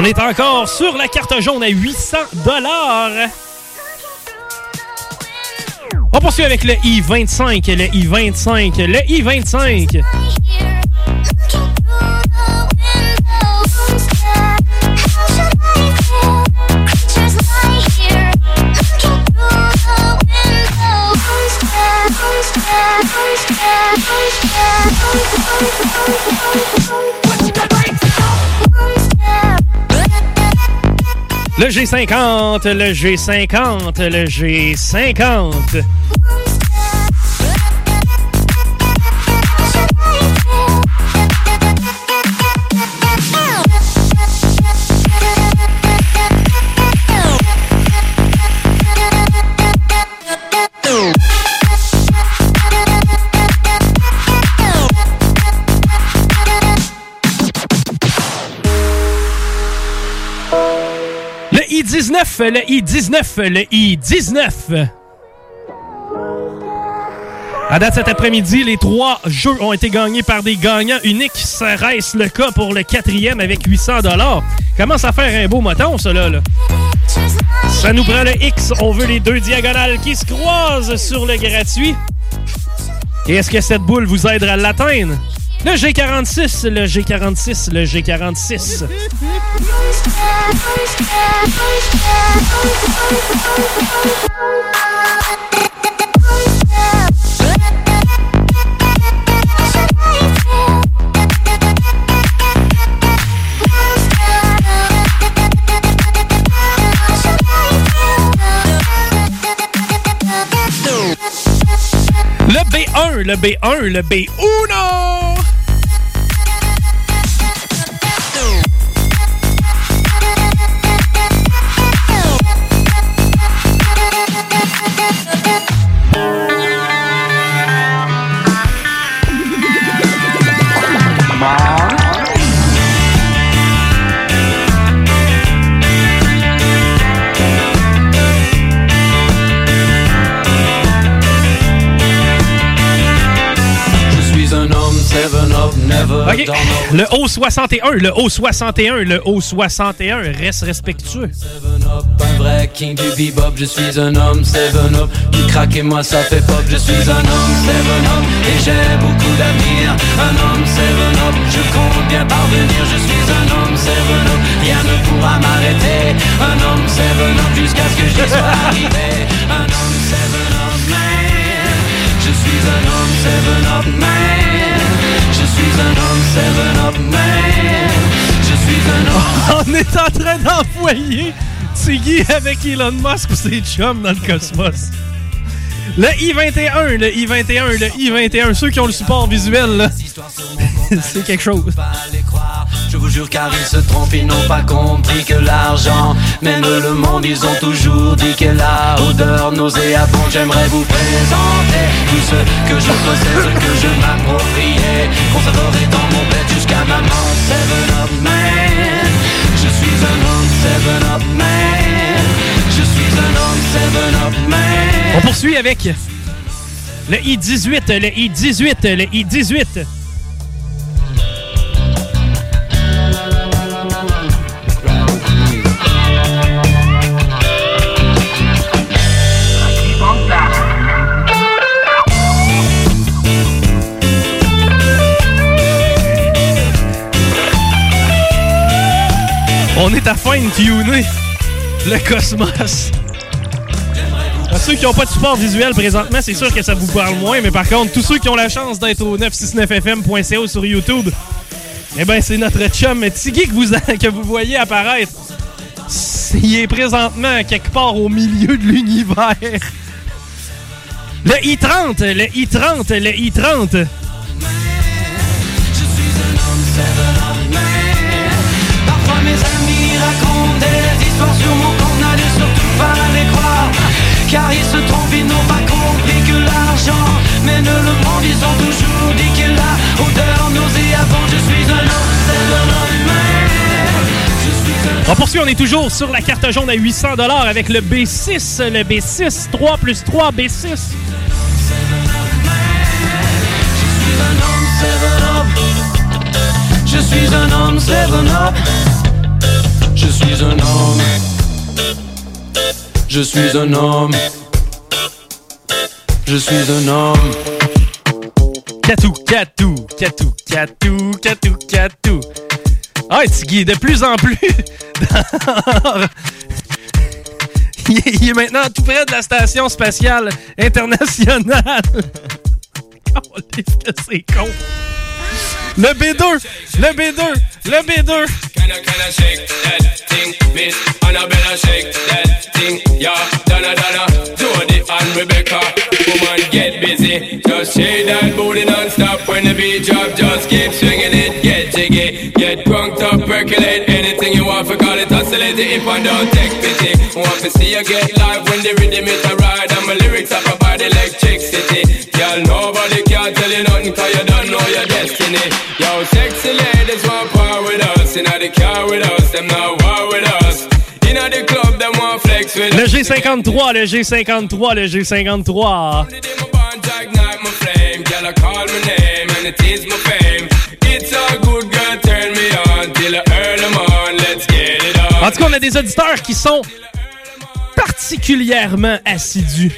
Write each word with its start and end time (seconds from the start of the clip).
On 0.00 0.04
est 0.04 0.20
encore 0.20 0.68
sur 0.68 0.96
la 0.96 1.08
carte 1.08 1.40
jaune 1.40 1.60
à 1.60 1.68
800 1.68 2.18
dollars. 2.44 3.10
On 6.12 6.20
poursuit 6.20 6.44
avec 6.44 6.62
le 6.62 6.74
I-25, 6.84 7.76
le 7.76 7.92
I-25, 7.92 8.86
le 8.86 9.10
I-25. 9.10 10.04
Le 31.58 31.66
G50, 31.66 32.68
le 32.72 32.92
G50, 32.92 34.08
le 34.08 34.24
G50. 34.26 35.84
I-19, 62.18 62.50
le 62.50 62.70
I-19, 62.70 63.48
le 63.48 63.60
I-19. 63.70 64.88
À 67.70 67.78
date 67.78 67.94
cet 67.94 68.08
après-midi, 68.08 68.64
les 68.64 68.76
trois 68.76 69.20
jeux 69.26 69.62
ont 69.62 69.72
été 69.72 69.88
gagnés 69.88 70.24
par 70.24 70.42
des 70.42 70.56
gagnants 70.56 70.98
uniques. 71.04 71.30
Reste 71.60 72.14
le 72.14 72.28
cas 72.28 72.50
pour 72.50 72.74
le 72.74 72.82
quatrième 72.82 73.38
avec 73.38 73.64
800 73.64 74.00
Commence 74.76 75.04
à 75.04 75.12
faire 75.12 75.44
un 75.44 75.46
beau 75.46 75.60
moton, 75.60 75.96
là. 76.06 76.28
là. 76.28 76.40
Ça 77.68 77.92
nous 77.92 78.02
prend 78.02 78.24
le 78.24 78.42
X. 78.42 78.72
On 78.80 78.90
veut 78.90 79.06
les 79.06 79.20
deux 79.20 79.38
diagonales 79.38 80.00
qui 80.00 80.16
se 80.16 80.24
croisent 80.24 80.96
sur 80.96 81.24
le 81.24 81.36
gratuit. 81.36 81.94
Et 83.28 83.36
est-ce 83.36 83.50
que 83.50 83.60
cette 83.60 83.82
boule 83.82 84.06
vous 84.06 84.26
aidera 84.26 84.52
à 84.52 84.56
l'atteindre? 84.56 85.14
Le 85.64 85.72
G46, 85.72 86.68
le 86.68 86.86
G46, 86.86 87.72
le 87.72 87.84
G46. 87.84 88.84
Le 112.48 112.64
B1, 112.70 113.22
le 113.22 113.34
B1, 113.34 113.80
le 113.80 114.02
B1. 114.02 115.17
Never 146.28 146.42
OK. 146.42 146.46
done 146.46 146.56
Le 146.98 147.04
O61, 147.04 147.90
le 147.92 148.10
O61, 148.10 148.92
le 149.02 149.18
O61 149.18 150.36
reste 150.38 150.62
respectueux. 150.62 151.30
Un 152.20 152.38
vrai 152.38 152.70
king 152.72 152.94
du 152.94 153.10
bebop, 153.16 153.52
je 153.56 153.64
suis 153.64 153.98
un 153.98 154.14
homme, 154.14 154.44
seven 154.44 154.94
up. 154.94 155.10
Du 155.32 155.42
crack 155.46 155.74
et 155.76 155.82
moi 155.82 156.02
ça 156.02 156.18
fait 156.22 156.44
pop, 156.46 156.62
je 156.68 156.76
suis 156.76 156.92
un 156.92 157.24
homme, 157.32 157.54
seven 157.66 158.04
up. 158.04 158.24
Et 158.46 158.58
j'ai 158.64 158.96
beaucoup 159.00 159.34
d'avenir, 159.36 159.96
un 160.18 160.34
homme, 160.44 160.64
seven 160.66 161.14
up. 161.26 161.34
Je 161.50 161.62
compte 161.72 162.08
bien 162.08 162.24
parvenir, 162.26 162.82
je 162.92 162.98
suis 162.98 163.24
un 163.32 163.46
homme, 163.56 163.76
seven 163.76 164.26
up. 164.26 164.40
Rien 164.62 164.82
ne 164.84 164.96
pourra 165.08 165.38
m'arrêter, 165.38 166.16
un 166.40 166.56
homme, 166.66 166.86
seven 166.88 167.34
up 167.36 167.52
Jusqu'à 167.56 167.82
ce 167.90 167.96
que 167.96 168.08
j'y 168.08 168.28
sois 168.28 168.52
arrivé. 168.68 169.08
Un 169.50 169.64
homme, 169.64 169.98
seven 170.12 170.50
up, 170.54 170.80
man. 170.88 171.78
Je 172.20 172.32
suis 172.40 172.60
un 172.76 172.82
homme, 172.86 173.14
seven 173.24 173.62
up, 173.76 173.86
man. 173.98 174.78
Je 175.32 175.44
suis 175.54 175.74
un 175.80 175.90
homme, 175.90 176.07
On 179.66 179.74
est 179.74 179.96
en 179.96 180.10
train 180.10 180.38
d'envoyer 180.38 181.32
Tiggy 181.74 182.22
avec 182.28 182.64
Elon 182.66 182.92
Musk 182.92 183.30
ou 183.30 183.34
ses 183.34 183.60
chums 183.60 184.02
dans 184.02 184.10
le 184.10 184.26
cosmos. 184.26 184.90
Le 185.96 186.08
I-21, 186.20 186.96
le 186.96 187.16
I-21, 187.16 187.78
le 187.78 187.86
I-21, 187.98 188.52
ceux 188.54 188.70
qui 188.70 188.78
ont 188.78 188.86
le 188.86 188.92
support 188.92 189.26
visuel, 189.26 189.76
là, 189.76 189.90
c'est 191.02 191.24
quelque 191.24 191.42
chose. 191.42 191.64
Je 192.98 193.02
vous 193.04 193.10
jure 193.10 193.30
car 193.30 193.48
ils 193.52 193.64
se 193.64 193.76
trompent, 193.76 194.12
ils 194.12 194.26
n'ont 194.26 194.48
pas 194.48 194.62
compris 194.62 195.24
que 195.24 195.34
l'argent 195.34 196.16
mène 196.42 196.62
le 196.62 196.94
monde, 196.94 197.24
ils 197.24 197.46
ont 197.46 197.54
toujours 197.60 198.16
dit 198.16 198.34
que 198.34 198.46
la 198.46 198.96
odeur 199.08 199.52
nauséabonde 199.52 200.28
J'aimerais 200.32 200.66
vous 200.66 200.82
présenter 200.82 201.84
tout 202.08 202.20
ce 202.26 202.68
que 202.68 202.80
je 202.80 202.90
possède, 202.90 203.38
ce 203.38 203.66
que 203.66 203.72
je 203.82 204.00
m'appropriais. 204.00 205.08
Conserverai 205.32 205.86
dans 205.92 206.16
mon 206.16 206.24
bête 206.24 206.52
jusqu'à 206.52 206.84
ma 206.88 206.98
mort, 206.98 207.34
seven 207.46 207.88
up 208.02 208.10
man. 208.20 209.06
Je 209.54 209.68
suis 209.68 209.96
un 210.02 210.18
homme, 210.26 210.48
seven 210.64 211.02
up 211.14 211.22
man. 211.36 212.24
Je 212.70 212.82
suis 212.82 213.12
un 213.16 213.32
homme, 213.38 213.60
seven 213.74 214.14
up 214.26 214.48
man. 214.48 215.18
On 215.18 215.20
poursuit 215.20 215.56
avec 215.56 215.88
le 217.08 217.16
I-18, 217.16 218.00
le 218.00 218.18
I-18, 218.18 218.96
le 218.96 219.04
I-18. 219.14 219.86
On 239.80 239.94
est 239.94 240.08
à 240.08 240.14
fin 240.16 240.40
de 240.40 240.50
tuner 240.50 241.04
le 241.86 241.98
cosmos. 241.98 242.90
À 244.50 244.58
ceux 244.58 244.74
qui 244.74 244.84
n'ont 244.84 244.92
pas 244.92 245.04
de 245.04 245.10
support 245.10 245.36
visuel 245.36 245.70
présentement, 245.72 246.18
c'est 246.20 246.34
sûr 246.34 246.52
que 246.52 246.62
ça 246.62 246.74
vous 246.74 246.88
parle 246.88 247.14
moins, 247.16 247.40
mais 247.40 247.52
par 247.52 247.68
contre, 247.68 247.92
tous 247.92 248.02
ceux 248.02 248.18
qui 248.18 248.28
ont 248.28 248.34
la 248.34 248.48
chance 248.48 248.80
d'être 248.80 249.02
au 249.02 249.16
969fm.co 249.16 250.48
sur 250.48 250.66
YouTube, 250.66 251.08
eh 251.96 252.04
ben 252.04 252.20
c'est 252.20 252.38
notre 252.38 252.66
chum 252.70 253.08
Tiggy 253.08 253.46
que 253.46 253.52
vous, 253.52 253.70
que 254.00 254.08
vous 254.08 254.24
voyez 254.24 254.56
apparaître. 254.56 255.12
Il 256.42 256.56
est 256.56 256.66
présentement 256.66 257.44
quelque 257.44 257.70
part 257.70 257.94
au 257.96 258.08
milieu 258.08 258.56
de 258.58 258.64
l'univers. 258.64 259.36
Le 261.24 261.46
I-30, 261.46 262.14
le 262.14 262.36
I-30, 262.36 262.98
le 262.98 263.16
I-30. 263.16 263.86
Racontent 270.04 270.58
des 270.60 271.06
histoires 271.06 271.34
sur 271.34 271.54
mon 271.54 271.72
compte, 271.78 271.98
n'allez 272.00 272.30
surtout 272.36 272.72
pas 272.78 272.98
les 273.14 273.26
croire. 273.32 273.70
Car 274.30 274.52
ils 274.52 274.64
se 274.64 274.78
trompent, 274.88 275.12
ils 275.12 275.26
n'ont 275.26 275.46
pas 275.48 275.62
compris 275.66 276.20
que 276.28 276.38
l'argent 276.50 277.06
mène 277.44 277.64
le 277.64 277.94
monde, 278.04 278.24
ils 278.24 278.40
ont 278.44 278.56
toujours 278.64 279.14
dit 279.16 279.32
que 279.38 279.48
la 279.60 279.72
odeur 280.04 280.50
nauséabonde. 280.50 281.30
Je 281.32 281.38
suis 281.38 281.64
un 281.72 281.86
homme, 281.94 282.12
c'est 282.26 282.46
un 282.54 282.68
homme. 282.76 282.88
Je 284.44 284.50
suis 284.50 284.88
un 284.88 285.12
On 285.12 285.14
poursuit, 285.16 285.40
on 285.40 285.46
est 285.46 285.58
toujours 285.58 285.90
sur 285.90 286.10
la 286.12 286.20
carte 286.20 286.50
jaune 286.50 286.68
à 286.68 286.74
800 286.74 287.08
avec 287.46 287.68
le 287.68 287.80
B6, 287.80 288.70
le 288.70 288.84
B6, 288.84 289.50
3 289.50 289.78
plus 289.78 290.04
3, 290.04 290.32
B6. 290.32 290.76
Je 296.86 296.98
suis 296.98 297.34
un 297.34 297.52
homme, 297.52 297.80
seven 297.80 298.28
up. 298.28 298.54
Je 298.86 298.97
suis 300.24 300.44
un 300.44 300.58
homme. 300.58 301.02
Je 303.08 303.20
suis 303.20 303.56
un 303.56 303.72
homme. 303.72 304.14
Je 306.26 306.36
suis 306.36 306.56
un 306.70 306.88
homme. 306.88 307.30
Catou, 308.82 309.12
catou, 309.26 309.74
catou, 309.98 310.32
catou, 310.46 311.10
catou, 311.22 311.56
catou. 311.68 312.20
Ah, 313.10 313.22
Tiggy, 313.26 313.64
de 313.64 313.74
plus 313.74 314.02
en 314.02 314.16
plus. 314.16 314.38
dans- 315.84 316.06
il, 317.88 317.98
est, 317.98 318.14
il 318.20 318.28
est 318.28 318.34
maintenant 318.34 318.64
tout 318.74 318.82
près 318.82 319.04
de 319.06 319.12
la 319.12 319.22
station 319.22 319.68
spatiale 319.68 320.30
internationale. 320.58 321.54
Oh, 323.16 323.40
que 323.50 323.62
c'est 324.06 324.22
con. 324.32 324.46
Le 325.76 325.94
B2, 325.94 326.22
le 326.80 326.92
B2, 326.92 327.22
le 327.66 327.82
B2. 327.82 328.26
Can 328.54 328.70
I, 328.72 328.80
can 328.80 329.00
I 329.00 329.10
shake 329.10 329.46
that 329.64 330.00
thing, 330.08 330.34
Miss 330.54 330.74
Annabella 331.02 331.56
shake 331.56 331.92
that 332.08 332.46
thing, 332.54 332.80
yeah. 332.98 333.14
Donna, 333.46 333.74
Donna, 333.74 334.04
Jody 334.36 334.82
and 334.82 335.16
Rebecca, 335.16 335.60
woman 336.08 336.40
get 336.50 336.80
busy. 336.80 337.40
Just 337.46 337.74
shake 337.74 338.06
that 338.06 338.34
booty 338.36 338.64
non-stop 338.64 339.26
when 339.28 339.44
the 339.44 339.54
beat 339.54 339.84
drop. 339.86 340.14
Just 340.16 340.48
keep 340.48 340.72
swinging 340.72 341.14
it, 341.14 341.42
get 341.42 341.74
jiggy, 341.74 342.30
get 342.32 342.64
drunk 342.64 343.00
up, 343.02 343.20
percolate 343.26 343.88
anything 343.88 344.32
you 344.32 344.46
want. 344.46 344.66
For 344.66 344.76
call 344.76 344.98
it 344.98 345.12
oscillate 345.12 345.58
if 345.58 345.86
I 345.86 346.02
don't 346.02 346.30
take 346.32 346.52
pity. 346.60 347.18
Want 347.18 347.40
to 347.40 347.50
see 347.50 347.70
you 347.76 347.84
get 347.84 348.16
live 348.18 348.48
when 348.48 348.62
the 348.62 348.74
rhythm 348.80 349.06
is 349.06 349.24
a 349.30 349.36
tell 353.92 354.10
you 354.10 354.14
nothing 354.14 354.14
'cause 354.14 354.14
you 354.14 354.24
don't 354.24 354.50
know 354.50 354.66
your 354.76 354.86
destiny. 354.86 355.46
Yo, 355.78 356.04
sexy 356.12 356.52
ladies 356.52 357.02
want 357.08 357.30
power 357.32 357.62
with 357.62 357.82
us. 357.96 358.16
Inna 358.16 358.38
the 358.38 358.48
car 358.50 358.86
with 358.90 359.04
us, 359.04 359.30
them 359.30 359.46
not 359.46 359.82
war 359.82 360.08
with 360.12 360.26
us. 360.42 360.66
Inna 361.08 361.28
the 361.30 361.42
club, 361.44 361.78
them 361.78 361.92
want 361.98 362.20
flex 362.22 362.54
with 362.54 362.74
Le 362.74 362.84
us. 362.84 362.92
G53, 362.92 363.72
le 363.72 363.86
G53, 363.86 364.74
le 364.74 364.86
G53. 364.88 366.06
The 366.08 366.20
day 366.20 366.34
my 366.40 366.48
bond 366.52 366.84
ignite 367.02 367.40
my 367.42 367.50
flame. 367.50 368.02
Girl, 368.04 368.26
I 368.26 368.32
call 368.32 368.66
my 368.66 368.80
name 368.86 369.28
and 369.36 369.46
it 369.46 369.60
is 369.62 369.86
my 369.86 369.96
fame. 370.08 370.48
It's 370.82 371.12
a 371.12 371.38
good 371.38 371.70
girl, 371.70 371.96
turn 372.02 372.32
me 372.32 372.48
on 372.66 372.92
till 372.94 373.14
I 373.14 373.22
earn 373.40 373.60
them 373.60 373.76
on. 373.76 374.16
Let's 374.16 374.46
get 374.46 374.82
it 374.82 374.96
on. 374.98 375.24
En 375.24 375.30
tout 375.30 375.38
cas, 375.38 375.46
on 375.46 375.52
a 375.52 375.58
des 375.58 375.76
auditeurs 375.76 376.20
qui 376.22 376.34
sont 376.34 376.62
particulièrement 377.76 378.98
assidus. 379.04 379.72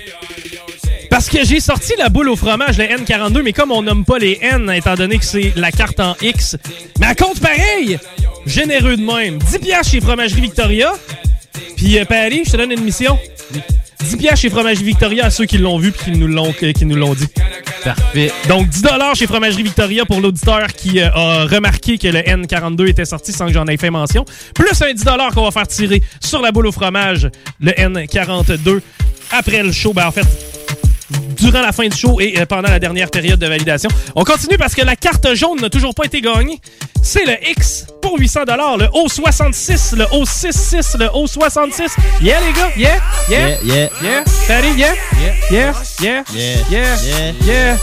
Parce 1.11 1.29
que 1.29 1.45
j'ai 1.45 1.61
sorti 1.61 1.93
la 1.99 2.09
boule 2.09 2.29
au 2.29 2.37
fromage, 2.37 2.79
le 2.79 2.85
N42, 2.85 3.43
mais 3.43 3.53
comme 3.53 3.73
on 3.73 3.83
nomme 3.83 4.05
pas 4.05 4.19
les 4.19 4.39
N, 4.41 4.71
étant 4.71 4.95
donné 4.95 5.19
que 5.19 5.25
c'est 5.25 5.53
la 5.57 5.73
carte 5.73 6.01
en 6.01 6.17
X, 6.23 6.57
mais 6.99 7.07
à 7.07 7.15
compte 7.15 7.41
pareil! 7.41 7.99
Généreux 8.47 8.97
de 8.97 9.03
même. 9.03 9.39
10 9.39 9.59
piastres 9.59 9.93
chez 9.93 10.01
Fromagerie 10.01 10.41
Victoria. 10.41 10.93
Puis, 11.77 11.99
euh, 11.99 12.05
Paris, 12.05 12.43
je 12.47 12.53
te 12.53 12.57
donne 12.57 12.73
une 12.73 12.83
mission. 12.83 13.19
10 14.01 14.17
piastres 14.17 14.41
chez 14.41 14.51
Fromagerie 14.51 14.85
Victoria 14.85 15.27
à 15.27 15.31
ceux 15.31 15.45
qui 15.45 15.59
l'ont 15.59 15.79
vu 15.79 15.93
puis 15.93 16.13
qui 16.13 16.19
nous 16.19 16.27
l'ont 16.27 16.53
qui 16.53 16.87
nous 16.87 16.97
l'ont 16.97 17.15
dit. 17.15 17.27
Parfait. 17.85 18.33
Donc 18.49 18.69
10 18.69 18.83
chez 19.15 19.27
Fromagerie 19.27 19.63
Victoria 19.63 20.05
pour 20.05 20.21
l'auditeur 20.21 20.67
qui 20.69 21.01
euh, 21.01 21.11
a 21.13 21.45
remarqué 21.45 21.99
que 21.99 22.09
le 22.09 22.21
N42 22.21 22.89
était 22.89 23.05
sorti 23.05 23.33
sans 23.33 23.47
que 23.47 23.53
j'en 23.53 23.67
ai 23.67 23.77
fait 23.77 23.91
mention. 23.91 24.25
Plus 24.55 24.81
un 24.83 24.93
10 24.93 25.05
qu'on 25.35 25.45
va 25.45 25.51
faire 25.51 25.67
tirer 25.67 26.03
sur 26.21 26.41
la 26.41 26.51
boule 26.53 26.67
au 26.67 26.73
fromage, 26.73 27.29
le 27.61 27.73
N42 27.73 28.81
après 29.33 29.63
le 29.63 29.73
show. 29.73 29.93
Ben 29.93 30.07
en 30.07 30.13
fait, 30.13 30.27
durant 31.37 31.61
la 31.63 31.73
fin 31.73 31.89
du 31.89 31.97
show 31.97 32.21
et 32.21 32.39
euh, 32.39 32.47
pendant 32.47 32.71
la 32.71 32.79
dernière 32.79 33.11
période 33.11 33.39
de 33.39 33.47
validation. 33.47 33.91
On 34.15 34.25
continue 34.25 34.57
parce 34.59 34.75
que 34.75 34.83
la 34.83 34.97
carte 34.97 35.35
jaune 35.35 35.61
n'a 35.61 35.71
toujours 35.71 35.95
pas 35.95 36.05
été 36.05 36.21
gagnée. 36.21 36.61
C'est 37.03 37.25
le 37.25 37.35
X 37.51 37.87
pour 38.03 38.19
800 38.19 38.41
le 38.47 38.85
O66, 38.87 39.97
le 39.97 40.05
O66, 40.05 40.99
le 40.99 41.07
O66. 41.07 41.89
Yeah 42.21 42.41
les 42.41 42.53
gars, 42.53 42.71
yeah, 42.77 42.97
yeah, 43.29 43.49
Yeah, 43.63 43.65
yeah. 43.65 43.85
yeah. 44.03 44.25
Yeah, 44.81 44.95
yeah, 45.51 45.51
yeah, 45.51 45.73
Yeah. 46.01 46.25
yeah, 46.31 46.97
Yeah. 47.03 47.33
yeah, 47.43 47.77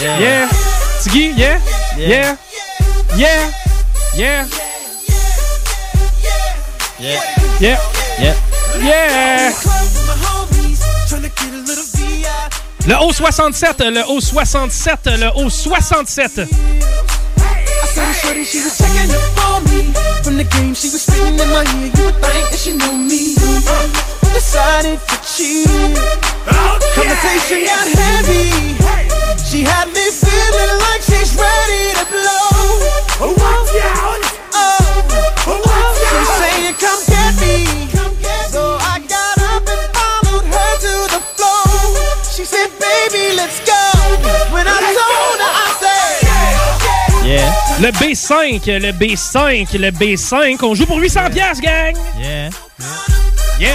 Yeah. 0.00 0.20
yeah. 0.20 0.48
Tiggy, 1.02 1.32
yeah, 1.36 1.58
yeah, 1.96 2.36
yeah, 3.16 3.50
yeah, 4.16 4.46
Yeah. 7.00 7.20
yeah, 7.60 7.78
Yeah. 8.20 8.36
yeah. 8.80 10.27
Le 12.88 12.94
O67, 12.94 13.90
le 13.90 14.00
O67, 14.00 15.18
le 15.18 15.26
O67. 15.44 16.48
Said 17.84 18.12
shorty, 18.14 18.44
she 18.44 18.64
was 18.64 18.78
checking 18.78 19.10
up 19.12 19.44
on 19.44 19.64
me. 19.64 19.92
From 20.24 20.38
the 20.38 20.44
game, 20.44 20.72
she 20.72 20.88
was 20.88 21.02
spitting 21.02 21.38
in 21.38 21.48
my 21.50 21.68
ear. 21.76 21.92
You 21.92 22.04
would 22.06 22.16
think 22.16 22.48
that 22.48 22.56
she 22.56 22.72
knew 22.72 22.96
me. 22.96 23.36
Decided 24.32 24.98
to 25.04 25.16
cheat. 25.20 25.68
Conversation 26.96 27.68
got 27.68 27.88
heavy. 27.92 28.56
She 29.44 29.64
had 29.68 29.88
me 29.92 30.08
feeling 30.08 30.74
like 30.88 31.02
she's 31.04 31.36
ready 31.36 31.92
to 31.92 32.04
blow. 32.08 33.36
Watch 33.36 33.76
out! 33.84 34.24
Oh, 34.56 35.60
she's 36.08 36.30
saying, 36.40 36.74
"Come 36.80 37.07
Le 47.80 47.90
B5, 47.90 48.66
le 48.80 48.90
B5, 48.90 49.78
le 49.78 49.90
B5. 49.92 50.56
On 50.62 50.74
joue 50.74 50.84
pour 50.84 50.98
800 50.98 51.30
pièces, 51.30 51.60
gang. 51.60 51.94
Yeah. 52.18 52.50
Yeah. 53.60 53.70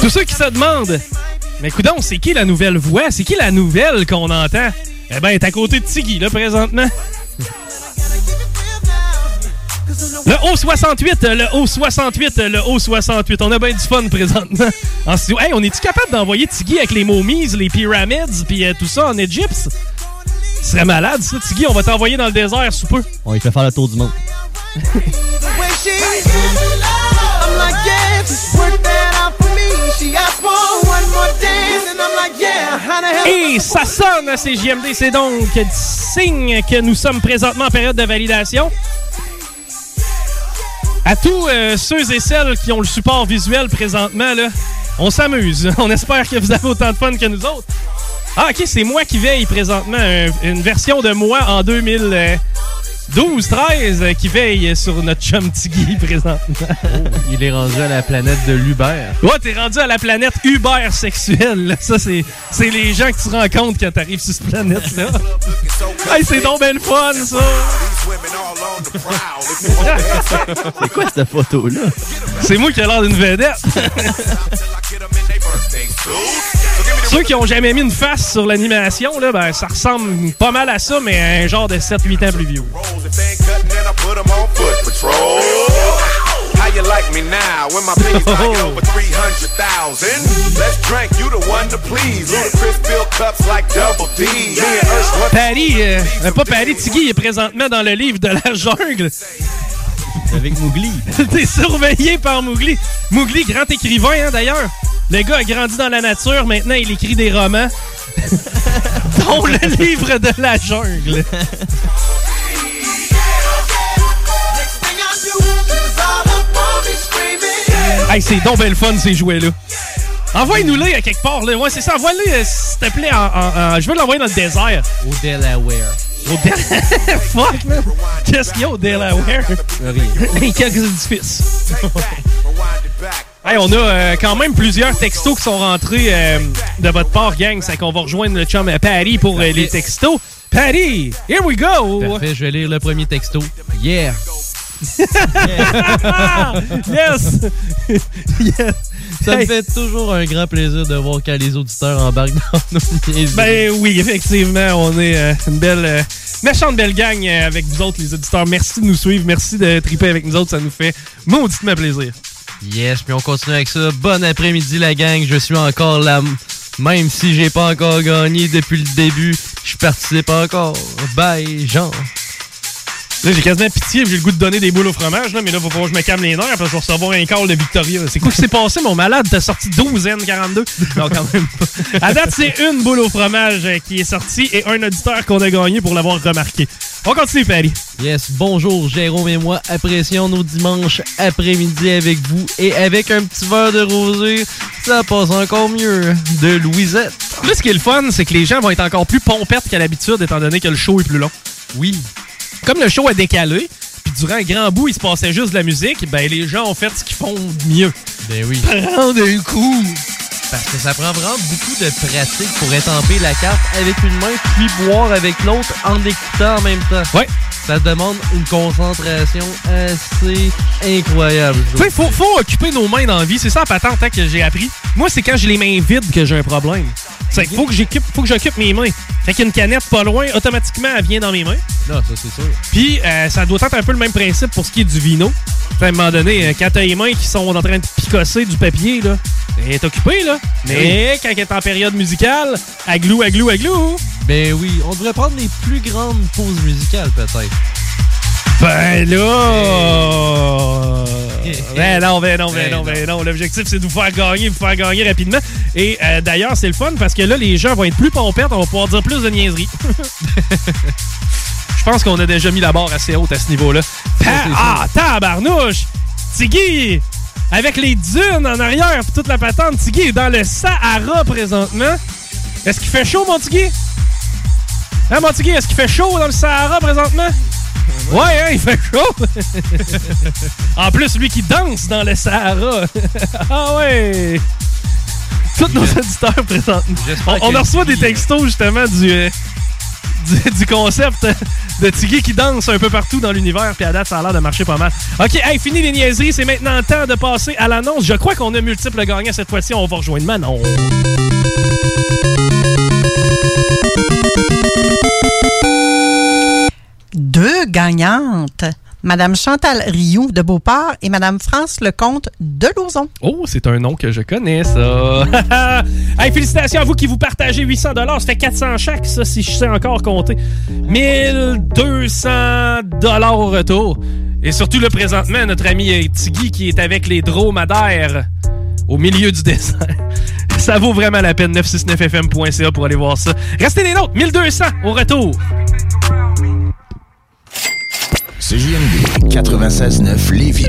Tous 0.00 0.10
ceux 0.10 0.24
qui 0.24 0.34
se 0.34 0.48
demandent, 0.50 0.98
mais 1.60 1.70
coudon, 1.70 1.96
c'est 2.00 2.18
qui 2.18 2.34
la 2.34 2.44
nouvelle 2.44 2.76
voix? 2.76 3.10
C'est 3.10 3.24
qui 3.24 3.34
la 3.34 3.50
nouvelle 3.50 4.06
qu'on 4.06 4.30
entend? 4.30 4.70
Eh 5.10 5.20
ben, 5.20 5.28
elle 5.28 5.34
est 5.36 5.44
à 5.44 5.50
côté 5.50 5.80
de 5.80 5.84
Tiggy, 5.84 6.18
là, 6.18 6.28
présentement. 6.28 6.86
Le 10.26 10.34
O68, 10.52 11.26
le 11.28 11.44
O68, 11.44 12.42
le 12.48 12.58
O68. 12.58 13.36
On 13.40 13.52
a 13.52 13.58
bien 13.58 13.72
du 13.72 13.78
fun 13.78 14.08
présentement 14.08 14.68
en 15.06 15.16
studio. 15.16 15.38
Hey, 15.40 15.52
on 15.54 15.62
est-tu 15.62 15.80
capable 15.80 16.10
d'envoyer 16.10 16.46
Tiggy 16.46 16.78
avec 16.78 16.90
les 16.90 17.04
momies, 17.04 17.46
les 17.48 17.70
pyramids, 17.70 18.44
puis 18.46 18.64
euh, 18.64 18.72
tout 18.78 18.86
ça 18.86 19.06
en 19.06 19.16
Égypte? 19.16 19.68
Ce 20.62 20.72
serait 20.72 20.84
malade, 20.84 21.22
ça. 21.22 21.38
Tiggy, 21.38 21.66
on 21.68 21.72
va 21.72 21.82
t'envoyer 21.82 22.16
dans 22.16 22.26
le 22.26 22.32
désert 22.32 22.72
sous 22.72 22.86
peu. 22.86 23.02
On 23.24 23.32
lui 23.32 23.40
fait 23.40 23.52
faire 23.52 23.64
le 23.64 23.72
tour 23.72 23.88
du 23.88 23.96
monde. 23.96 24.10
Et 33.26 33.58
ça 33.60 33.84
sonne 33.84 34.28
à 34.28 34.36
CJMD, 34.36 34.92
c'est 34.94 35.10
donc 35.10 35.42
signe 35.72 36.60
que 36.68 36.80
nous 36.80 36.94
sommes 36.94 37.20
présentement 37.20 37.66
en 37.66 37.70
période 37.70 37.96
de 37.96 38.02
validation. 38.04 38.70
À 41.04 41.14
tous 41.16 41.48
euh, 41.48 41.76
ceux 41.76 42.12
et 42.12 42.20
celles 42.20 42.56
qui 42.58 42.72
ont 42.72 42.80
le 42.80 42.86
support 42.86 43.26
visuel 43.26 43.68
présentement, 43.68 44.32
on 44.98 45.10
s'amuse. 45.10 45.70
On 45.78 45.90
espère 45.90 46.28
que 46.28 46.36
vous 46.36 46.50
avez 46.52 46.66
autant 46.66 46.90
de 46.90 46.96
fun 46.96 47.16
que 47.16 47.26
nous 47.26 47.44
autres. 47.44 47.66
Ah, 48.36 48.48
ok, 48.50 48.62
c'est 48.66 48.82
moi 48.84 49.04
qui 49.04 49.18
veille 49.18 49.46
présentement. 49.46 49.98
un- 49.98 50.30
une 50.42 50.60
version 50.62 51.00
de 51.02 51.12
moi 51.12 51.40
en 51.48 51.62
2012-13 53.14 54.14
qui 54.16 54.28
veille 54.28 54.74
sur 54.76 55.02
notre 55.02 55.22
chum 55.22 55.50
Tiggy 55.50 55.96
présentement. 55.96 56.38
Il 57.30 57.42
est 57.42 57.50
rendu 57.52 57.80
à 57.80 57.88
la 57.88 58.02
planète 58.02 58.38
de 58.46 58.52
l'Uber. 58.54 58.84
Ouais, 59.22 59.38
t'es 59.40 59.52
rendu 59.54 59.78
à 59.78 59.86
la 59.86 59.98
planète 59.98 60.34
Uber 60.44 60.88
sexuelle. 60.90 61.66
là. 61.68 61.76
Ça, 61.80 61.98
c'est, 61.98 62.24
c'est 62.50 62.70
les 62.70 62.92
gens 62.94 63.10
que 63.10 63.22
tu 63.22 63.28
rencontres 63.28 63.78
quand 63.80 63.92
t'arrives 63.92 64.20
sur 64.20 64.34
cette 64.34 64.46
planète-là. 64.48 65.06
hey, 66.14 66.24
c'est 66.24 66.40
donc 66.40 66.60
ben 66.60 66.74
le 66.74 66.80
fun, 66.80 67.12
ça! 67.24 67.38
C'est 70.80 70.92
quoi 70.92 71.04
cette 71.14 71.28
photo-là? 71.28 71.80
C'est 72.42 72.56
moi 72.58 72.70
qui 72.72 72.80
ai 72.80 72.86
l'air 72.86 73.02
d'une 73.02 73.14
vedette. 73.14 73.62
Ceux 77.10 77.22
qui 77.22 77.34
ont 77.34 77.46
jamais 77.46 77.72
mis 77.72 77.80
une 77.80 77.90
face 77.90 78.32
sur 78.32 78.46
l'animation, 78.46 79.18
là, 79.20 79.32
ben, 79.32 79.52
ça 79.52 79.66
ressemble 79.66 80.32
pas 80.32 80.52
mal 80.52 80.68
à 80.68 80.78
ça, 80.78 80.98
mais 81.00 81.18
à 81.18 81.44
un 81.44 81.46
genre 81.46 81.68
de 81.68 81.78
7-8 81.78 82.28
ans 82.28 82.32
plus 82.32 82.46
vieux. 82.46 82.64
How 86.66 86.74
you 86.74 86.82
like 86.82 87.06
me 87.12 87.22
now? 87.22 87.68
When 87.70 87.84
my 87.84 87.94
pennies 87.94 88.24
valued 88.24 88.56
over 88.64 88.80
300,000? 88.80 90.58
Let's 90.58 90.80
drink, 90.82 91.12
you 91.18 91.30
the 91.30 91.38
one 91.48 91.68
to 91.68 91.78
please. 91.78 92.32
Ludacris 92.32 92.78
fill 92.84 93.04
cups 93.12 93.46
like 93.46 93.68
double 93.72 94.08
D. 94.16 94.24
Me 94.24 94.66
and 94.80 94.88
Ursh 94.88 95.20
want 95.20 95.30
Paris, 95.30 95.74
euh, 95.78 96.32
pas 96.32 96.44
Paris, 96.44 96.74
Tiggy 96.74 97.10
est 97.10 97.14
présentement 97.14 97.68
dans 97.68 97.82
le 97.82 97.92
livre 97.92 98.18
de 98.18 98.28
la 98.28 98.54
jungle. 98.54 99.10
Avec 100.34 100.58
Mowgli. 100.58 100.90
T'es 101.30 101.46
surveillé 101.46 102.18
par 102.18 102.42
Mowgli. 102.42 102.76
Mowgli, 103.10 103.44
grand 103.44 103.70
écrivain, 103.70 104.26
hein, 104.26 104.30
d'ailleurs. 104.32 104.68
Le 105.10 105.22
gars 105.22 105.36
a 105.36 105.44
grandi 105.44 105.76
dans 105.76 105.88
la 105.88 106.00
nature, 106.00 106.46
maintenant 106.46 106.74
il 106.74 106.90
écrit 106.90 107.14
des 107.14 107.30
romans. 107.32 107.68
dont 109.26 109.44
le 109.46 109.58
livre 109.84 110.18
de 110.18 110.30
la 110.40 110.56
jungle. 110.56 111.24
Hey, 118.10 118.22
c'est 118.22 118.40
donc 118.44 118.58
ben 118.58 118.68
le 118.68 118.74
fun, 118.74 118.96
ces 118.98 119.14
jouets-là. 119.14 119.48
Envoie-nous-les 120.34 120.94
à 120.94 121.00
quelque 121.00 121.22
part. 121.22 121.42
Là. 121.42 121.56
Ouais, 121.56 121.70
c'est 121.70 121.80
ça. 121.80 121.96
Envoie-les, 121.96 122.30
euh, 122.32 122.44
s'il 122.44 122.78
te 122.88 122.92
plaît. 122.92 123.10
En, 123.12 123.16
en- 123.26 123.74
en- 123.76 123.80
Je 123.80 123.90
veux 123.90 123.96
l'envoyer 123.96 124.18
dans 124.18 124.26
le 124.26 124.32
désert. 124.32 124.82
Au 125.06 125.14
Delaware. 125.22 125.96
Au 126.28 126.36
Delaware. 126.44 127.20
Fuck, 127.32 127.64
man. 127.64 127.82
Qu'est-ce 128.24 128.52
qu'il 128.52 128.62
y 128.62 128.64
a 128.64 128.68
au 128.70 128.76
Delaware? 128.78 129.44
Les 130.40 130.52
quelques 130.52 130.76
édifices. 130.76 131.42
Hey, 133.48 133.58
on 133.58 133.70
a 133.70 133.76
euh, 133.76 134.16
quand 134.20 134.34
même 134.34 134.54
plusieurs 134.54 134.98
textos 134.98 135.36
qui 135.36 135.42
sont 135.42 135.58
rentrés 135.58 136.08
euh, 136.12 136.40
de 136.80 136.88
votre 136.88 137.10
part, 137.10 137.36
gang. 137.36 137.62
C'est 137.62 137.76
qu'on 137.76 137.92
va 137.92 138.00
rejoindre 138.00 138.34
le 138.34 138.44
chum 138.44 138.68
à 138.68 138.80
Paris 138.80 139.18
pour 139.18 139.40
euh, 139.40 139.52
les 139.52 139.68
textos. 139.68 140.18
Paris, 140.50 141.12
here 141.28 141.44
we 141.44 141.56
go! 141.56 142.00
Parfait, 142.00 142.34
je 142.34 142.44
vais 142.44 142.50
lire 142.50 142.68
le 142.68 142.80
premier 142.80 143.06
texto. 143.06 143.38
Yeah! 143.80 144.14
yes! 146.88 147.40
yes! 148.40 148.74
Ça 149.24 149.36
me 149.36 149.46
fait 149.46 149.62
toujours 149.62 150.12
un 150.12 150.24
grand 150.24 150.46
plaisir 150.46 150.86
de 150.86 150.94
voir 150.96 151.20
quand 151.24 151.36
les 151.38 151.56
auditeurs 151.56 152.00
embarquent 152.02 152.34
dans 152.52 152.60
nos 152.72 152.80
niaiseries. 153.14 153.36
Ben 153.36 153.72
oui, 153.78 153.98
effectivement, 153.98 154.68
on 154.74 154.98
est 154.98 155.16
euh, 155.16 155.34
une 155.46 155.58
belle, 155.58 155.84
euh, 155.84 156.02
méchante 156.42 156.76
belle 156.76 156.94
gang 156.94 157.24
euh, 157.26 157.46
avec 157.46 157.64
vous 157.64 157.82
autres, 157.82 157.98
les 158.00 158.12
auditeurs. 158.12 158.46
Merci 158.46 158.80
de 158.80 158.86
nous 158.86 158.94
suivre, 158.94 159.24
merci 159.26 159.58
de 159.58 159.80
triper 159.80 160.10
avec 160.10 160.26
nous 160.26 160.36
autres, 160.36 160.50
ça 160.50 160.60
nous 160.60 160.70
fait 160.70 160.94
mauditement 161.26 161.74
plaisir. 161.74 162.12
Yes, 162.62 163.02
puis 163.02 163.12
on 163.12 163.20
continue 163.20 163.54
avec 163.56 163.68
ça. 163.68 163.90
Bon 164.00 164.22
après-midi, 164.24 164.78
la 164.78 164.94
gang. 164.94 165.24
Je 165.26 165.36
suis 165.36 165.56
encore 165.56 166.00
là. 166.00 166.22
Même 166.78 167.08
si 167.08 167.34
j'ai 167.34 167.50
pas 167.50 167.72
encore 167.72 168.02
gagné 168.02 168.48
depuis 168.48 168.78
le 168.78 168.94
début, 168.94 169.34
je 169.64 169.76
participe 169.76 170.28
encore. 170.28 170.76
Bye, 171.14 171.66
Jean. 171.66 171.90
Là, 173.24 173.32
j'ai 173.32 173.42
quasiment 173.42 173.70
pitié, 173.70 174.04
j'ai 174.06 174.16
le 174.16 174.22
goût 174.22 174.30
de 174.30 174.36
donner 174.36 174.60
des 174.60 174.70
boules 174.70 174.86
au 174.86 174.92
fromage, 174.92 175.32
là, 175.32 175.40
mais 175.42 175.50
là, 175.50 175.58
faut 175.58 175.68
pas 175.68 175.80
que 175.80 175.88
je 175.88 175.94
me 175.94 176.02
calme 176.02 176.22
les 176.22 176.36
nerfs 176.36 176.46
parce 176.56 176.58
que 176.58 176.66
je 176.66 176.70
vais 176.72 176.78
recevoir 176.78 177.12
un 177.12 177.24
call 177.24 177.48
de 177.48 177.54
Victoria. 177.54 178.00
C'est 178.08 178.20
quoi 178.20 178.30
qui 178.30 178.36
s'est 178.36 178.48
passé, 178.48 178.80
mon 178.82 178.94
malade? 178.94 179.26
T'as 179.30 179.40
sorti 179.40 179.68
12 179.70 180.06
N42? 180.06 180.64
Non, 180.96 181.08
quand 181.08 181.32
même 181.32 181.46
pas. 181.58 182.06
À 182.06 182.12
date, 182.12 182.30
c'est 182.36 182.54
une 182.60 182.82
boule 182.82 183.00
au 183.00 183.08
fromage 183.08 183.64
euh, 183.64 183.78
qui 183.86 184.00
est 184.00 184.04
sortie 184.04 184.48
et 184.52 184.64
un 184.66 184.82
auditeur 184.82 185.24
qu'on 185.26 185.38
a 185.38 185.50
gagné 185.50 185.80
pour 185.80 185.94
l'avoir 185.94 186.22
remarqué. 186.22 186.68
On 187.04 187.14
continue, 187.14 187.44
Paris. 187.44 187.72
Yes, 188.02 188.32
bonjour 188.32 188.88
Jérôme 188.88 189.28
et 189.28 189.38
moi. 189.38 189.60
Apprécions 189.68 190.28
nos 190.28 190.42
dimanches 190.42 191.02
après-midi 191.18 191.90
avec 191.90 192.18
vous 192.28 192.44
et 192.58 192.74
avec 192.74 193.10
un 193.10 193.22
petit 193.24 193.46
verre 193.46 193.72
de 193.72 193.82
rosé, 193.82 194.44
ça 194.84 195.02
passe 195.04 195.30
encore 195.30 195.68
mieux. 195.68 196.14
De 196.42 196.56
Louisette. 196.56 197.12
Là, 197.44 197.54
ce 197.54 197.62
qui 197.62 197.68
est 197.68 197.74
le 197.74 197.78
fun, 197.78 198.10
c'est 198.10 198.24
que 198.24 198.34
les 198.34 198.44
gens 198.44 198.60
vont 198.60 198.70
être 198.70 198.80
encore 198.80 199.06
plus 199.06 199.20
pompettes 199.20 199.68
qu'à 199.70 199.78
l'habitude, 199.78 200.20
étant 200.20 200.40
donné 200.40 200.60
que 200.60 200.68
le 200.68 200.76
show 200.76 201.00
est 201.00 201.04
plus 201.04 201.18
long. 201.18 201.30
Oui. 201.76 201.96
Comme 202.66 202.80
le 202.80 202.88
show 202.88 203.06
a 203.08 203.14
décalé, 203.14 203.70
puis 204.02 204.12
durant 204.18 204.34
un 204.34 204.42
grand 204.42 204.72
bout, 204.72 204.88
il 204.88 204.94
se 204.94 204.98
passait 204.98 205.32
juste 205.32 205.50
de 205.50 205.54
la 205.54 205.62
musique, 205.62 206.10
ben 206.10 206.28
les 206.28 206.48
gens 206.48 206.64
ont 206.68 206.74
fait 206.74 206.90
ce 206.96 207.04
qu'ils 207.04 207.14
font 207.14 207.32
de 207.32 207.68
mieux. 207.72 207.92
Ben 208.28 208.44
oui. 208.44 208.58
Prendre 208.58 209.22
un 209.22 209.38
coup. 209.38 209.84
Parce 210.50 210.64
que 210.64 210.78
ça 210.78 210.92
prend 210.92 211.12
vraiment 211.12 211.36
beaucoup 211.48 211.74
de 211.80 211.88
pratique 211.90 212.52
pour 212.58 212.72
étamper 212.74 213.20
la 213.20 213.34
carte 213.34 213.60
avec 213.80 213.94
une 214.02 214.16
main 214.18 214.34
puis 214.56 214.66
boire 214.84 215.12
avec 215.12 215.34
l'autre 215.44 215.72
en 215.84 215.96
écoutant 216.04 216.56
en 216.56 216.60
même 216.62 216.80
temps. 216.90 217.02
Ouais. 217.16 217.28
Ça 217.66 217.78
demande 217.78 218.16
une 218.34 218.44
concentration 218.44 219.44
assez 219.68 220.50
incroyable. 220.84 221.58
Tu 221.76 221.84
sais, 221.84 221.90
faut, 221.90 222.10
faut 222.10 222.38
occuper 222.40 222.72
nos 222.72 222.88
mains 222.88 223.06
dans 223.06 223.18
la 223.18 223.24
vie. 223.24 223.38
C'est 223.38 223.50
ça 223.50 223.60
la 223.60 223.66
patente 223.66 224.02
hein, 224.02 224.10
que 224.10 224.26
j'ai 224.26 224.42
appris. 224.42 224.70
Moi, 224.96 225.08
c'est 225.08 225.22
quand 225.22 225.36
j'ai 225.36 225.48
les 225.48 225.56
mains 225.58 225.80
vides 225.80 226.10
que 226.12 226.24
j'ai 226.24 226.38
un 226.38 226.42
problème. 226.42 226.86
C'est 227.30 227.46
qu'il 227.46 227.56
faut 227.56 227.66
que 227.66 227.72
j'occupe, 227.72 228.04
faut 228.14 228.22
que 228.22 228.28
j'occupe 228.28 228.56
mes 228.56 228.72
mains. 228.72 228.90
Fait 229.24 229.34
qu'une 229.34 229.52
canette 229.52 229.84
pas 229.90 230.04
loin, 230.04 230.26
automatiquement, 230.34 230.88
elle 230.96 231.04
vient 231.04 231.20
dans 231.20 231.32
mes 231.32 231.44
mains. 231.44 231.56
Non, 231.88 231.96
ça 231.96 232.14
c'est 232.14 232.32
sûr. 232.32 232.48
Puis, 232.70 233.00
euh, 233.04 233.28
ça 233.28 233.44
doit 233.44 233.58
être 233.60 233.74
un 233.74 233.82
peu 233.82 233.92
le 233.92 233.98
même 233.98 234.12
principe 234.12 234.52
pour 234.52 234.64
ce 234.64 234.70
qui 234.70 234.82
est 234.82 234.84
du 234.84 234.98
vino. 235.00 235.32
À 235.80 235.86
un 235.86 235.92
moment 235.92 236.10
donné, 236.10 236.46
euh, 236.46 236.52
quand 236.58 236.68
t'as 236.72 236.82
les 236.82 236.94
mains 236.94 237.12
qui 237.12 237.26
sont 237.26 237.54
en 237.54 237.62
train 237.62 237.78
de 237.78 237.86
picosser 237.96 238.44
du 238.44 238.56
papier, 238.56 239.00
là, 239.00 239.18
elle 239.58 239.72
est 239.72 239.84
occupée, 239.84 240.22
là. 240.24 240.38
Mais 240.66 241.18
quand 241.22 241.28
elle 241.30 241.40
est 241.40 241.52
en 241.52 241.60
période 241.60 241.94
musicale, 241.94 242.54
aglou, 242.86 243.22
aglou, 243.22 243.50
aglou. 243.50 243.96
Ben 244.26 244.52
oui, 244.54 244.70
on 244.84 244.90
devrait 244.90 245.12
prendre 245.12 245.36
les 245.36 245.48
plus 245.62 245.80
grandes 245.80 246.20
pauses 246.34 246.60
musicales 246.64 247.10
peut-être. 247.10 247.54
Ben 248.60 249.08
là! 249.08 251.04
Ben 251.76 252.00
non, 252.00 252.20
ben 252.20 252.38
non, 252.38 252.50
ben 252.50 252.70
non, 252.70 252.82
ben 252.82 253.06
non. 253.06 253.22
L'objectif, 253.22 253.64
c'est 253.66 253.78
de 253.78 253.84
vous 253.84 253.90
faire 253.90 254.10
gagner, 254.10 254.48
vous 254.48 254.58
faire 254.58 254.74
gagner 254.76 255.06
rapidement. 255.06 255.38
Et 255.74 255.98
euh, 256.02 256.20
d'ailleurs, 256.22 256.56
c'est 256.56 256.66
le 256.66 256.72
fun 256.72 256.92
parce 256.98 257.12
que 257.12 257.22
là, 257.22 257.36
les 257.36 257.58
gens 257.58 257.74
vont 257.74 257.84
être 257.84 257.96
plus 257.96 258.10
pompettes, 258.10 258.46
on 258.50 258.60
va 258.60 258.64
pouvoir 258.64 258.88
dire 258.88 259.02
plus 259.02 259.22
de 259.22 259.28
niaiseries. 259.28 259.68
Je 261.78 261.84
pense 261.84 262.02
qu'on 262.02 262.18
a 262.18 262.26
déjà 262.26 262.50
mis 262.50 262.60
la 262.60 262.72
barre 262.72 262.92
assez 262.92 263.14
haute 263.14 263.30
à 263.30 263.38
ce 263.38 263.50
niveau-là. 263.50 263.80
Ah, 264.26 264.86
tabarnouche! 264.92 265.84
Tiggy! 266.36 267.00
Avec 267.52 267.76
les 267.76 267.94
dunes 267.94 268.46
en 268.46 268.58
arrière 268.58 269.00
puis 269.02 269.12
toute 269.14 269.28
la 269.28 269.38
patente, 269.38 269.78
Tiggy 269.78 270.08
est 270.08 270.12
dans 270.12 270.32
le 270.32 270.42
Sahara 270.42 271.22
présentement. 271.24 271.96
Est-ce 272.64 272.80
qu'il 272.80 272.88
fait 272.88 273.04
chaud, 273.04 273.24
mon 273.28 273.38
Tiggy? 273.38 273.66
Hein, 275.10 275.18
mon 275.20 275.30
Tiggy, 275.30 275.50
est-ce 275.50 275.68
qu'il 275.68 275.76
fait 275.76 275.86
chaud 275.86 276.18
dans 276.18 276.26
le 276.26 276.32
Sahara 276.32 276.80
présentement? 276.80 277.28
Ouais, 278.12 278.40
hein, 278.40 278.48
il 278.52 278.58
fait 278.60 278.78
chaud. 278.92 279.26
en 280.76 280.90
plus, 280.90 281.16
lui 281.18 281.28
qui 281.28 281.42
danse 281.42 281.88
dans 281.88 282.02
le 282.04 282.14
Sahara. 282.14 282.82
ah 283.50 283.76
ouais. 283.76 284.40
Tous 285.58 285.68
nos 285.72 285.82
auditeurs 285.82 286.34
présentement. 286.46 286.82
J'espère 287.06 287.42
On, 287.42 287.54
on 287.54 287.58
reçoit 287.58 287.84
des 287.84 287.94
Tiggy- 287.94 288.00
textos 288.00 288.44
justement 288.44 288.84
du, 288.84 289.10
euh, 289.10 289.30
du, 290.26 290.50
du 290.50 290.66
concept 290.66 291.26
de 291.80 291.90
Tiggy 291.90 292.22
qui 292.22 292.32
danse 292.34 292.68
un 292.68 292.78
peu 292.78 292.90
partout 292.90 293.20
dans 293.20 293.32
l'univers. 293.32 293.74
Puis 293.74 293.84
à 293.84 293.92
date, 293.92 294.06
ça 294.06 294.18
a 294.18 294.22
l'air 294.22 294.32
de 294.34 294.38
marcher 294.38 294.64
pas 294.64 294.76
mal. 294.76 294.92
OK, 295.18 295.34
hey, 295.42 295.58
fini 295.58 295.82
les 295.82 295.92
niaiseries. 295.92 296.32
C'est 296.32 296.44
maintenant 296.44 296.80
temps 296.82 297.06
de 297.06 297.14
passer 297.14 297.56
à 297.56 297.68
l'annonce. 297.68 298.04
Je 298.04 298.14
crois 298.14 298.34
qu'on 298.34 298.54
a 298.54 298.60
multiples 298.60 299.04
gagnants 299.04 299.32
cette 299.32 299.48
fois-ci. 299.50 299.74
On 299.74 299.86
va 299.86 299.96
rejoindre 299.96 300.26
Manon. 300.26 300.60
Gagnantes. 307.76 308.64
Madame 309.02 309.36
Chantal 309.36 309.82
Rioux 309.88 310.30
de 310.32 310.40
Beauport 310.40 310.94
et 311.02 311.10
Madame 311.10 311.38
France 311.38 311.82
Lecomte 311.82 312.30
de 312.40 312.68
Lauzon. 312.74 313.10
Oh, 313.20 313.42
c'est 313.44 313.66
un 313.66 313.78
nom 313.78 313.96
que 313.96 314.10
je 314.10 314.22
connais, 314.22 314.64
ça. 314.64 315.24
hey, 316.18 316.32
félicitations 316.32 316.80
à 316.80 316.84
vous 316.84 316.94
qui 316.94 317.06
vous 317.06 317.18
partagez 317.18 317.64
800 317.64 317.90
Ça 317.94 318.18
fait 318.20 318.36
400 318.36 318.78
chaque, 318.78 319.04
ça, 319.04 319.26
si 319.26 319.42
je 319.42 319.50
sais 319.50 319.68
encore 319.68 320.00
compter. 320.00 320.38
1200 320.70 322.28
au 323.34 323.46
retour. 323.48 323.98
Et 324.42 324.52
surtout, 324.52 324.80
le 324.80 324.88
présentement, 324.88 325.44
notre 325.44 325.66
ami 325.66 326.08
Tiggy 326.08 326.50
qui 326.50 326.68
est 326.70 326.78
avec 326.78 327.08
les 327.08 327.20
dromadaires 327.20 328.24
au 328.88 328.96
milieu 328.96 329.30
du 329.30 329.42
désert. 329.42 329.76
Ça 330.56 330.78
vaut 330.78 330.94
vraiment 330.94 331.20
la 331.20 331.34
peine. 331.34 331.52
969fm.ca 331.52 332.72
pour 332.72 332.86
aller 332.86 332.96
voir 332.96 333.18
ça. 333.18 333.34
Restez 333.60 333.84
les 333.84 333.92
nôtres. 333.92 334.14
1200 334.14 334.64
au 334.84 334.94
retour. 334.94 335.32
CJMD 338.48 339.26
96.9 339.28 340.32
Lévis. 340.32 340.68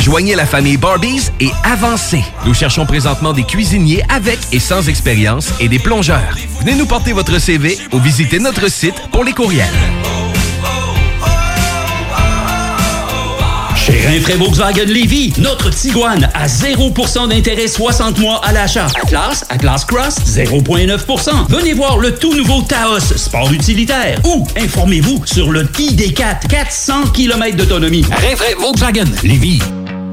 Joignez 0.00 0.34
la 0.34 0.46
famille 0.46 0.78
Barbies 0.78 1.30
et 1.40 1.50
avancez. 1.62 2.24
Nous 2.46 2.54
cherchons 2.54 2.86
présentement 2.86 3.34
des 3.34 3.42
cuisiniers 3.42 4.02
avec 4.08 4.38
et 4.50 4.58
sans 4.58 4.88
expérience 4.88 5.52
et 5.60 5.68
des 5.68 5.78
plongeurs. 5.78 6.36
Venez 6.60 6.74
nous 6.74 6.86
porter 6.86 7.12
votre 7.12 7.38
CV 7.38 7.78
ou 7.92 7.98
visitez 7.98 8.38
notre 8.38 8.70
site 8.70 8.94
pour 9.12 9.24
les 9.24 9.32
courriels. 9.32 9.66
Chez 13.76 14.06
Rinfraie 14.06 14.36
Volkswagen 14.36 14.86
Lévy, 14.86 15.34
notre 15.38 15.68
Tiguan 15.68 16.30
à 16.32 16.46
0% 16.46 17.28
d'intérêt 17.28 17.68
60 17.68 18.18
mois 18.20 18.40
à 18.42 18.52
l'achat. 18.52 18.86
Atlas, 19.02 19.44
Atlas 19.50 19.84
Cross, 19.84 20.16
0,9%. 20.26 21.46
Venez 21.50 21.74
voir 21.74 21.98
le 21.98 22.14
tout 22.14 22.34
nouveau 22.34 22.62
Taos, 22.62 23.00
sport 23.00 23.52
utilitaire. 23.52 24.18
Ou 24.24 24.46
informez-vous 24.56 25.26
sur 25.26 25.50
le 25.50 25.64
ID4, 25.64 26.46
400 26.48 27.08
km 27.12 27.56
d'autonomie. 27.56 28.04
Rinfraie 28.10 28.54
Volkswagen 28.58 29.04
Lévy. 29.22 29.60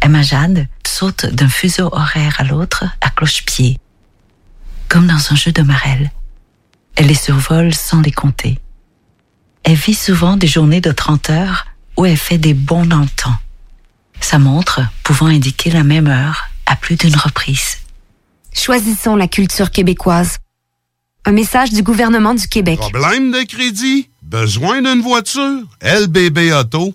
Emma 0.00 0.22
Jade 0.22 0.66
saute 0.86 1.26
d'un 1.26 1.48
fuseau 1.48 1.88
horaire 1.92 2.36
à 2.38 2.44
l'autre 2.44 2.84
à 3.00 3.10
cloche-pied, 3.10 3.78
comme 4.88 5.06
dans 5.06 5.32
un 5.32 5.36
jeu 5.36 5.52
de 5.52 5.62
marelle. 5.62 6.10
Elle 6.96 7.06
les 7.06 7.14
survole 7.14 7.74
sans 7.74 8.00
les 8.00 8.12
compter. 8.12 8.58
Elle 9.62 9.74
vit 9.74 9.94
souvent 9.94 10.36
des 10.36 10.46
journées 10.46 10.80
de 10.80 10.92
30 10.92 11.30
heures 11.30 11.66
où 11.96 12.06
elle 12.06 12.16
fait 12.16 12.38
des 12.38 12.54
bons 12.54 12.86
dans 12.86 13.00
le 13.00 13.08
temps. 13.08 13.36
Sa 14.20 14.38
montre 14.38 14.80
pouvant 15.02 15.26
indiquer 15.26 15.70
la 15.70 15.84
même 15.84 16.06
heure 16.06 16.48
à 16.66 16.76
plus 16.76 16.96
d'une 16.96 17.16
reprise. 17.16 17.78
Choisissons 18.52 19.16
la 19.16 19.28
culture 19.28 19.70
québécoise. 19.70 20.38
Un 21.24 21.32
message 21.32 21.70
du 21.70 21.82
gouvernement 21.82 22.34
du 22.34 22.48
Québec. 22.48 22.78
Problème 22.78 23.30
de 23.30 23.42
crédit? 23.42 24.08
Besoin 24.22 24.82
d'une 24.82 25.02
voiture? 25.02 25.62
LBB 25.82 26.52
Auto? 26.52 26.94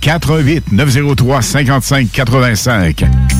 88 0.00 0.72
903 0.72 1.42
55 1.42 2.10
85. 2.12 3.39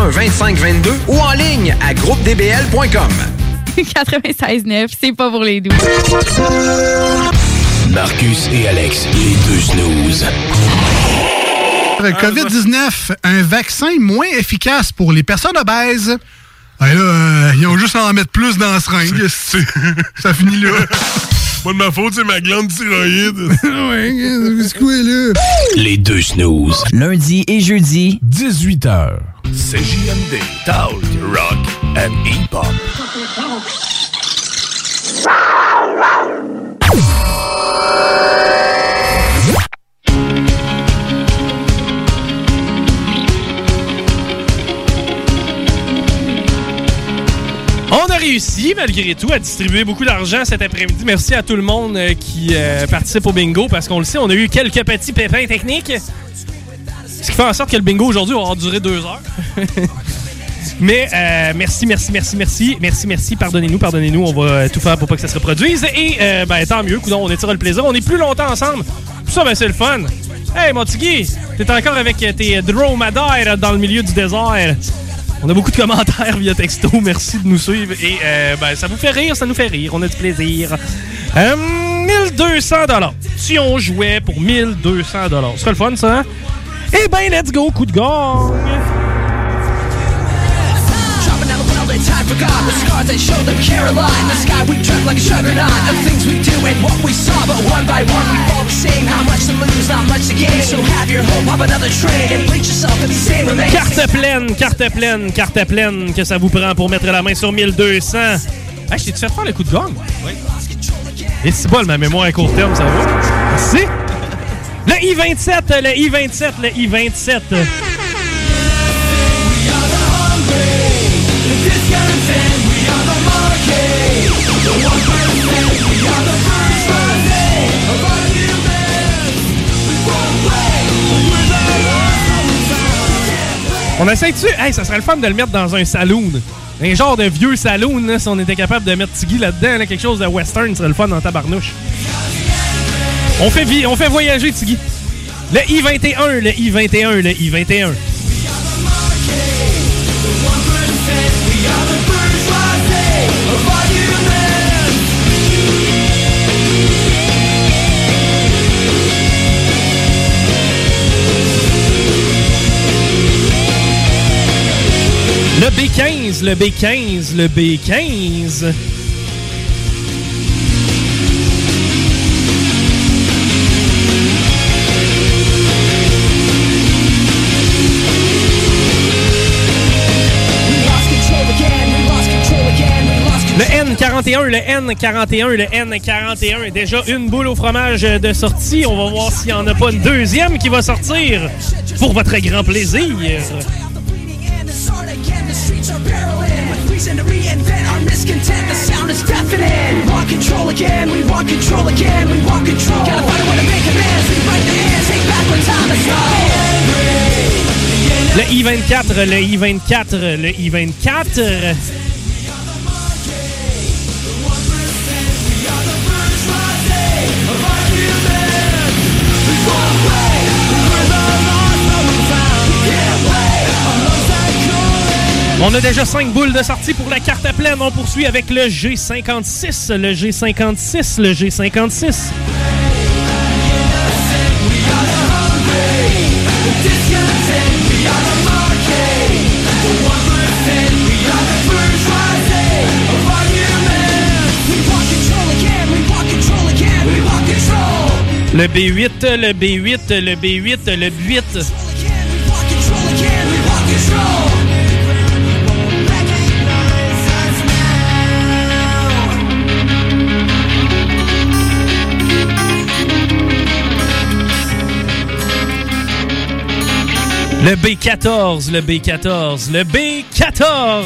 2522 0.09 0.91
ou 1.07 1.19
en 1.19 1.33
ligne 1.33 1.75
à 1.81 1.93
groupedbl.com. 1.93 3.11
96.9, 3.77 4.87
c'est 5.01 5.13
pas 5.13 5.29
pour 5.29 5.43
les 5.43 5.61
doux. 5.61 5.71
Marcus 7.91 8.49
et 8.51 8.67
Alex, 8.67 9.05
les 9.13 9.35
deux 9.47 9.61
snooze. 9.61 10.25
COVID-19, 11.99 13.13
un 13.23 13.41
vaccin 13.43 13.91
moins 13.99 14.27
efficace 14.37 14.91
pour 14.91 15.11
les 15.11 15.23
personnes 15.23 15.57
obèses. 15.57 16.17
Ben 16.79 16.93
là, 16.95 16.99
euh, 16.99 17.51
ils 17.57 17.67
ont 17.67 17.77
juste 17.77 17.95
à 17.95 18.05
en 18.05 18.13
mettre 18.13 18.31
plus 18.31 18.57
dans 18.57 18.71
la 18.71 18.79
seringue. 18.79 19.27
Ça 19.27 20.33
finit 20.33 20.61
là. 20.61 20.71
Pas 21.63 21.73
de 21.73 21.77
ma 21.77 21.91
faute, 21.91 22.15
c'est 22.15 22.23
ma 22.23 22.39
glande 22.41 22.69
thyroïde. 22.69 23.37
ouais, 23.63 24.63
c'est 24.63 24.79
quoi, 24.79 24.91
là? 24.93 25.33
Les 25.75 25.97
deux 25.97 26.21
snooze. 26.21 26.83
Lundi 26.91 27.43
et 27.47 27.59
jeudi, 27.59 28.19
18h. 28.27 29.19
CJMD, 29.53 30.39
Talk, 30.65 31.03
Rock 31.31 31.59
and 31.95 32.13
Hip-Hop. 32.25 32.65
Réussi, 48.31 48.73
malgré 48.77 49.13
tout, 49.13 49.31
à 49.33 49.39
distribuer 49.39 49.83
beaucoup 49.83 50.05
d'argent 50.05 50.45
cet 50.45 50.61
après-midi. 50.61 51.03
Merci 51.05 51.33
à 51.33 51.43
tout 51.43 51.57
le 51.57 51.61
monde 51.61 51.97
euh, 51.97 52.13
qui 52.13 52.51
euh, 52.53 52.87
participe 52.87 53.25
au 53.25 53.33
bingo, 53.33 53.67
parce 53.67 53.89
qu'on 53.89 53.99
le 53.99 54.05
sait, 54.05 54.17
on 54.19 54.29
a 54.29 54.33
eu 54.33 54.47
quelques 54.47 54.85
petits 54.85 55.11
pépins 55.11 55.45
techniques. 55.47 55.91
Ce 57.05 57.29
qui 57.29 57.33
fait 57.33 57.43
en 57.43 57.51
sorte 57.51 57.69
que 57.69 57.75
le 57.75 57.83
bingo 57.83 58.05
aujourd'hui 58.05 58.35
va 58.35 58.55
duré 58.55 58.79
deux 58.79 58.99
heures. 59.05 59.21
Mais 60.79 61.09
euh, 61.13 61.53
merci, 61.55 61.85
merci, 61.85 62.11
merci, 62.11 62.37
merci, 62.37 62.77
merci, 62.79 63.05
merci. 63.05 63.35
Pardonnez-nous, 63.35 63.77
pardonnez-nous. 63.77 64.23
On 64.23 64.33
va 64.33 64.69
tout 64.69 64.79
faire 64.79 64.97
pour 64.97 65.09
pas 65.09 65.15
que 65.15 65.21
ça 65.21 65.27
se 65.27 65.35
reproduise. 65.35 65.85
Et 65.93 66.15
euh, 66.21 66.45
ben, 66.45 66.65
tant 66.65 66.83
mieux, 66.83 66.99
on 67.11 67.29
étire 67.29 67.51
le 67.51 67.57
plaisir. 67.57 67.83
On 67.85 67.93
est 67.93 68.05
plus 68.05 68.17
longtemps 68.17 68.49
ensemble. 68.49 68.85
Ça, 69.27 69.43
ben, 69.43 69.53
c'est 69.55 69.67
le 69.67 69.73
fun. 69.73 69.99
Hey, 70.55 70.73
mon 70.73 70.85
t'es 70.85 71.71
encore 71.71 71.97
avec 71.97 72.17
tes 72.17 72.61
dromadaires 72.61 73.57
dans 73.57 73.73
le 73.73 73.77
milieu 73.77 74.01
du 74.01 74.13
désert. 74.13 74.75
On 75.43 75.49
a 75.49 75.53
beaucoup 75.53 75.71
de 75.71 75.75
commentaires 75.75 76.37
via 76.37 76.53
texto. 76.53 76.89
Merci 77.01 77.39
de 77.39 77.47
nous 77.47 77.57
suivre. 77.57 77.93
Et 77.93 78.17
euh, 78.23 78.55
ben, 78.57 78.75
ça 78.75 78.87
vous 78.87 78.97
fait 78.97 79.09
rire, 79.11 79.35
ça 79.35 79.45
nous 79.45 79.53
fait 79.55 79.67
rire. 79.67 79.91
On 79.93 80.01
a 80.01 80.07
du 80.07 80.15
plaisir. 80.15 80.75
Euh, 81.35 81.55
1200 81.55 82.75
Si 83.37 83.57
on 83.57 83.77
jouait 83.77 84.21
pour 84.21 84.39
1200 84.39 85.17
Ce 85.55 85.59
serait 85.59 85.71
le 85.71 85.75
fun, 85.75 85.95
ça. 85.95 86.19
hein? 86.19 86.23
Eh 86.93 87.07
ben, 87.07 87.29
let's 87.31 87.51
go, 87.51 87.71
coup 87.71 87.85
de 87.85 87.91
gang. 87.91 88.51
Forgot 92.41 92.65
the 92.65 92.73
scars 92.73 93.07
that 93.07 93.19
show 93.19 93.37
them 93.45 93.57
Caroline. 93.61 94.25
The 94.29 94.37
sky 94.41 94.61
we 94.65 94.81
dreamt 94.81 95.05
like 95.05 95.17
a 95.17 95.21
juggernaut 95.21 95.69
of 95.89 95.97
things 96.01 96.25
we 96.25 96.41
do 96.41 96.55
and 96.65 96.77
what 96.83 96.97
we 97.03 97.13
saw, 97.13 97.37
but 97.45 97.57
one 97.69 97.85
by 97.85 98.01
one 98.09 98.25
we 98.33 98.37
fall 98.49 98.63
the 98.65 98.71
same. 98.71 99.05
How 99.05 99.23
much 99.23 99.45
to 99.45 99.53
lose, 99.53 99.89
not 99.89 100.07
much 100.07 100.27
to 100.27 100.33
gain. 100.33 100.61
So 100.63 100.77
have 100.97 101.09
your 101.09 101.23
hope, 101.23 101.45
hop 101.45 101.61
another 101.61 101.89
train 101.89 102.33
and 102.33 102.47
bleach 102.47 102.67
yourself 102.67 102.97
in 103.03 103.09
the 103.09 103.13
same 103.13 103.47
remains. 103.47 103.73
Carte 103.73 104.09
pleine, 104.09 104.55
carte 104.55 104.89
pleine, 104.89 105.31
carte 105.31 105.65
pleine 105.65 106.13
que 106.13 106.23
ça 106.23 106.37
vous 106.37 106.49
prend 106.49 106.73
pour 106.75 106.89
mettre 106.89 107.05
la 107.05 107.21
main 107.21 107.35
sur 107.35 107.51
1200. 107.51 108.17
Hey, 108.91 108.97
je 108.97 109.05
t'ai-tu 109.05 109.19
fait 109.19 109.29
faire 109.29 109.45
le 109.45 109.53
coup 109.53 109.63
de 109.63 109.71
gang? 109.71 109.93
Oui. 110.25 110.31
Et 111.43 111.51
c'est 111.51 111.69
pas 111.69 111.83
ma 111.83 111.97
mémoire 111.97 112.25
à 112.25 112.31
court 112.31 112.53
terme, 112.55 112.75
ça 112.75 112.83
va? 112.83 112.89
Merci. 113.51 113.85
Le 114.85 114.93
I-27, 114.93 115.81
le 115.81 115.97
I-27, 115.97 116.51
le 116.61 116.69
I-27. 116.69 117.41
On 134.03 134.09
essaie-tu? 134.09 134.47
Hey, 134.57 134.73
ça 134.73 134.83
serait 134.83 134.97
le 134.97 135.03
fun 135.03 135.17
de 135.17 135.27
le 135.27 135.33
mettre 135.35 135.51
dans 135.51 135.75
un 135.75 135.85
saloon. 135.85 136.31
Un 136.83 136.95
genre 136.95 137.15
de 137.15 137.25
vieux 137.25 137.55
saloon, 137.55 138.17
si 138.17 138.27
on 138.27 138.39
était 138.39 138.55
capable 138.55 138.83
de 138.83 138.95
mettre 138.95 139.13
Tiggy 139.13 139.37
là-dedans, 139.37 139.77
là, 139.77 139.85
quelque 139.85 140.01
chose 140.01 140.17
de 140.17 140.25
western, 140.25 140.69
ça 140.69 140.77
serait 140.77 140.87
le 140.87 140.95
fun 140.95 141.07
dans 141.07 141.21
tabarnouche. 141.21 141.71
On 143.41 143.51
fait, 143.51 143.85
on 143.85 143.95
fait 143.95 144.07
voyager 144.07 144.51
Tiggy. 144.51 144.77
Le 145.53 145.59
I-21, 145.69 146.39
le 146.39 146.49
I-21, 146.49 147.21
le 147.21 147.29
I-21. 147.29 147.89
B15, 165.77 166.43
le 166.43 166.55
B15, 166.55 167.35
le 167.35 167.47
B15. 167.47 168.73
We 180.67 180.77
lost 180.85 181.07
control 181.09 181.45
again, 181.49 181.87
we 181.91 182.01
lost 182.09 182.29
control 182.29 182.67
again, 182.67 183.03
we 183.07 183.15
lost 183.25 183.41
Le 183.57 183.65
N41, 183.65 184.43
le 184.43 184.57
N41, 184.57 185.55
le 185.55 185.65
N41. 185.65 186.71
Déjà 186.71 187.03
une 187.07 187.29
boule 187.29 187.47
au 187.47 187.55
fromage 187.55 188.01
de 188.01 188.33
sortie. 188.33 188.85
On 188.87 188.95
va 188.95 189.11
voir 189.11 189.31
s'il 189.31 189.47
n'y 189.47 189.53
en 189.53 189.67
a 189.67 189.73
pas 189.73 189.91
une 189.91 190.01
deuxième 190.01 190.57
qui 190.57 190.69
va 190.69 190.81
sortir 190.81 191.49
pour 191.99 192.13
votre 192.13 192.37
grand 192.39 192.63
plaisir. 192.63 193.15
Reason 197.01 197.17
to 197.17 197.23
reinvent 197.23 197.85
our 197.91 197.99
miscontent. 198.01 198.67
The 198.69 198.75
sound 198.75 199.09
is 199.09 199.23
deafening. 199.23 200.05
We 200.05 200.11
want 200.11 200.29
control 200.29 200.69
again, 200.69 201.09
we 201.09 201.23
want 201.23 201.49
control 201.49 201.87
again, 201.87 202.29
we 202.29 202.45
want 202.45 202.67
control. 202.67 203.03
Gotta 203.05 203.25
find 203.25 203.41
a 203.41 203.45
way 203.49 203.57
to 203.57 203.63
make 203.65 203.85
amends. 203.89 204.29
We 204.29 204.37
write 204.45 204.61
the 204.61 204.73
hands, 204.77 205.07
take 205.09 205.25
back 205.25 205.49
when 205.49 205.61
time 205.65 205.89
is. 205.97 206.05
Le 208.37 208.43
I-24, 208.43 209.25
le 209.25 209.39
I-24, 209.41 210.37
le 210.37 210.49
I-24. 210.49 212.00
On 225.63 225.71
a 225.75 225.79
déjà 225.79 226.05
5 226.05 226.33
boules 226.33 226.53
de 226.53 226.63
sortie 226.63 226.95
pour 226.95 227.07
la 227.07 227.19
carte 227.19 227.45
à 227.45 227.53
pleine. 227.53 227.79
On 227.79 227.91
poursuit 227.91 228.25
avec 228.25 228.49
le 228.49 228.61
G56, 228.61 229.93
le 229.95 230.11
G56, 230.11 231.21
le 231.21 231.33
G56. 231.33 232.31
Le 248.53 248.67
B8, 248.67 249.37
le 249.37 249.53
B8, 249.53 250.19
le 250.19 250.35
B8, 250.35 250.95
le 250.97 251.09
B8. 251.09 251.71
Le 267.63 267.75
B14, 267.75 268.71
le 268.71 268.81
B14, 268.81 269.71
le 269.71 269.83
B14. 269.83 271.03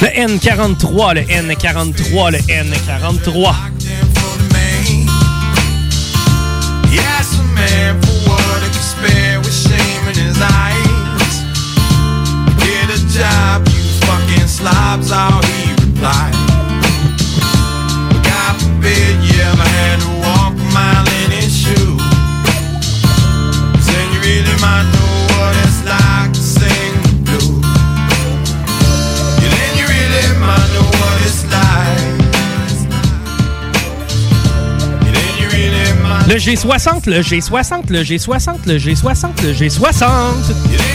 Le 0.00 0.08
N43, 0.08 1.14
le 1.14 1.20
N43, 1.20 2.30
le 2.30 2.38
N43. 2.38 3.54
Slobs, 14.60 15.10
all 15.10 15.42
he 15.48 15.72
replied. 15.72 16.36
God 18.28 18.54
forbid 18.60 19.12
you 19.24 19.36
ever 19.50 19.68
had 19.78 19.96
to 20.04 20.10
walk 20.24 20.52
a 20.52 20.68
mile 20.76 21.08
in 21.20 21.28
his 21.40 21.52
shoes. 21.62 22.02
Then 23.88 24.06
you 24.12 24.20
really 24.20 24.56
might 24.60 24.86
know 24.92 25.12
what 25.32 25.52
it's 25.64 25.80
like 25.88 26.30
to 26.36 26.42
sing 26.56 26.92
the 27.04 27.12
blues. 27.24 27.64
Yeah, 29.40 29.50
then 29.56 29.72
you 29.78 29.86
really 29.94 30.26
might 30.44 30.68
know 30.74 30.88
what 31.00 31.16
it's 31.24 31.42
like. 31.48 32.10
Le 36.28 36.36
G60, 36.36 37.06
le 37.06 37.22
G60, 37.22 37.90
le 37.90 38.02
G60, 38.04 38.66
le 38.66 38.76
G60, 38.78 39.42
le 39.42 39.52
G60. 39.54 40.90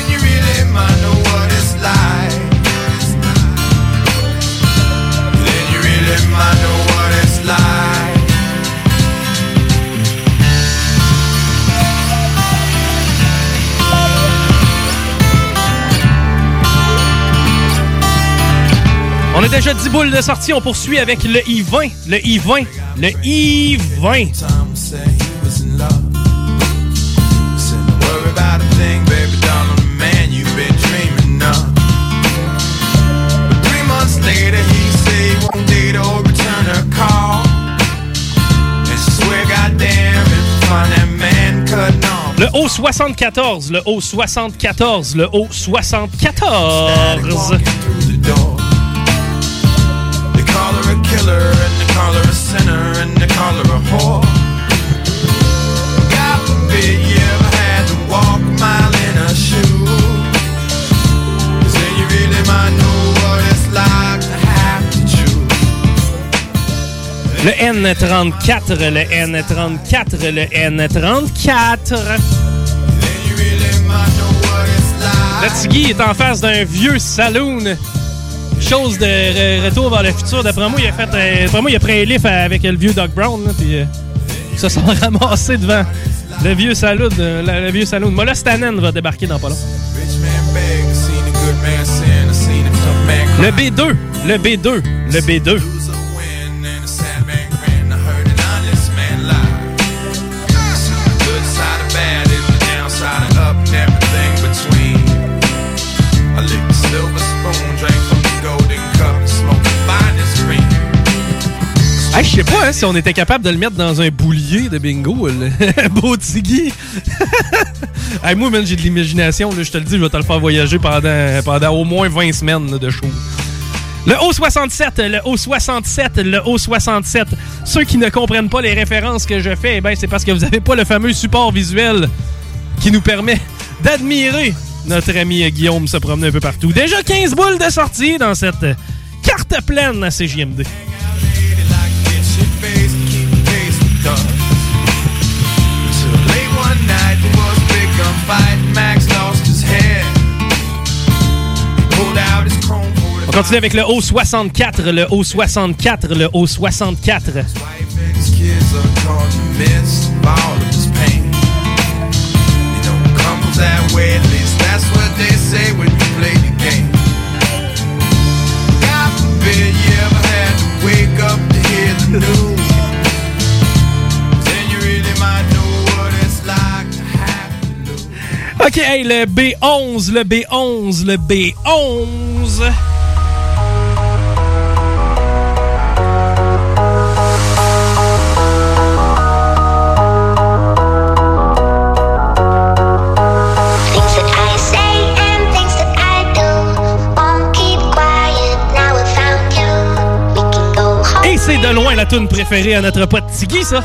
On 19.37 19.43
a 19.43 19.49
déjà 19.49 19.73
10 19.73 19.89
boules 19.89 20.11
de 20.11 20.21
sortie, 20.21 20.53
on 20.53 20.61
poursuit 20.61 20.97
avec 20.97 21.23
le 21.25 21.41
I-20, 21.47 21.91
le 22.07 22.25
I-20, 22.25 22.65
le 22.97 23.09
I-20. 23.21 24.54
haut 42.55 42.69
74, 42.69 43.71
le 43.71 43.81
haut 43.85 44.01
74, 44.01 45.15
le 45.15 45.29
haut 45.33 45.47
74. 45.51 47.59
Le 67.45 67.51
N34, 67.51 68.89
le 68.89 69.01
N34, 69.01 70.31
le 70.31 70.41
N34. 70.41 72.17
Le 75.43 75.61
Tigui 75.61 75.91
est 75.91 76.01
en 76.01 76.13
face 76.13 76.41
d'un 76.41 76.63
vieux 76.63 76.97
saloon. 76.97 77.59
Chose 78.59 78.97
de 78.97 79.05
re- 79.05 79.65
retour 79.65 79.89
vers 79.91 80.01
le 80.03 80.11
futur. 80.11 80.43
D'après 80.43 80.67
moi, 80.69 80.79
il 80.81 80.87
a 80.87 80.91
fait. 80.93 81.09
euh, 81.53 81.61
moi, 81.61 81.69
il 81.69 81.75
a 81.75 81.79
pris 81.79 82.01
un 82.01 82.05
lift 82.05 82.25
avec 82.25 82.63
le 82.63 82.75
vieux 82.75 82.93
Doc 82.93 83.11
Brown. 83.13 83.41
puis 83.59 83.75
euh, 83.79 83.85
ils 84.53 84.59
se 84.59 84.69
sont 84.69 84.81
ramassés 85.01 85.57
devant 85.57 85.83
le 86.43 86.53
vieux 86.55 86.73
saloon. 86.73 87.09
euh, 87.19 87.43
le, 87.43 87.65
le 87.67 87.71
vieux 87.71 87.85
saloon. 87.85 88.09
Moi, 88.11 88.25
là, 88.25 88.33
Stanen 88.33 88.79
va 88.79 88.91
débarquer 88.91 89.27
dans 89.27 89.37
pas 89.37 89.49
long. 89.49 89.57
Le 93.39 93.49
B2, 93.51 93.95
le 94.25 94.37
B2, 94.37 94.81
le 95.11 95.19
B2. 95.21 95.61
Je 112.23 112.29
sais 112.29 112.43
pas 112.43 112.67
hein, 112.67 112.71
si 112.71 112.85
on 112.85 112.95
était 112.95 113.13
capable 113.13 113.43
de 113.43 113.49
le 113.49 113.57
mettre 113.57 113.75
dans 113.75 114.01
un 114.01 114.09
boulier 114.09 114.69
de 114.69 114.77
bingo, 114.77 115.27
le 115.27 115.89
beau 115.91 116.15
moi, 118.35 118.49
man, 118.49 118.65
j'ai 118.65 118.75
de 118.75 118.81
l'imagination. 118.81 119.51
Je 119.51 119.69
te 119.69 119.77
le 119.77 119.83
dis, 119.83 119.97
je 119.97 120.01
vais 120.01 120.09
te 120.09 120.17
le 120.17 120.23
faire 120.23 120.39
voyager 120.39 120.79
pendant, 120.79 121.41
pendant 121.43 121.71
au 121.71 121.83
moins 121.83 122.09
20 122.09 122.33
semaines 122.33 122.77
de 122.77 122.89
show. 122.89 123.05
Le 124.07 124.13
O67, 124.13 125.07
le 125.07 125.17
O67, 125.19 126.21
le 126.21 126.37
O67. 126.39 127.25
Ceux 127.65 127.83
qui 127.83 127.97
ne 127.97 128.09
comprennent 128.09 128.49
pas 128.49 128.61
les 128.61 128.73
références 128.73 129.25
que 129.25 129.39
je 129.39 129.55
fais, 129.55 129.77
eh 129.77 129.81
ben, 129.81 129.95
c'est 129.95 130.07
parce 130.07 130.23
que 130.23 130.31
vous 130.31 130.39
n'avez 130.39 130.61
pas 130.61 130.75
le 130.75 130.85
fameux 130.85 131.13
support 131.13 131.51
visuel 131.51 132.09
qui 132.81 132.91
nous 132.91 133.01
permet 133.01 133.39
d'admirer 133.83 134.53
notre 134.87 135.17
ami 135.17 135.49
Guillaume 135.51 135.87
se 135.87 135.97
promener 135.97 136.27
un 136.27 136.31
peu 136.31 136.39
partout. 136.39 136.71
Déjà 136.71 137.01
15 137.03 137.35
boules 137.35 137.57
de 137.57 137.71
sortie 137.71 138.17
dans 138.17 138.35
cette 138.35 138.65
carte 139.23 139.55
pleine 139.65 140.03
à 140.03 140.09
CJMD. 140.09 140.63
Really 174.79 175.19
might 175.19 175.45
know 175.51 175.69
what 175.91 176.13
it's 176.23 176.39
like 176.47 176.89
to 176.89 177.03
have 177.19 178.65
OK, 178.65 178.79
hey, 178.81 179.03
le 179.03 179.25
B11, 179.25 180.13
le 180.13 180.23
B11, 180.23 181.05
le 181.05 181.17
B11. 181.17 182.94
c'est 201.45 201.57
de 201.59 201.67
loin 201.67 201.93
la 201.93 202.07
tune 202.07 202.27
préférée 202.27 202.73
à 202.73 202.81
notre 202.81 203.05
pote 203.05 203.25
Tiggy, 203.31 203.63
ça. 203.63 203.83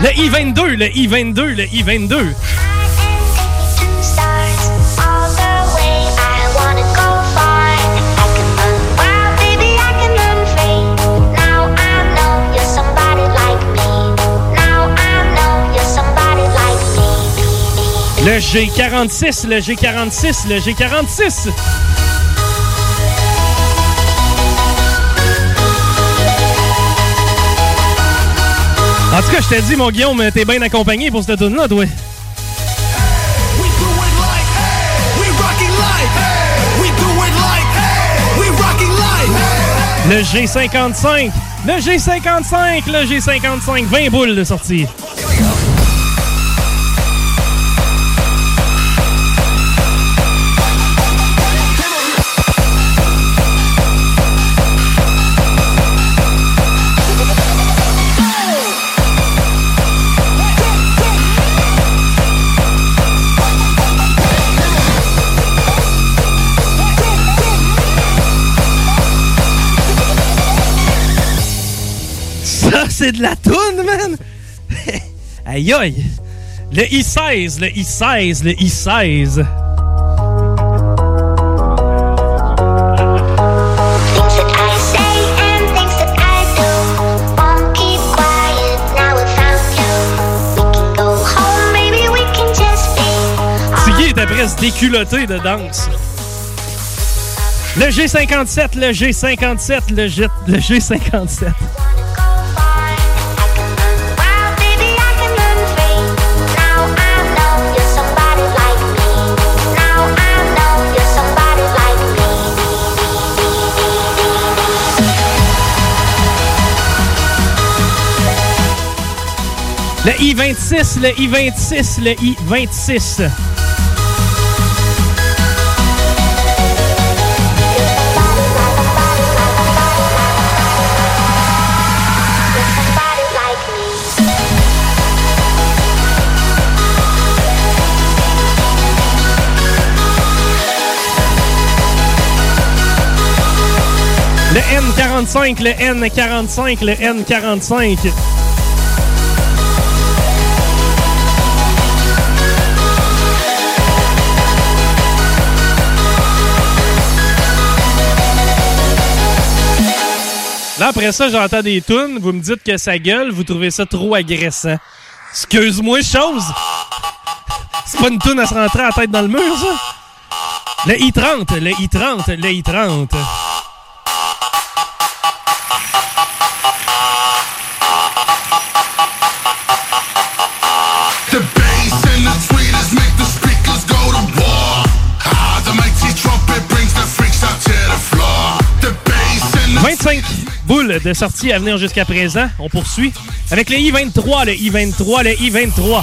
Le 0.00 0.16
I-22, 0.16 0.76
le 0.76 0.96
I-22, 0.96 1.42
le 1.42 1.64
I-22. 1.64 2.16
Le 18.24 18.38
G46, 18.38 19.48
le 19.48 19.56
G46, 19.56 20.48
le 20.48 20.58
G46. 20.60 21.48
Je 29.48 29.54
t'ai 29.54 29.62
dit, 29.62 29.76
mon 29.76 29.90
Guillaume, 29.90 30.22
t'es 30.32 30.44
bien 30.44 30.60
accompagné 30.62 31.10
pour 31.10 31.22
cette 31.22 31.38
tune 31.38 31.54
là 31.54 31.68
toi. 31.68 31.84
Le 40.08 40.22
G55, 40.22 41.30
le 41.66 41.72
G55, 41.74 42.86
le 42.86 43.06
G55, 43.06 43.84
20 43.86 44.10
boules 44.10 44.34
de 44.34 44.44
sortie. 44.44 44.86
C'est 72.88 73.12
de 73.12 73.22
la 73.22 73.36
toune, 73.36 73.84
man! 73.84 74.16
aïe 75.46 75.72
aïe! 75.72 76.04
Le 76.72 76.82
I-16, 76.92 77.60
le 77.60 77.68
I-16, 77.76 78.44
le 78.44 78.52
I-16. 78.52 79.46
était 94.08 94.26
presque 94.26 94.60
déculotté 94.60 95.26
de 95.26 95.36
danse. 95.38 95.90
Le 97.76 97.86
G57, 97.86 98.78
le 98.78 98.92
G57, 98.92 99.94
le, 99.94 100.08
G, 100.08 100.26
le 100.46 100.58
G57. 100.58 101.52
Le 120.06 120.12
I-26, 120.22 121.00
le 121.00 121.08
I-26, 121.20 122.00
le 122.00 122.12
I-26. 122.12 123.28
Le 144.52 144.60
N45, 144.60 145.62
le 145.64 145.70
N45, 145.72 146.84
le 146.84 146.92
N45. 146.92 148.35
Là, 160.78 160.88
après 160.88 161.10
ça, 161.12 161.30
j'entends 161.30 161.62
des 161.62 161.80
tunes. 161.80 162.18
Vous 162.20 162.32
me 162.32 162.40
dites 162.40 162.62
que 162.62 162.76
ça 162.76 162.98
gueule. 162.98 163.30
Vous 163.30 163.44
trouvez 163.44 163.70
ça 163.70 163.86
trop 163.86 164.14
agressant. 164.14 164.76
Excuse-moi, 165.30 166.02
chose. 166.02 166.44
C'est 167.86 167.98
pas 167.98 168.08
une 168.08 168.18
tune 168.18 168.38
à 168.40 168.46
se 168.46 168.54
rentrer 168.54 168.82
la 168.82 168.92
tête 168.92 169.10
dans 169.10 169.22
le 169.22 169.28
mur, 169.28 169.40
ça? 169.58 170.86
Le 170.86 171.00
I-30, 171.00 171.58
le 171.60 171.70
I-30, 171.70 172.36
le 172.36 172.50
I-30. 172.50 173.08
De 190.86 191.12
sortie 191.12 191.52
à 191.52 191.58
venir 191.58 191.78
jusqu'à 191.78 192.04
présent. 192.04 192.48
On 192.58 192.68
poursuit 192.68 193.12
avec 193.50 193.70
le 193.70 193.76
I-23, 193.76 194.46
le 194.46 194.54
I-23, 194.54 195.24
le 195.24 195.32
I-23. 195.42 196.02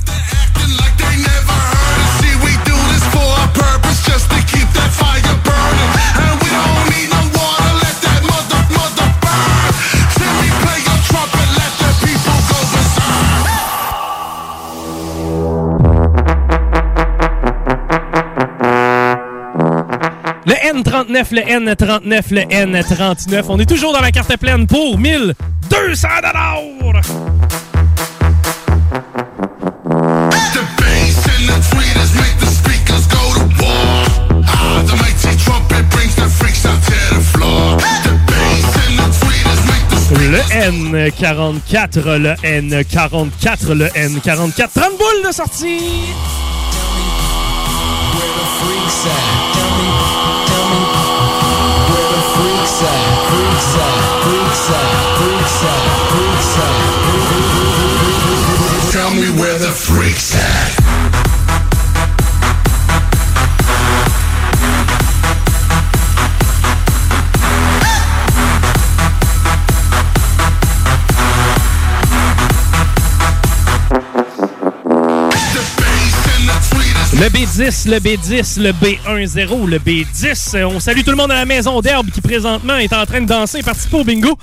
Le 21.09 21.15
N39, 21.15 21.25
le 21.31 21.41
N39, 21.41 22.23
le 22.31 22.41
N39. 22.41 23.45
On 23.49 23.59
est 23.59 23.65
toujours 23.65 23.91
dans 23.91 24.01
la 24.01 24.11
carte 24.11 24.37
pleine 24.37 24.67
pour 24.67 24.99
1200 24.99 26.07
dollars. 26.21 27.01
The 27.01 27.09
the 30.51 30.61
the. 30.61 30.91
Ah, 34.45 34.83
the 34.85 34.95
the 34.95 35.01
the. 35.01 35.31
The 35.31 36.07
the 36.45 36.45
the 36.45 36.81
Le 40.13 40.41
N44, 40.51 42.17
le 42.17 42.33
N44, 42.43 43.73
le 43.73 43.87
N44. 43.87 44.69
30 44.69 44.97
boules 44.97 45.23
de 45.25 45.31
sortie. 45.31 45.79
freaks 48.61 49.05
at? 49.05 49.53
Tell 49.55 49.71
me, 49.77 49.90
Tell 58.91 59.11
me 59.11 59.29
where 59.39 59.57
the 59.57 59.71
freaks 59.71 60.35
at. 60.35 60.80
Le 77.21 77.27
B10, 77.27 77.87
le 77.87 77.99
B10, 77.99 78.59
le 78.59 78.71
B10, 78.71 79.67
le 79.67 79.77
B10. 79.77 80.57
Euh, 80.57 80.65
On 80.65 80.79
salue 80.79 81.01
tout 81.05 81.11
le 81.11 81.17
monde 81.17 81.29
à 81.29 81.35
la 81.35 81.45
maison 81.45 81.79
d'herbe 81.79 82.09
qui 82.09 82.19
présentement 82.19 82.77
est 82.77 82.91
en 82.93 83.05
train 83.05 83.21
de 83.21 83.27
danser 83.27 83.59
et 83.59 83.61
participer 83.61 83.97
au 83.97 84.03
bingo. 84.03 84.35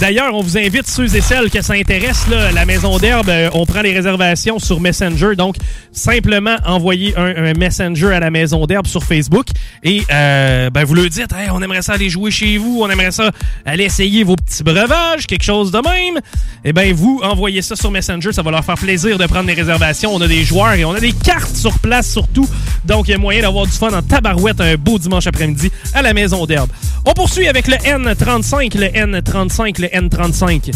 D'ailleurs, 0.00 0.34
on 0.34 0.42
vous 0.42 0.58
invite, 0.58 0.88
ceux 0.88 1.14
et 1.14 1.20
celles 1.20 1.50
que 1.50 1.62
ça 1.62 1.74
intéresse, 1.74 2.26
la 2.28 2.64
maison 2.64 2.98
d'herbe, 2.98 3.28
euh, 3.28 3.48
on 3.54 3.64
prend 3.64 3.80
les 3.80 3.92
réservations 3.92 4.58
sur 4.58 4.80
Messenger. 4.80 5.36
Donc, 5.36 5.54
simplement 5.92 6.56
envoyez 6.66 7.16
un, 7.16 7.54
Messenger 7.54 8.12
à 8.12 8.20
la 8.20 8.30
maison 8.30 8.66
d'herbe 8.66 8.86
sur 8.86 9.04
Facebook 9.04 9.46
et 9.84 10.02
euh, 10.12 10.68
ben, 10.70 10.84
vous 10.84 10.94
leur 10.94 11.08
dites, 11.08 11.32
Hey, 11.32 11.48
on 11.52 11.62
aimerait 11.62 11.82
ça 11.82 11.92
aller 11.92 12.10
jouer 12.10 12.32
chez 12.32 12.58
vous, 12.58 12.80
on 12.82 12.90
aimerait 12.90 13.12
ça 13.12 13.30
aller 13.64 13.84
essayer 13.84 14.24
vos 14.24 14.34
petits 14.34 14.64
breuvages, 14.64 15.26
quelque 15.28 15.44
chose 15.44 15.70
de 15.70 15.78
même. 15.78 16.20
Eh 16.64 16.72
ben 16.72 16.92
vous 16.92 17.20
envoyez 17.22 17.62
ça 17.62 17.76
sur 17.76 17.90
Messenger, 17.90 18.32
ça 18.32 18.42
va 18.42 18.50
leur 18.50 18.64
faire 18.64 18.74
plaisir 18.74 19.16
de 19.16 19.26
prendre 19.26 19.46
les 19.46 19.54
réservations. 19.54 20.12
On 20.12 20.20
a 20.20 20.26
des 20.26 20.42
joueurs 20.42 20.72
et 20.72 20.84
on 20.84 20.92
a 20.92 21.00
des 21.00 21.12
cartes 21.12 21.54
sur 21.54 21.78
place 21.78 22.10
surtout. 22.10 22.48
Donc, 22.84 23.08
il 23.08 23.12
y 23.12 23.14
a 23.14 23.18
moyen 23.18 23.42
d'avoir 23.42 23.66
du 23.66 23.72
fun 23.72 23.92
en 23.92 24.02
tabarouette 24.02 24.60
un 24.60 24.74
beau 24.76 24.98
dimanche 24.98 25.26
après-midi 25.26 25.70
à 25.94 26.02
la 26.02 26.12
maison 26.12 26.44
d'herbe. 26.46 26.70
On 27.06 27.12
poursuit 27.12 27.48
avec 27.48 27.68
le 27.68 27.76
N35, 27.76 28.78
le 28.78 28.86
N35, 28.86 29.80
le 29.80 29.83
N35. 29.92 30.72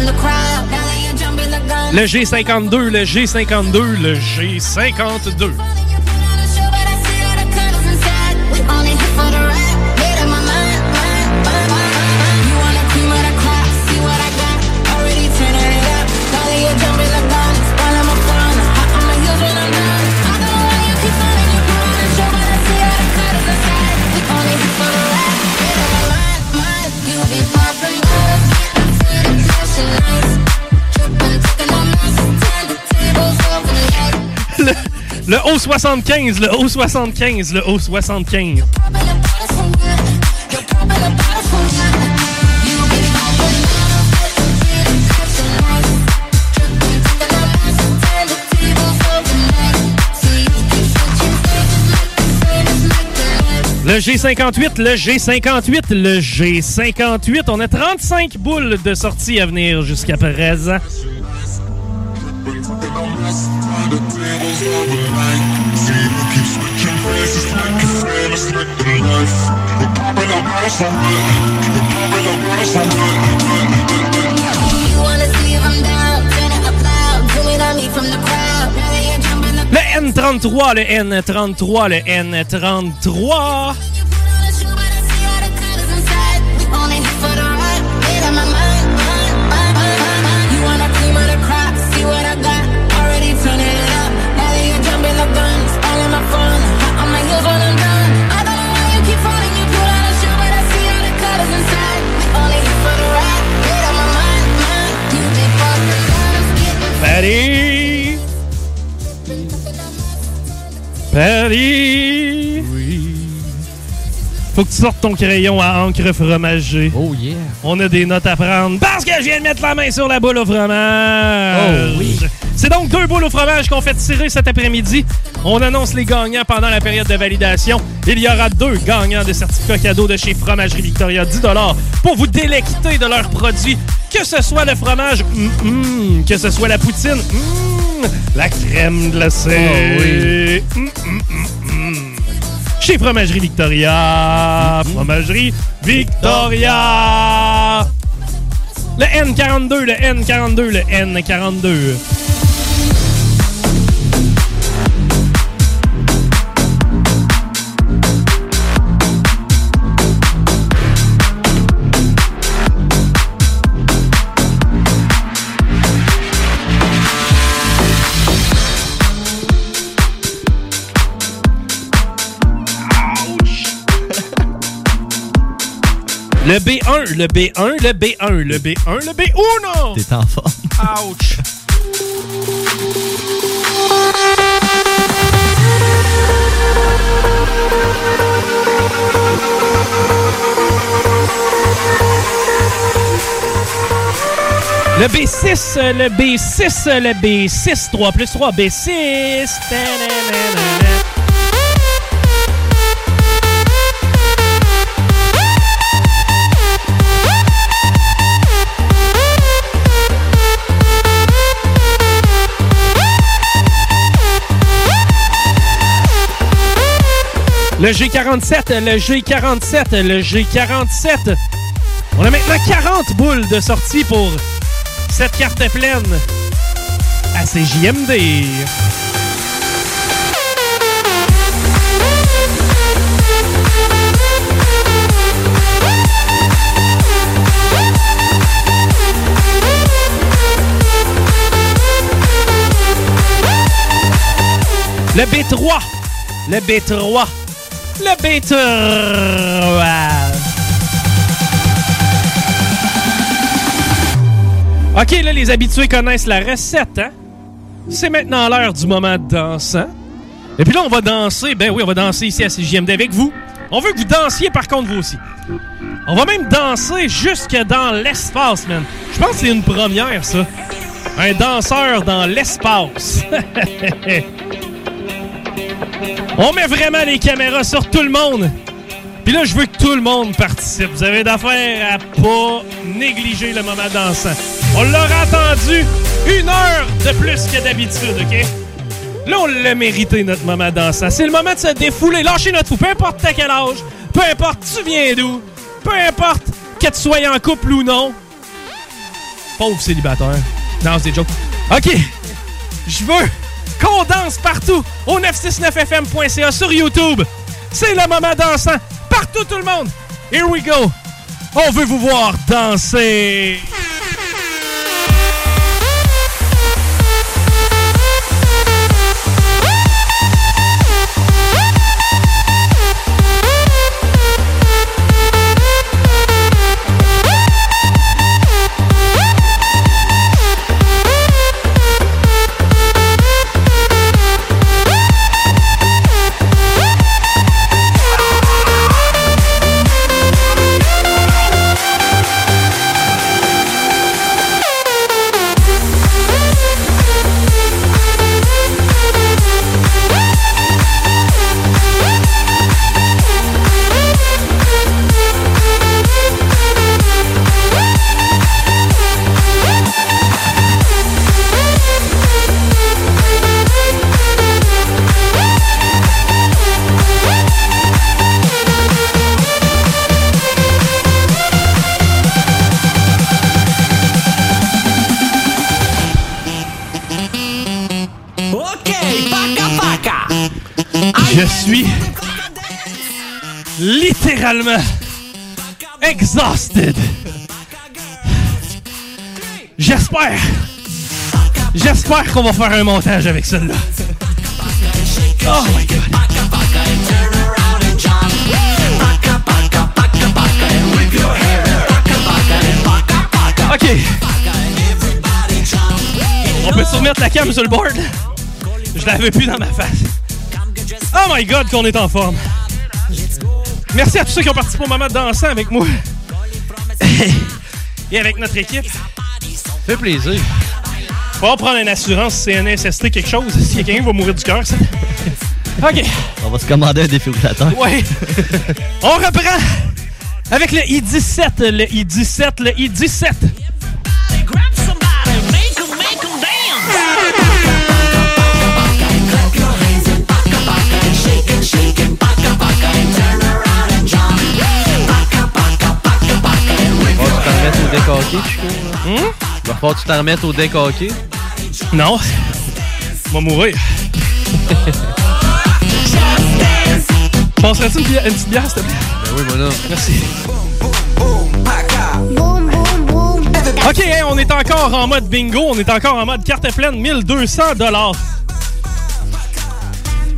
The 0.00 1.60
gun. 1.68 1.94
Le 1.94 2.06
G52, 2.06 2.90
le 2.90 3.04
G52, 3.04 4.00
le 4.00 4.14
G52. 4.14 5.79
Le 35.30 35.36
O75, 35.36 36.40
le 36.40 36.48
O75, 36.48 37.54
le 37.54 37.60
O75. 37.60 38.64
Le 53.86 53.98
G58, 53.98 54.78
le 54.78 54.96
G58, 54.96 55.94
le 55.94 56.18
G58. 56.18 57.42
On 57.46 57.60
a 57.60 57.68
35 57.68 58.36
boules 58.36 58.78
de 58.84 58.94
sortie 58.94 59.38
à 59.38 59.46
venir 59.46 59.82
jusqu'à 59.82 60.16
présent. 60.16 60.78
Le 79.72 79.78
N33, 79.98 80.74
le 80.74 80.82
N33, 80.82 81.88
le 81.88 81.96
N33. 82.06 83.89
Oui. 107.20 108.18
Faut 114.54 114.64
que 114.64 114.70
tu 114.70 114.76
sortes 114.76 115.00
ton 115.02 115.14
crayon 115.14 115.60
à 115.60 115.80
encre 115.84 116.12
fromagée. 116.14 116.90
Oh 116.96 117.14
yeah! 117.14 117.34
On 117.62 117.78
a 117.80 117.88
des 117.88 118.06
notes 118.06 118.26
à 118.26 118.36
prendre 118.36 118.78
parce 118.78 119.04
que 119.04 119.10
je 119.18 119.24
viens 119.24 119.38
de 119.38 119.42
mettre 119.42 119.60
la 119.60 119.74
main 119.74 119.90
sur 119.90 120.08
la 120.08 120.18
boule 120.18 120.38
au 120.38 120.46
fromage. 120.46 121.92
Oh 121.94 121.98
oui. 121.98 122.18
C'est 122.56 122.70
donc 122.70 122.88
deux 122.88 123.06
boules 123.06 123.24
au 123.24 123.30
fromage 123.30 123.68
qu'on 123.68 123.80
fait 123.80 123.94
tirer 123.94 124.30
cet 124.30 124.48
après-midi. 124.48 125.04
On 125.44 125.60
annonce 125.60 125.92
les 125.94 126.04
gagnants 126.04 126.44
pendant 126.46 126.70
la 126.70 126.80
période 126.80 127.06
de 127.06 127.16
validation. 127.16 127.78
Il 128.06 128.18
y 128.18 128.28
aura 128.28 128.48
deux 128.48 128.76
gagnants 128.78 129.24
de 129.24 129.32
certificats 129.32 129.78
cadeaux 129.78 130.06
de 130.06 130.16
chez 130.16 130.34
Fromagerie 130.34 130.82
Victoria, 130.82 131.24
10 131.24 131.40
pour 132.02 132.16
vous 132.16 132.26
délecter 132.26 132.98
de 132.98 133.06
leurs 133.06 133.28
produits. 133.30 133.76
Que 134.20 134.26
ce 134.26 134.42
soit 134.42 134.66
le 134.66 134.74
fromage, 134.74 135.24
mm, 135.24 135.48
mm, 135.64 136.24
que 136.26 136.36
ce 136.36 136.50
soit 136.50 136.68
la 136.68 136.76
poutine, 136.76 137.16
mm, 137.16 138.04
la 138.36 138.50
crème 138.50 139.10
glacée. 139.10 139.56
Oh 139.56 139.98
oui. 139.98 140.62
Mm, 140.76 140.84
mm. 140.84 140.90
Chez 142.80 142.98
Fromagerie 142.98 143.40
Victoria. 143.40 144.82
Fromagerie 144.92 145.54
Victoria. 145.82 147.88
Le 148.98 149.06
N42, 149.06 149.84
le 149.84 149.92
N42, 149.94 150.68
le 150.68 150.80
N42. 150.80 151.96
Le 176.50 176.58
B1, 176.58 177.14
le 177.14 177.26
B1, 177.28 177.80
le 177.80 177.92
B1, 177.92 178.42
le 178.42 178.58
B1, 178.58 179.06
le 179.06 179.12
B1. 179.12 179.94
T'es 179.94 180.12
en 180.12 180.26
forme. 180.26 180.50
Ouch. 181.06 181.38
Le 194.98 195.06
B6, 195.06 195.78
le 195.92 196.08
B6, 196.08 197.00
le 197.00 197.12
B6, 197.14 197.90
3 197.92 198.10
plus 198.10 198.26
3, 198.26 198.50
B6. 198.50 199.48
Ta-na-na-na-na. 199.68 200.89
Le 217.80 217.92
G47, 217.92 218.84
le 218.84 218.98
G47, 218.98 220.02
le 220.02 220.20
G47. 220.20 221.34
On 222.18 222.24
a 222.24 222.30
maintenant 222.30 222.56
40 222.68 223.16
boules 223.16 223.48
de 223.48 223.58
sortie 223.58 224.04
pour 224.04 224.30
cette 225.08 225.34
carte 225.38 225.66
pleine 225.70 226.04
à 227.34 227.46
CJMD. 227.46 228.44
Le 245.16 245.22
B3, 245.22 245.80
le 246.50 246.58
B3, 246.58 247.26
le 248.00 248.16
B3. 248.22 248.56
OK, 255.00 255.22
là, 255.22 255.32
les 255.32 255.50
habitués 255.50 255.88
connaissent 255.88 256.26
la 256.26 256.40
recette, 256.40 256.98
hein? 256.98 257.10
C'est 257.88 258.10
maintenant 258.10 258.48
l'heure 258.48 258.72
du 258.72 258.86
moment 258.86 259.16
dansant. 259.18 259.88
Et 260.58 260.64
puis 260.64 260.74
là, 260.74 260.82
on 260.84 260.88
va 260.88 261.00
danser. 261.00 261.54
Ben 261.54 261.70
oui, 261.70 261.82
on 261.82 261.86
va 261.86 261.94
danser 261.94 262.26
ici 262.26 262.44
à 262.44 262.48
CJMD 262.48 262.90
avec 262.90 263.12
vous. 263.12 263.32
On 263.70 263.80
veut 263.80 263.92
que 263.92 263.98
vous 263.98 264.04
dansiez, 264.04 264.50
par 264.50 264.68
contre, 264.68 264.88
vous 264.88 264.98
aussi. 264.98 265.16
On 266.06 266.16
va 266.16 266.24
même 266.24 266.48
danser 266.48 267.08
jusque 267.08 267.56
dans 267.68 267.92
l'espace, 267.92 268.66
man. 268.68 268.82
Je 269.14 269.18
pense 269.18 269.30
que 269.30 269.36
c'est 269.36 269.50
une 269.50 269.62
première, 269.62 270.24
ça. 270.24 270.46
Un 271.18 271.32
danseur 271.34 272.02
dans 272.02 272.26
l'espace. 272.26 273.22
on 276.40 276.52
met 276.52 276.66
vraiment 276.66 277.04
les 277.04 277.18
caméras 277.18 277.64
sur 277.64 277.88
tout 277.90 278.02
le 278.02 278.08
monde. 278.08 278.50
Puis 279.24 279.34
là, 279.34 279.44
je 279.44 279.54
veux 279.54 279.66
que 279.66 279.76
tout 279.76 279.94
le 279.94 280.00
monde 280.00 280.34
participe. 280.34 280.90
Vous 280.92 281.02
avez 281.02 281.22
d'affaires 281.22 281.94
à 281.94 281.98
pas 281.98 282.62
négliger 282.84 283.52
le 283.52 283.62
moment 283.62 283.88
dansant. 283.92 284.32
On 284.74 284.82
l'aura 284.84 285.20
attendu 285.22 285.84
une 286.26 286.48
heure 286.48 286.86
de 287.04 287.12
plus 287.18 287.46
que 287.46 287.62
d'habitude, 287.62 288.16
OK? 288.18 288.46
Là, 289.26 289.36
on 289.38 289.46
l'a 289.46 289.74
mérité, 289.74 290.24
notre 290.24 290.44
moment 290.44 290.70
dansant. 290.72 291.10
C'est 291.10 291.26
le 291.26 291.32
moment 291.32 291.52
de 291.52 291.58
se 291.58 291.74
défouler, 291.74 292.22
lâcher 292.22 292.52
notre 292.52 292.68
fou, 292.68 292.76
peu 292.78 292.88
importe 292.88 293.22
à 293.24 293.34
quel 293.34 293.50
âge, 293.50 293.76
peu 294.12 294.22
importe 294.22 294.60
tu 294.74 294.82
viens 294.82 295.14
d'où, 295.14 295.42
peu 295.84 295.94
importe 295.94 296.44
que 296.80 296.86
tu 296.86 297.00
sois 297.00 297.18
en 297.32 297.38
couple 297.38 297.70
ou 297.72 297.82
non. 297.82 298.12
Pauvre 299.58 299.80
célibataire. 299.80 300.38
Non, 300.82 300.92
c'est 300.96 301.10
des 301.10 301.14
jokes. 301.14 301.28
OK. 301.70 301.90
Je 302.88 303.04
veux 303.04 303.30
qu'on 303.78 304.04
danse 304.04 304.38
partout 304.38 304.82
au 305.06 305.20
969fm.ca 305.20 306.52
sur 306.52 306.72
YouTube. 306.72 307.22
C'est 307.72 307.94
le 307.94 308.08
moment 308.08 308.34
dansant. 308.36 308.76
Partout, 309.08 309.44
tout 309.44 309.58
le 309.58 309.64
monde. 309.64 309.88
Here 310.32 310.48
we 310.48 310.62
go. 310.62 310.90
On 311.54 311.70
veut 311.72 311.84
vous 311.84 311.98
voir 311.98 312.34
danser. 312.48 313.60
J'espère, 391.74 392.32
qu'on 392.32 392.42
va 392.42 392.52
faire 392.52 392.72
un 392.72 392.84
montage 392.84 393.26
avec 393.26 393.46
celle-là. 393.46 393.74
Oh. 395.46 395.64
OK. 403.72 403.86
On 406.66 406.72
peut 406.72 406.82
remettre 406.92 407.20
la 407.20 407.30
cam 407.30 407.52
sur 407.52 407.62
le 407.62 407.68
board? 407.68 407.94
Je 408.96 409.06
l'avais 409.06 409.30
plus 409.30 409.46
dans 409.46 409.58
ma 409.58 409.66
face. 409.66 409.86
Oh 411.14 411.32
my 411.34 411.44
god, 411.44 411.68
qu'on 411.70 411.84
est 411.84 411.96
en 411.96 412.08
forme. 412.08 412.36
Merci 413.94 414.18
à 414.18 414.24
tous 414.24 414.32
ceux 414.32 414.42
qui 414.42 414.48
ont 414.48 414.54
participé 414.54 414.84
au 414.84 414.88
moment 414.88 415.06
de 415.06 415.12
danser 415.12 415.46
avec 415.46 415.70
moi. 415.70 415.86
Et 418.12 418.18
avec 418.18 418.38
notre 418.38 418.56
équipe. 418.56 418.86
Fait 419.86 419.96
plaisir. 419.96 420.40
On 421.42 421.48
va 421.48 421.56
prendre 421.56 421.78
une 421.78 421.88
assurance 421.88 422.34
CNSST 422.44 423.10
quelque 423.10 423.28
chose. 423.28 423.52
Si 423.52 423.82
quelqu'un 423.82 424.02
va 424.04 424.12
mourir 424.12 424.34
du 424.34 424.42
cœur, 424.42 424.66
ça. 424.66 424.74
OK. 425.82 426.02
On 426.44 426.50
va 426.50 426.58
se 426.58 426.66
commander 426.66 427.02
un 427.02 427.06
défibrillateur. 427.06 427.76
Ouais. 427.78 428.04
On 429.02 429.10
reprend 429.10 429.58
avec 430.50 430.72
le 430.72 430.80
I-17, 430.90 431.70
le 431.70 431.84
I-17, 431.92 432.62
le 432.62 432.78
I-17. 432.78 433.30
Va 447.16 447.24
falloir 447.24 447.42
que 447.42 447.44
tu 447.44 447.44
t'en 447.44 447.56
remettes 447.56 447.76
au 447.84 447.90
deck 447.90 448.08
hockey, 448.08 448.48
Chico. 448.48 448.66
là. 448.66 449.39
Hmm? 449.70 449.74
Va 449.74 449.76
falloir 449.76 449.94
que 449.94 450.00
tu 450.00 450.06
t'en 450.06 450.18
remettes 450.18 450.44
au 450.44 450.52
deck 450.52 450.74
hockey. 450.74 451.08
Non. 451.92 452.18
Je 453.26 453.32
vais 453.32 453.40
mourir. 453.40 453.76
Passerais-tu 457.62 457.98
une, 457.98 458.04
petite 458.04 458.48
bière, 458.48 458.64
s'il 458.64 458.74
te 458.74 458.80
plaît? 458.80 458.94
Ben 459.24 459.30
oui, 459.36 459.42
voilà. 459.48 459.68
Merci. 459.88 460.12
OK, 463.88 464.00
hein, 464.06 464.24
on 464.28 464.38
est 464.38 464.50
encore 464.50 464.94
en 464.94 465.06
mode 465.06 465.28
bingo. 465.28 465.60
On 465.68 465.78
est 465.78 465.88
encore 465.88 466.16
en 466.16 466.26
mode 466.26 466.42
carte 466.44 466.72
pleine, 466.74 466.96
1200 466.96 467.62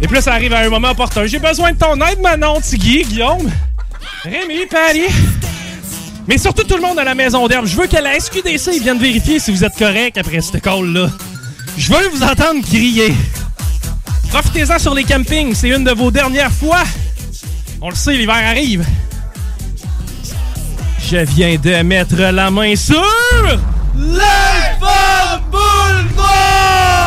Et 0.01 0.07
puis 0.07 0.17
là, 0.17 0.21
ça 0.21 0.33
arrive 0.33 0.53
à 0.53 0.59
un 0.59 0.69
moment 0.69 0.91
opportun. 0.91 1.27
J'ai 1.27 1.39
besoin 1.39 1.73
de 1.73 1.79
ton 1.79 1.95
aide, 2.07 2.21
Manon, 2.21 2.61
Tigui, 2.61 3.05
Guillaume, 3.05 3.51
Rémi, 4.25 4.67
Paris. 4.71 5.09
Mais 6.33 6.39
surtout 6.39 6.65
tout 6.65 6.77
le 6.77 6.81
monde 6.81 6.99
à 6.99 7.05
la 7.05 7.15
maison 7.15 7.47
d'herbe. 7.47 7.67
Je 7.67 7.77
veux 7.77 7.87
que 7.87 7.99
la 7.99 8.19
SQDC 8.19 8.81
vienne 8.81 8.99
vérifier 8.99 9.39
si 9.39 9.51
vous 9.51 9.65
êtes 9.65 9.77
correct 9.77 10.17
après 10.17 10.41
ce 10.41 10.57
call-là. 10.57 11.11
Je 11.77 11.93
veux 11.93 12.09
vous 12.09 12.23
entendre 12.23 12.65
crier. 12.65 13.13
Profitez-en 14.31 14.79
sur 14.79 14.95
les 14.95 15.05
campings. 15.05 15.55
C'est 15.55 15.69
une 15.69 15.85
de 15.85 15.91
vos 15.91 16.11
dernières 16.11 16.51
fois. 16.51 16.85
On 17.83 17.91
le 17.91 17.95
sait, 17.95 18.15
l'hiver 18.15 18.35
arrive. 18.35 18.83
Je 21.07 21.19
viens 21.19 21.59
de 21.59 21.83
mettre 21.83 22.17
la 22.17 22.51
main 22.51 22.75
sur... 22.77 23.05
L'Info 23.95 24.87
Boulevard! 25.51 27.02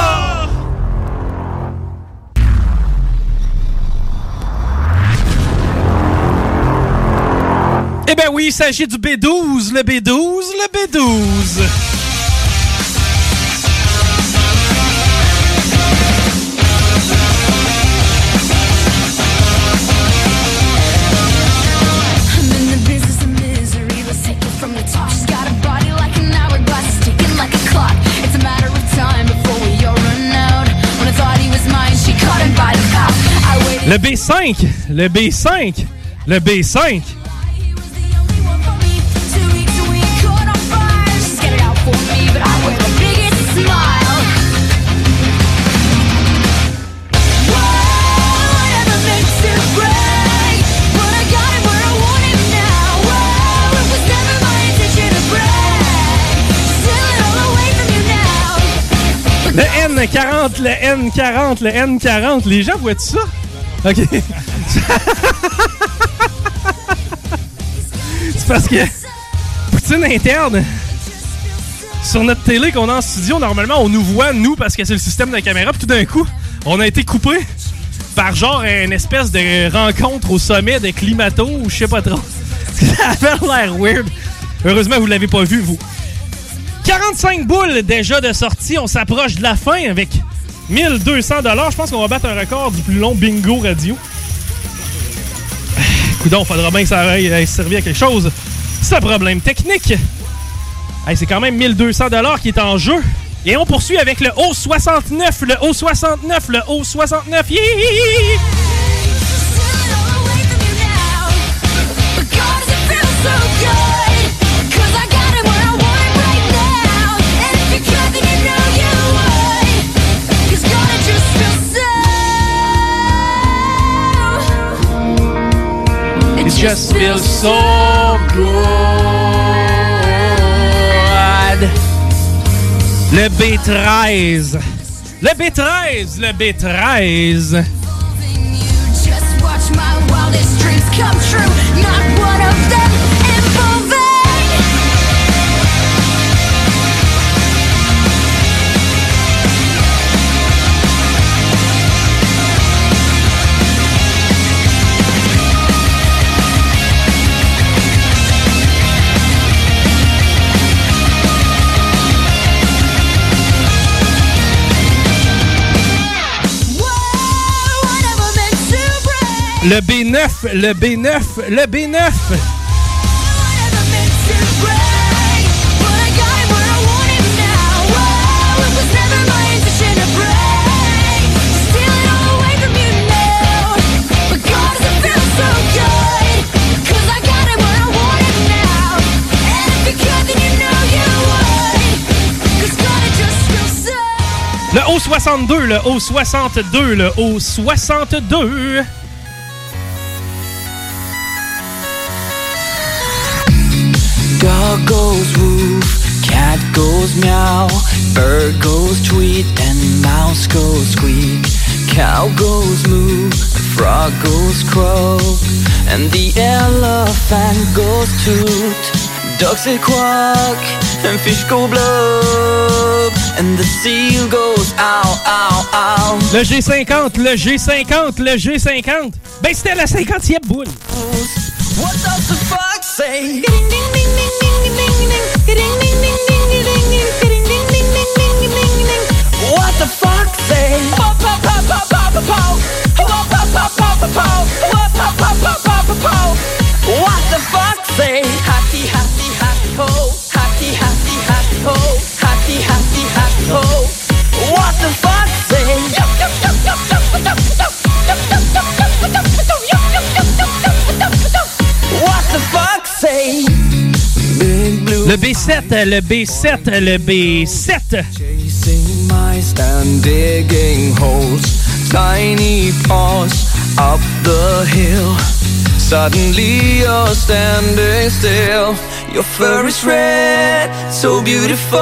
Mine, 31.71 31.95
she 31.95 32.13
caught 32.13 32.41
him 32.41 32.53
by 32.55 32.73
the 32.73 32.88
mouth. 32.91 33.15
I 33.45 33.55
waited. 33.65 33.89
Le 33.89 33.97
B5, 33.97 34.89
le 34.89 35.07
B5, 35.07 35.86
le 36.27 36.39
B5. 36.39 37.24
N40, 59.96 60.62
le 60.62 60.70
N40, 60.70 61.64
le 61.64 61.70
N40. 61.70 62.48
Les 62.48 62.64
gens 62.64 62.78
voient 62.78 62.93
ça? 62.98 63.20
OK. 63.84 63.96
C'est 68.38 68.48
parce 68.48 68.68
que 68.68 68.76
Poutine 69.72 70.04
interne 70.04 70.64
sur 72.04 72.24
notre 72.24 72.43
télé 72.43 72.72
qu'on 72.72 72.88
a 72.89 72.98
en 72.98 73.02
studio, 73.02 73.39
normalement, 73.39 73.82
on 73.82 73.89
nous 73.89 74.04
voit, 74.04 74.34
nous, 74.34 74.56
parce 74.56 74.76
que 74.76 74.86
c'est 74.86 74.93
le 74.93 75.00
système 75.00 75.32
de 75.32 75.39
caméra. 75.39 75.72
Puis 75.72 75.82
tout 75.82 75.88
d'un 75.88 76.06
coup, 76.06 76.26
on 76.66 76.80
a 76.80 76.88
été 76.88 77.04
coupé 77.04 77.39
par 78.16 78.36
genre 78.36 78.64
une 78.64 78.93
espèce 78.93 79.32
de 79.32 79.72
rencontre 79.72 80.32
au 80.32 80.39
sommet 80.39 80.80
de 80.80 80.91
Climato 80.91 81.48
ou 81.48 81.70
je 81.70 81.76
sais 81.76 81.88
pas 81.88 82.02
trop. 82.02 82.20
Ça 83.20 83.32
avait 83.32 83.48
l'air 83.48 83.76
weird. 83.78 84.08
Heureusement, 84.64 85.00
vous 85.00 85.08
l'avez 85.08 85.28
pas 85.28 85.43
vu, 85.43 85.62
vous. 85.62 85.78
45 86.86 87.47
boules 87.47 87.81
déjà 87.81 88.21
de 88.21 88.31
sortie. 88.31 88.77
On 88.77 88.88
s'approche 88.88 89.36
de 89.36 89.43
la 89.43 89.55
fin 89.55 89.89
avec 89.89 90.09
1200 90.69 91.36
Je 91.43 91.75
pense 91.75 91.91
qu'on 91.91 92.01
va 92.01 92.07
battre 92.07 92.27
un 92.27 92.39
record 92.39 92.71
du 92.71 92.81
plus 92.81 92.99
long 92.99 93.15
bingo 93.15 93.59
radio. 93.59 93.97
Coudon, 96.21 96.45
faudra 96.45 96.69
bien 96.71 96.83
que 96.83 96.88
ça 96.88 97.01
aille 97.01 97.47
servir 97.47 97.79
à 97.79 97.81
quelque 97.81 97.97
chose. 97.97 98.31
C'est 98.81 98.95
un 98.95 99.01
problème 99.01 99.41
technique. 99.41 99.93
C'est 101.15 101.25
quand 101.25 101.39
même 101.39 101.55
1200 101.55 102.05
qui 102.41 102.49
est 102.49 102.59
en 102.59 102.77
jeu. 102.77 102.95
Et 103.47 103.57
on 103.57 103.65
poursuit 103.65 103.97
avec 103.97 104.21
le 104.21 104.29
O69, 104.29 105.45
le 105.45 105.53
O69, 105.55 106.39
le 106.49 106.59
O69. 106.59 107.43
Hi, 107.49 107.53
hi, 107.53 107.59
hi, 107.59 107.99
hi. 108.01 108.39
But 112.15 112.29
God, 112.31 112.59
does 112.59 112.69
it 112.69 112.79
feel 112.89 113.05
so 113.23 113.29
good? 113.59 113.84
Just 126.68 126.93
feels 126.93 127.24
so 127.24 128.18
good. 128.34 128.43
Le 133.13 133.30
B13. 133.38 134.59
Le 135.22 135.30
B13, 135.36 136.20
le 136.20 136.34
B13. 136.34 137.63
Just 139.03 139.43
watch 139.43 139.70
my 139.76 139.93
wildest 140.09 140.59
dreams 140.59 140.89
come 140.97 141.20
true. 141.30 141.51
Not 141.84 142.03
one 142.18 142.41
of 142.41 142.70
them 142.72 142.95
'Cause 192.59 192.76
God, 192.78 193.01
it 193.07 193.13
just 193.18 193.39
feels 193.49 193.76
so. 193.86 193.97
Le 194.74 194.82
O62, 194.93 195.66
le 195.66 195.78
O62, 195.86 196.95
le 196.95 197.09
O62. 197.18 198.86
Dog 204.46 204.86
goes 204.88 205.38
woof, 205.39 206.22
cat 206.22 206.60
goes 206.72 207.16
meow, 207.20 207.68
bird 208.14 208.62
goes 208.62 209.02
tweet, 209.02 209.46
and 209.60 210.02
mouse 210.04 210.46
goes 210.46 210.89
squeak. 210.89 211.41
Cow 211.89 212.30
goes 212.38 212.88
moo, 212.88 213.32
frog 213.74 214.14
goes 214.22 214.62
croak, 214.70 215.41
and 215.89 216.12
the 216.12 216.32
elephant 216.38 217.58
goes 217.74 218.12
toot. 218.24 218.82
Ducks 219.39 219.64
say 219.64 219.80
quack, 219.80 220.62
and 221.04 221.20
fish 221.22 221.43
go 221.46 221.68
blub, 221.68 223.14
and 223.39 223.58
the 223.58 223.64
seal 223.64 224.30
goes 224.30 224.74
ow, 224.78 225.24
ow, 225.26 225.70
ow. 225.74 226.20
Le 226.34 226.43
G50, 226.43 227.18
le 227.18 227.36
G50, 227.36 228.22
le 228.22 228.38
G50. 228.38 229.12
Ben, 229.41 229.54
c'était 229.56 229.74
la 229.74 229.86
50e 229.86 230.46
boule. 230.46 230.68
What 231.78 231.93
does 232.04 232.28
the 232.28 232.36
fox 232.46 232.88
say? 232.96 233.41
The 233.41 233.48
fuck 233.48 233.64
say? 233.66 234.34
What 254.38 254.76
the 254.80 254.89
fuck? 254.89 255.28
Say, 255.28 255.63
yo, 255.65 256.05
yo, 256.19 256.28
yo, 256.41 256.51
yo, 256.65 256.76
yo, 256.89 256.99
yo, 257.19 257.36
yo. 257.59 257.84
Le 265.08 265.18
B7, 265.18 265.86
le 265.86 266.01
B7, 266.01 266.80
le 266.80 266.97
B7. 266.97 268.03
chasing 268.18 269.08
mice 269.08 269.53
and 269.60 270.01
digging 270.01 270.95
holes. 270.97 271.89
Tiny 271.91 272.72
paws 272.88 273.53
up 273.78 273.99
the 274.24 274.66
hill. 274.66 275.16
Suddenly 275.78 276.80
you're 276.80 277.14
standing 277.14 278.10
still. 278.10 278.74
Your 279.14 279.24
fur 279.24 279.68
is 279.68 279.86
red, 279.86 280.72
so 280.91 281.22
beautiful, 281.22 281.80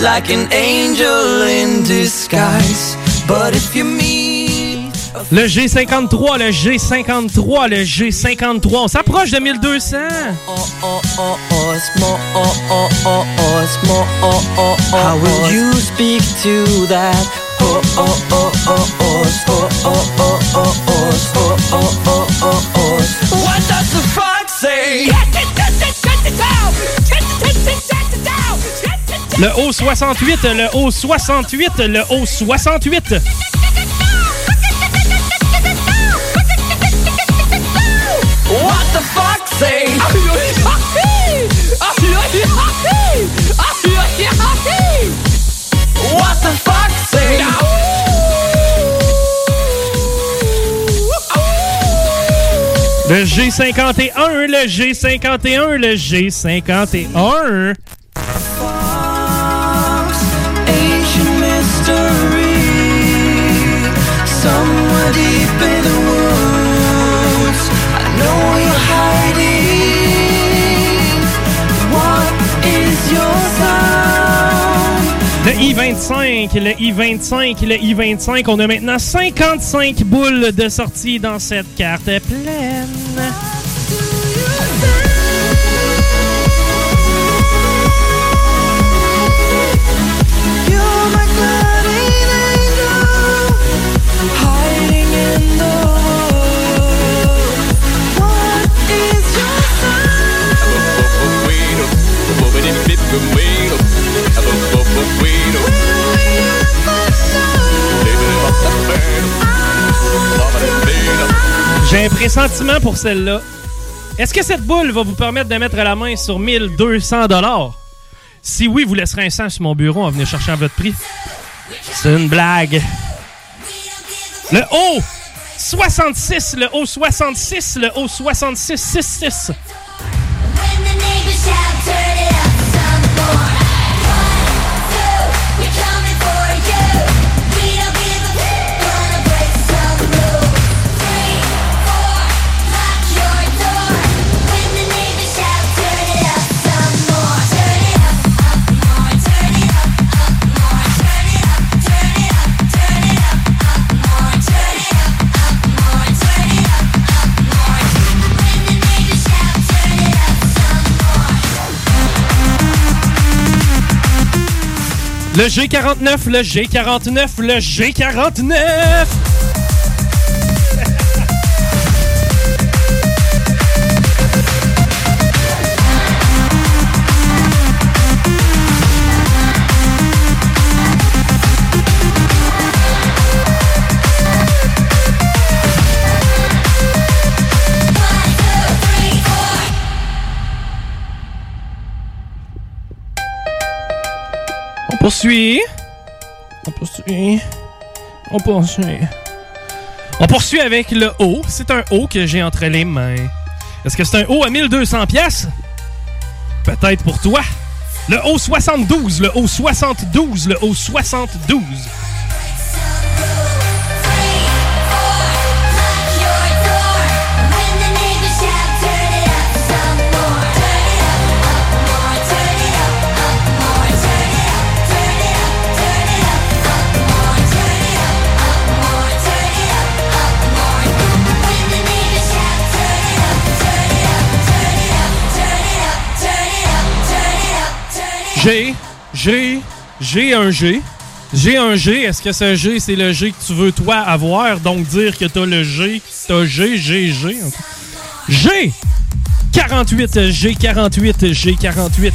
like 0.00 0.30
an 0.30 0.50
angel 0.52 1.42
in 1.42 1.82
disguise. 1.82 2.96
But 3.28 3.54
if 3.54 3.76
you 3.76 3.84
meet 3.84 4.17
Le 5.30 5.46
G53, 5.46 6.38
le 6.38 6.50
G53, 6.50 7.68
le 7.68 7.76
G53. 7.84 8.76
On 8.76 8.88
s'approche 8.88 9.30
de 9.30 9.40
1200. 9.40 9.96
Le 29.40 29.56
haut 29.56 29.72
68, 29.72 30.42
le 30.42 30.76
haut 30.76 30.90
68, 30.90 31.78
le 31.78 32.02
haut 32.10 32.26
68. 32.26 33.47
G51, 53.38 54.48
le 54.48 54.66
G51, 54.66 55.76
le 55.76 55.94
G51. 55.94 57.76
Ancient 60.66 61.38
mystery, 61.38 62.58
somewhere 64.26 65.12
deep 65.12 65.62
in 65.62 65.82
the 65.84 66.07
I-25, 75.60 76.54
le 76.54 76.80
I-25, 76.80 77.66
le 77.66 77.74
I-25. 77.82 78.44
On 78.46 78.60
a 78.60 78.68
maintenant 78.68 78.98
55 78.98 80.04
boules 80.04 80.52
de 80.52 80.68
sortie 80.68 81.18
dans 81.18 81.40
cette 81.40 81.74
carte 81.74 82.04
pleine. 82.04 83.47
J'ai 111.90 112.04
un 112.04 112.08
pressentiment 112.10 112.80
pour 112.80 112.98
celle-là. 112.98 113.40
Est-ce 114.18 114.34
que 114.34 114.44
cette 114.44 114.62
boule 114.62 114.90
va 114.90 115.02
vous 115.02 115.14
permettre 115.14 115.48
de 115.48 115.56
mettre 115.56 115.76
la 115.76 115.96
main 115.96 116.16
sur 116.16 116.38
1200 116.38 117.28
dollars? 117.28 117.72
Si 118.42 118.68
oui, 118.68 118.84
vous 118.84 118.94
laisserez 118.94 119.26
un 119.26 119.30
100 119.30 119.48
sur 119.48 119.62
mon 119.62 119.74
bureau 119.74 120.04
en 120.04 120.10
venant 120.10 120.26
chercher 120.26 120.52
à 120.52 120.56
votre 120.56 120.74
prix. 120.74 120.94
C'est 121.82 122.14
une 122.14 122.28
blague. 122.28 122.82
Le 124.52 124.60
O 124.70 125.00
66, 125.56 126.56
le 126.58 126.68
O 126.74 126.84
66, 126.84 127.78
le 127.80 127.90
O 127.96 128.06
66, 128.06 128.76
66. 128.76 129.52
Le 165.38 165.44
G49, 165.44 166.28
le 166.30 166.40
G49, 166.40 167.28
le 167.38 167.58
G49. 167.60 169.27
Poursuit. 195.08 195.62
On 196.66 196.70
poursuit. 196.70 197.40
On 198.30 198.40
poursuit. 198.40 198.98
On 200.20 200.26
poursuit 200.26 200.60
avec 200.60 200.90
le 200.90 201.10
haut. 201.18 201.40
C'est 201.48 201.70
un 201.70 201.82
haut 201.90 202.06
que 202.06 202.26
j'ai 202.26 202.42
entre 202.42 202.66
les 202.66 202.84
mains. 202.84 203.14
Est-ce 203.86 203.96
que 203.96 204.04
c'est 204.04 204.18
un 204.18 204.26
haut 204.28 204.44
à 204.44 204.50
1200 204.50 205.06
pièces 205.06 205.48
Peut-être 206.62 207.02
pour 207.04 207.18
toi. 207.22 207.40
Le 208.10 208.18
haut 208.26 208.36
72, 208.36 209.22
le 209.22 209.30
haut 209.34 209.46
72, 209.46 210.48
le 210.48 210.62
haut 210.62 210.74
72. 210.74 211.62
G, 238.48 238.74
G, 239.12 239.60
G, 240.00 240.32
un 240.32 240.50
G. 240.50 240.80
G, 241.34 241.56
un 241.58 241.74
G. 241.74 242.04
Est-ce 242.04 242.22
que 242.22 242.32
ce 242.32 242.54
G, 242.54 242.80
c'est 242.80 242.96
le 242.96 243.12
G 243.12 243.32
que 243.32 243.46
tu 243.46 243.52
veux, 243.52 243.72
toi, 243.72 243.96
avoir? 243.96 244.58
Donc, 244.60 244.86
dire 244.86 245.18
que 245.18 245.26
t'as 245.26 245.44
le 245.44 245.62
G, 245.62 246.00
t'as 246.26 246.46
G, 246.46 246.78
G, 246.78 247.12
G. 247.12 247.36
G! 248.26 248.72
48, 249.52 250.30
G, 250.30 250.54
48, 250.54 252.14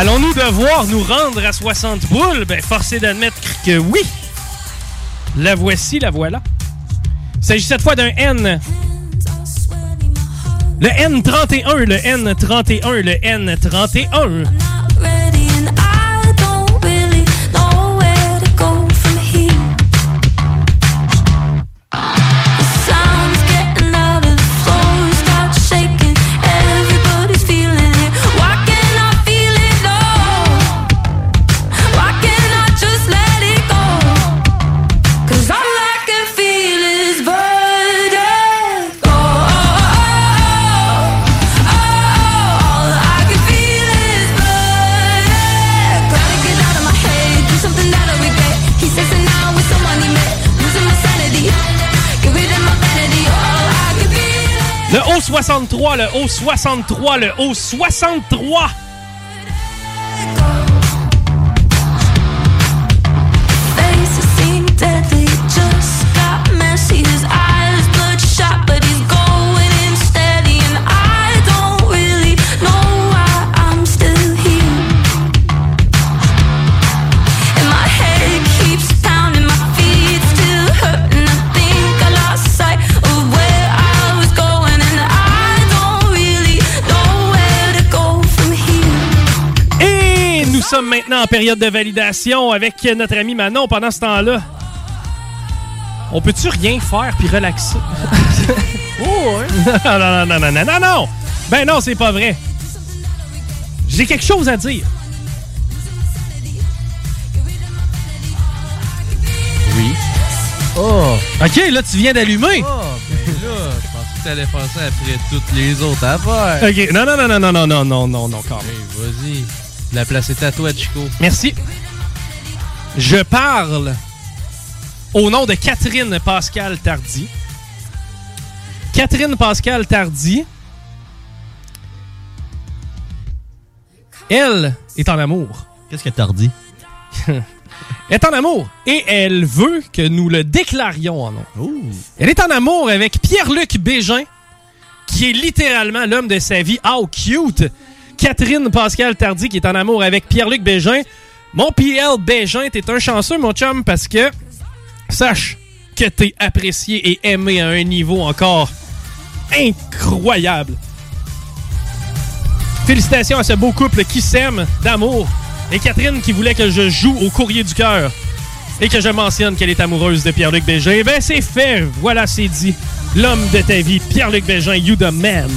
Allons-nous 0.00 0.32
devoir 0.32 0.86
nous 0.86 1.02
rendre 1.02 1.44
à 1.44 1.52
60 1.52 2.06
boules? 2.06 2.44
Ben, 2.44 2.62
forcé 2.62 3.00
d'admettre 3.00 3.36
que 3.66 3.78
oui. 3.78 3.98
La 5.36 5.56
voici, 5.56 5.98
la 5.98 6.12
voilà. 6.12 6.40
Il 7.38 7.44
s'agit 7.44 7.64
cette 7.64 7.82
fois 7.82 7.96
d'un 7.96 8.10
N? 8.16 8.60
Le 10.80 10.88
N31, 10.88 11.78
le 11.78 11.96
N31, 11.96 13.00
le 13.00 13.14
N31. 13.14 14.67
63, 55.28 55.96
le 55.96 56.04
haut 56.14 56.26
63, 56.26 57.18
le 57.18 57.30
haut 57.36 57.52
63. 57.52 58.70
Sommes 90.78 90.88
maintenant 90.88 91.22
en 91.22 91.26
période 91.26 91.58
de 91.58 91.66
validation 91.66 92.52
avec 92.52 92.74
notre 92.96 93.16
ami 93.18 93.34
Manon 93.34 93.66
pendant 93.66 93.90
ce 93.90 93.98
temps-là. 93.98 94.40
On 96.12 96.20
peut-tu 96.20 96.48
rien 96.48 96.78
faire 96.78 97.14
puis 97.18 97.26
relaxer? 97.26 97.78
oh, 99.02 99.40
non, 99.84 99.98
non, 99.98 100.26
non, 100.26 100.38
non, 100.38 100.52
non, 100.52 100.64
non, 100.64 100.80
non! 100.80 101.08
Ben 101.50 101.66
non, 101.66 101.80
c'est 101.80 101.96
pas 101.96 102.12
vrai. 102.12 102.36
J'ai 103.88 104.06
quelque 104.06 104.24
chose 104.24 104.48
à 104.48 104.56
dire. 104.56 104.84
Oui. 109.76 109.92
Oh! 110.76 111.16
OK, 111.44 111.56
là, 111.72 111.82
tu 111.82 111.96
viens 111.96 112.12
d'allumer. 112.12 112.62
Oh, 112.64 112.82
ben 113.10 113.34
là, 113.42 113.70
je 113.82 113.88
pensais 113.88 114.18
que 114.18 114.24
t'allais 114.24 114.46
faire 114.46 114.60
ça 114.60 114.80
après 114.86 115.18
toutes 115.28 115.56
les 115.56 115.82
autres 115.82 116.04
affaires. 116.04 116.62
OK, 116.62 116.92
non, 116.92 117.04
non, 117.04 117.16
non, 117.16 117.26
non, 117.26 117.40
non, 117.40 117.52
non, 117.52 117.66
non, 117.66 117.84
non, 117.84 118.06
non, 118.06 118.28
non, 118.28 118.42
quand 118.48 118.58
même. 118.58 118.66
Hey, 118.68 118.84
vas-y. 118.96 119.67
La 119.92 120.04
place 120.04 120.30
est 120.30 120.42
à 120.42 120.52
toi, 120.52 120.72
Chico. 120.72 121.00
Merci. 121.20 121.54
Je 122.96 123.22
parle 123.22 123.94
au 125.14 125.30
nom 125.30 125.46
de 125.46 125.54
Catherine 125.54 126.18
Pascal 126.24 126.78
Tardy. 126.78 127.26
Catherine 128.92 129.36
Pascal 129.36 129.86
Tardy, 129.86 130.44
elle 134.28 134.74
est 134.96 135.08
en 135.08 135.18
amour. 135.18 135.66
Qu'est-ce 135.88 136.04
que 136.04 136.10
Tardy? 136.10 136.50
Elle 138.10 138.16
est 138.16 138.24
en 138.24 138.32
amour 138.32 138.68
et 138.86 139.04
elle 139.06 139.44
veut 139.44 139.82
que 139.92 140.06
nous 140.06 140.30
le 140.30 140.42
déclarions 140.42 141.24
en 141.24 141.32
nom. 141.32 141.44
Elle 142.18 142.30
est 142.30 142.40
en 142.40 142.50
amour 142.50 142.88
avec 142.88 143.20
Pierre-Luc 143.20 143.78
Bégin, 143.78 144.24
qui 145.06 145.28
est 145.28 145.32
littéralement 145.32 146.06
l'homme 146.06 146.26
de 146.26 146.38
sa 146.38 146.62
vie. 146.62 146.78
How 146.84 147.06
cute! 147.06 147.64
Catherine 148.18 148.68
Pascal 148.70 149.16
Tardy, 149.16 149.48
qui 149.48 149.56
est 149.56 149.66
en 149.66 149.74
amour 149.74 150.02
avec 150.02 150.28
Pierre-Luc 150.28 150.62
Bégin. 150.62 151.02
Mon 151.54 151.70
PL 151.70 152.18
Bégin, 152.20 152.68
t'es 152.70 152.90
un 152.90 152.98
chanceux, 152.98 153.38
mon 153.38 153.52
chum, 153.52 153.84
parce 153.84 154.06
que 154.08 154.30
sache 155.08 155.56
que 155.96 156.04
t'es 156.04 156.34
apprécié 156.38 157.10
et 157.10 157.20
aimé 157.22 157.60
à 157.60 157.68
un 157.68 157.82
niveau 157.84 158.20
encore 158.20 158.68
incroyable. 159.56 160.74
Félicitations 162.86 163.38
à 163.38 163.44
ce 163.44 163.52
beau 163.54 163.72
couple 163.72 164.04
qui 164.04 164.20
s'aime 164.20 164.66
d'amour. 164.82 165.26
Et 165.70 165.78
Catherine 165.78 166.20
qui 166.20 166.32
voulait 166.32 166.54
que 166.54 166.70
je 166.70 166.88
joue 166.88 167.16
au 167.20 167.30
courrier 167.30 167.62
du 167.62 167.74
cœur. 167.74 168.10
Et 168.80 168.88
que 168.88 169.00
je 169.00 169.08
mentionne 169.08 169.56
qu'elle 169.56 169.70
est 169.70 169.80
amoureuse 169.80 170.24
de 170.24 170.30
Pierre-Luc 170.30 170.64
Bégin. 170.64 171.02
Ben 171.04 171.20
c'est 171.20 171.42
fait. 171.42 171.84
Voilà, 172.00 172.26
c'est 172.26 172.48
dit. 172.48 172.74
L'homme 173.16 173.46
de 173.52 173.60
ta 173.60 173.80
vie, 173.80 174.00
Pierre-Luc 174.00 174.44
Bégin, 174.44 174.76
you 174.76 174.96
the 174.96 175.10
man. 175.12 175.50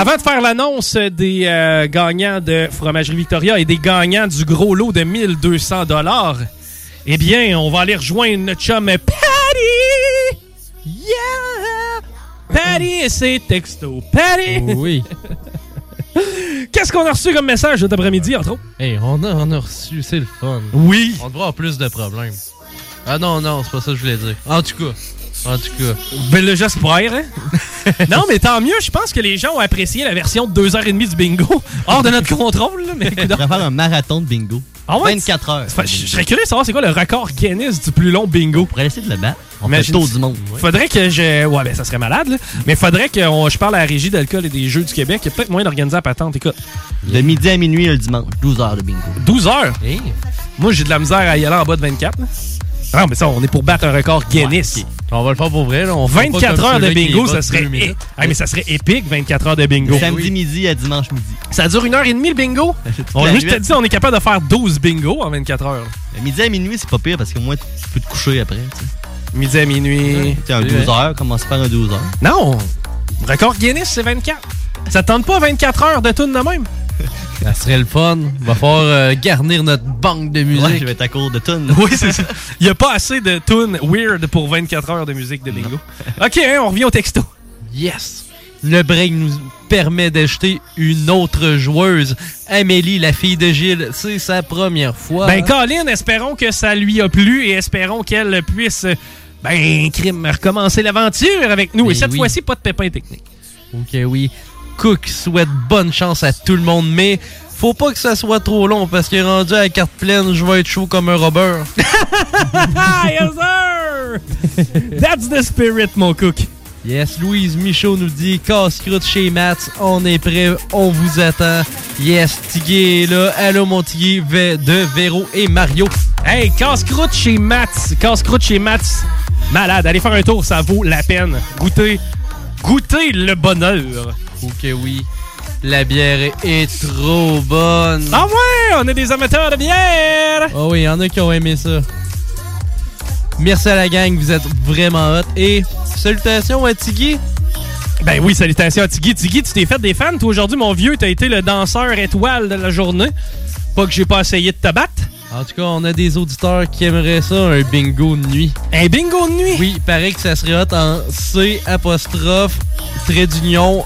Avant 0.00 0.16
de 0.16 0.22
faire 0.22 0.40
l'annonce 0.40 0.94
des 0.94 1.42
euh, 1.46 1.88
gagnants 1.88 2.40
de 2.40 2.68
Fromagerie 2.70 3.16
Victoria 3.16 3.58
et 3.58 3.64
des 3.64 3.78
gagnants 3.78 4.28
du 4.28 4.44
gros 4.44 4.76
lot 4.76 4.92
de 4.92 5.02
1200 5.02 5.86
dollars, 5.86 6.36
eh 7.04 7.18
bien, 7.18 7.58
on 7.58 7.68
va 7.68 7.80
aller 7.80 7.96
rejoindre 7.96 8.44
notre 8.44 8.60
chum 8.60 8.86
Patty! 8.86 10.38
Yeah! 10.86 12.00
Patty 12.48 12.90
et 13.06 13.08
ses 13.08 13.40
textos. 13.40 14.00
Patty! 14.12 14.60
Oui. 14.76 15.02
Qu'est-ce 16.72 16.92
qu'on 16.92 17.04
a 17.04 17.10
reçu 17.10 17.34
comme 17.34 17.46
message 17.46 17.80
cet 17.80 17.92
après-midi, 17.92 18.36
entre 18.36 18.52
autres? 18.52 18.62
Hey, 18.78 19.00
on 19.02 19.24
a, 19.24 19.34
on 19.34 19.50
a 19.50 19.58
reçu, 19.58 20.04
c'est 20.04 20.20
le 20.20 20.28
fun. 20.40 20.62
Oui. 20.74 21.16
On 21.20 21.26
devrait 21.26 21.40
avoir 21.40 21.54
plus 21.54 21.76
de 21.76 21.88
problèmes. 21.88 22.34
Ah 23.04 23.18
non, 23.18 23.40
non, 23.40 23.64
c'est 23.64 23.72
pas 23.72 23.80
ça 23.80 23.90
que 23.90 23.96
je 23.96 24.02
voulais 24.02 24.16
dire. 24.16 24.36
En 24.46 24.62
tout 24.62 24.76
cas, 24.76 24.94
en 25.46 25.56
tout 25.58 25.70
cas. 25.78 25.94
Ben 26.30 26.44
là, 26.44 26.54
j'espère, 26.54 27.12
hein? 27.12 27.22
non, 28.10 28.24
mais 28.28 28.38
tant 28.38 28.60
mieux. 28.60 28.74
Je 28.82 28.90
pense 28.90 29.12
que 29.12 29.20
les 29.20 29.36
gens 29.36 29.54
ont 29.54 29.60
apprécié 29.60 30.04
la 30.04 30.14
version 30.14 30.46
de 30.46 30.60
2h30 30.68 31.08
du 31.10 31.16
bingo. 31.16 31.62
Hors 31.86 32.02
de 32.02 32.10
notre 32.10 32.34
contrôle, 32.36 32.84
là, 32.86 32.92
mais 32.96 33.10
On 33.22 33.36
va 33.36 33.48
faire 33.48 33.64
un 33.64 33.70
marathon 33.70 34.20
de 34.20 34.26
bingo. 34.26 34.60
Ah 34.90 34.98
ouais, 34.98 35.12
24 35.14 35.48
heures. 35.50 35.66
Je 35.84 36.06
serais 36.06 36.24
curieux 36.24 36.42
de 36.44 36.48
savoir 36.48 36.64
c'est 36.64 36.72
quoi 36.72 36.80
le 36.80 36.88
record 36.90 37.28
Guinness 37.30 37.80
du 37.82 37.92
plus 37.92 38.10
long 38.10 38.26
bingo. 38.26 38.60
On 38.62 38.66
pourrait 38.66 38.86
essayer 38.86 39.06
de 39.06 39.10
le 39.10 39.18
battre. 39.18 39.36
On 39.60 39.68
fait 39.68 39.78
le 39.86 39.92
tour 39.92 40.08
du 40.08 40.18
monde. 40.18 40.36
ouais. 40.52 40.58
Faudrait 40.58 40.88
que 40.88 41.10
je. 41.10 41.44
Ouais, 41.44 41.62
ben 41.64 41.74
ça 41.74 41.84
serait 41.84 41.98
malade, 41.98 42.28
là. 42.28 42.36
Mais 42.66 42.74
faudrait 42.74 43.10
que 43.10 43.20
on- 43.28 43.50
je 43.50 43.58
parle 43.58 43.74
à 43.74 43.80
la 43.80 43.84
régie 43.84 44.08
d'alcool 44.08 44.46
et 44.46 44.48
des 44.48 44.66
jeux 44.68 44.82
du 44.84 44.94
Québec. 44.94 45.20
Il 45.24 45.28
y 45.28 45.28
a 45.28 45.34
peut-être 45.34 45.50
moyen 45.50 45.64
d'organiser 45.64 45.96
la 45.96 46.00
patente. 46.02 46.36
Écoute. 46.36 46.54
De 47.04 47.20
midi 47.20 47.50
à 47.50 47.56
minuit 47.58 47.86
le 47.86 47.98
dimanche, 47.98 48.24
12 48.40 48.60
heures 48.60 48.76
de 48.76 48.82
bingo. 48.82 48.98
12 49.26 49.46
heures? 49.46 49.72
Moi, 50.58 50.72
j'ai 50.72 50.84
de 50.84 50.90
la 50.90 50.98
misère 50.98 51.18
à 51.18 51.36
y 51.36 51.44
aller 51.44 51.54
en 51.56 51.64
bas 51.64 51.76
de 51.76 51.80
24. 51.82 52.18
là. 52.18 52.26
Non, 53.00 53.06
mais 53.08 53.14
ça, 53.14 53.28
on 53.28 53.42
est 53.42 53.48
pour 53.48 53.62
battre 53.62 53.84
un 53.84 53.92
record 53.92 54.24
Guinness. 54.30 54.84
On 55.10 55.22
va 55.22 55.30
le 55.30 55.36
faire 55.36 55.50
pour 55.50 55.64
vrai. 55.64 55.86
Là. 55.86 55.96
On 55.96 56.06
fera 56.06 56.20
pas 56.24 56.28
24 56.28 56.56
comme 56.56 56.64
heures 56.66 56.80
de 56.80 56.90
bingo, 56.90 57.26
ça 57.26 57.40
serait, 57.42 57.64
é- 57.72 57.96
Ah, 58.16 58.26
mais 58.26 58.34
ça 58.34 58.46
serait 58.46 58.64
épique, 58.68 59.06
24 59.08 59.46
heures 59.46 59.56
de 59.56 59.64
bingo. 59.66 59.98
Samedi 59.98 60.30
midi 60.30 60.68
à 60.68 60.74
dimanche 60.74 61.10
midi. 61.10 61.24
Ça 61.50 61.66
dure 61.68 61.84
une 61.86 61.94
heure 61.94 62.04
et 62.04 62.12
demie 62.12 62.28
le 62.28 62.34
bingo? 62.34 62.74
On, 63.14 63.24
la 63.24 63.30
moi, 63.32 63.40
je 63.40 63.46
te 63.46 63.56
dis, 63.58 63.72
on 63.72 63.82
est 63.82 63.88
capable 63.88 64.16
de 64.16 64.22
faire 64.22 64.40
12 64.40 64.78
bingo 64.80 65.22
en 65.22 65.30
24 65.30 65.64
heures. 65.66 65.86
De 66.16 66.22
midi 66.22 66.42
à 66.42 66.48
minuit, 66.50 66.76
c'est 66.78 66.90
pas 66.90 66.98
pire 66.98 67.16
parce 67.16 67.32
que 67.32 67.38
moi, 67.38 67.56
tu 67.56 67.62
peux 67.94 68.00
te 68.00 68.06
coucher 68.08 68.40
après. 68.40 68.56
tu 68.56 68.78
sais. 68.78 68.84
Midi 69.38 69.58
à 69.58 69.64
minuit. 69.64 70.36
Tu 70.36 70.46
sais, 70.46 70.52
un 70.52 70.60
12 70.60 70.88
heures, 70.88 71.14
commencer 71.14 71.46
par 71.48 71.60
un 71.62 71.68
12 71.68 71.90
heures. 71.92 72.00
Non! 72.22 72.58
Record 73.26 73.54
Guinness, 73.56 73.88
c'est 73.90 74.02
24. 74.02 74.38
Ça 74.90 75.02
te 75.02 75.08
tente 75.08 75.24
pas 75.26 75.38
24 75.38 75.82
heures 75.84 76.02
de 76.02 76.10
tune 76.12 76.32
de 76.32 76.38
même? 76.38 76.64
Ça 77.42 77.54
serait 77.54 77.78
le 77.78 77.84
fun. 77.84 78.18
Va 78.40 78.54
falloir 78.54 78.82
euh, 78.82 79.14
garnir 79.20 79.62
notre 79.62 79.84
banque 79.84 80.32
de 80.32 80.42
musique. 80.42 80.64
Ouais, 80.64 80.78
je 80.78 80.84
vais 80.84 80.92
être 80.92 81.02
à 81.02 81.08
court 81.08 81.30
de 81.30 81.38
tonnes. 81.38 81.72
Oui, 81.78 81.90
c'est 81.96 82.12
ça. 82.12 82.24
Il 82.60 82.64
n'y 82.64 82.70
a 82.70 82.74
pas 82.74 82.94
assez 82.94 83.20
de 83.20 83.40
tunes 83.46 83.78
weird 83.82 84.26
pour 84.26 84.48
24 84.48 84.90
heures 84.90 85.06
de 85.06 85.12
musique 85.12 85.44
de 85.44 85.50
bingo. 85.50 85.78
OK, 86.20 86.38
hein, 86.38 86.58
on 86.62 86.68
revient 86.70 86.84
au 86.84 86.90
texto. 86.90 87.22
Yes! 87.72 88.24
Le 88.64 88.82
break 88.82 89.12
nous 89.12 89.30
permet 89.68 90.10
d'acheter 90.10 90.60
une 90.76 91.10
autre 91.10 91.56
joueuse. 91.56 92.16
Amélie, 92.48 92.98
la 92.98 93.12
fille 93.12 93.36
de 93.36 93.52
Gilles, 93.52 93.90
c'est 93.92 94.18
sa 94.18 94.42
première 94.42 94.96
fois. 94.96 95.26
Ben, 95.26 95.44
Colin, 95.44 95.86
espérons 95.86 96.34
que 96.34 96.50
ça 96.50 96.74
lui 96.74 97.00
a 97.00 97.08
plu 97.08 97.46
et 97.46 97.52
espérons 97.52 98.02
qu'elle 98.02 98.42
puisse, 98.42 98.86
ben, 99.44 99.90
crime, 99.92 100.26
recommencer 100.26 100.82
l'aventure 100.82 101.42
avec 101.48 101.74
nous. 101.74 101.84
Ben 101.84 101.90
et 101.92 101.94
cette 101.94 102.10
oui. 102.12 102.18
fois-ci, 102.18 102.42
pas 102.42 102.56
de 102.56 102.60
pépin 102.60 102.88
technique. 102.88 103.24
Ok, 103.74 103.96
oui. 104.06 104.30
Cook 104.78 105.08
souhaite 105.08 105.48
bonne 105.68 105.92
chance 105.92 106.22
à 106.22 106.32
tout 106.32 106.54
le 106.54 106.62
monde, 106.62 106.86
mais 106.88 107.18
faut 107.56 107.74
pas 107.74 107.92
que 107.92 107.98
ça 107.98 108.14
soit 108.14 108.38
trop 108.38 108.68
long 108.68 108.86
parce 108.86 109.08
que 109.08 109.20
rendu 109.20 109.52
à 109.52 109.62
la 109.62 109.68
carte 109.68 109.90
pleine, 109.98 110.32
je 110.32 110.44
vais 110.44 110.60
être 110.60 110.68
chaud 110.68 110.86
comme 110.86 111.08
un 111.08 111.16
robber. 111.16 111.64
yes, 111.76 113.32
sir! 113.34 114.20
That's 115.00 115.28
the 115.28 115.42
spirit, 115.42 115.90
mon 115.96 116.14
cook. 116.14 116.36
Yes, 116.84 117.18
Louise 117.20 117.56
Michaud 117.56 117.96
nous 117.96 118.08
dit 118.08 118.38
casse-croûte 118.38 119.04
chez 119.04 119.30
Matt, 119.30 119.68
on 119.80 120.04
est 120.04 120.20
prêt, 120.20 120.50
on 120.72 120.90
vous 120.90 121.20
attend. 121.20 121.62
Yes, 122.00 122.38
Tigué 122.48 123.02
est 123.02 123.10
là. 123.10 123.32
Allô, 123.36 123.66
mon 123.66 123.82
Tigué 123.82 124.20
de 124.20 124.86
Véro 124.94 125.26
et 125.34 125.48
Mario. 125.48 125.88
Hey, 126.24 126.52
casse-croûte 126.56 127.12
chez 127.12 127.36
Mats. 127.36 127.94
Casse-croûte 127.98 128.42
chez 128.42 128.60
Mats. 128.60 129.04
Malade. 129.50 129.86
Allez 129.86 129.98
faire 129.98 130.12
un 130.12 130.22
tour, 130.22 130.44
ça 130.44 130.62
vaut 130.62 130.84
la 130.84 131.02
peine. 131.02 131.36
Goûtez. 131.58 131.98
Goûtez 132.62 133.10
le 133.12 133.34
bonheur. 133.34 134.14
Ok, 134.42 134.66
oui. 134.82 135.04
La 135.62 135.84
bière 135.84 136.32
est 136.44 136.86
trop 136.86 137.40
bonne. 137.40 138.08
Ah 138.12 138.26
ouais, 138.26 138.76
on 138.78 138.86
est 138.86 138.94
des 138.94 139.10
amateurs 139.10 139.50
de 139.50 139.56
bière. 139.56 140.48
Ah 140.54 140.66
oui, 140.66 140.80
il 140.80 140.82
y 140.84 140.88
en 140.88 141.00
a 141.00 141.08
qui 141.08 141.20
ont 141.20 141.32
aimé 141.32 141.56
ça. 141.56 141.80
Merci 143.40 143.68
à 143.68 143.76
la 143.76 143.88
gang, 143.88 144.16
vous 144.16 144.30
êtes 144.30 144.42
vraiment 144.64 145.18
hot. 145.18 145.22
Et 145.36 145.62
salutations 145.84 146.64
à 146.64 146.74
Tiggy. 146.74 147.18
Ben 148.04 148.20
oui, 148.22 148.34
salutations 148.34 148.82
à 148.82 148.88
Tiggy. 148.88 149.14
Tiggy, 149.14 149.42
tu 149.42 149.52
t'es 149.52 149.66
fait 149.66 149.80
des 149.80 149.94
fans, 149.94 150.16
toi, 150.18 150.28
aujourd'hui, 150.28 150.56
mon 150.56 150.72
vieux. 150.72 150.96
T'as 150.96 151.08
été 151.08 151.28
le 151.28 151.42
danseur 151.42 151.92
étoile 151.92 152.48
de 152.48 152.54
la 152.54 152.70
journée. 152.70 153.08
Pas 153.74 153.86
que 153.86 153.92
j'ai 153.92 154.04
pas 154.04 154.20
essayé 154.20 154.52
de 154.52 154.56
te 154.56 154.72
battre. 154.72 154.92
En 155.32 155.44
tout 155.44 155.54
cas, 155.54 155.62
on 155.62 155.84
a 155.84 155.92
des 155.92 156.16
auditeurs 156.16 156.70
qui 156.70 156.84
aimeraient 156.84 157.20
ça, 157.20 157.34
un 157.34 157.60
bingo 157.62 158.16
de 158.16 158.26
nuit. 158.26 158.52
Un 158.72 158.86
bingo 158.86 159.28
de 159.28 159.32
nuit? 159.34 159.56
Oui, 159.60 159.72
il 159.76 159.80
paraît 159.82 160.12
que 160.12 160.20
ça 160.20 160.34
serait 160.34 160.54
hot 160.54 160.72
en 160.72 161.00
C, 161.10 161.60
apostrophe, 161.66 162.58
trait 163.06 163.26
d'union, 163.26 163.84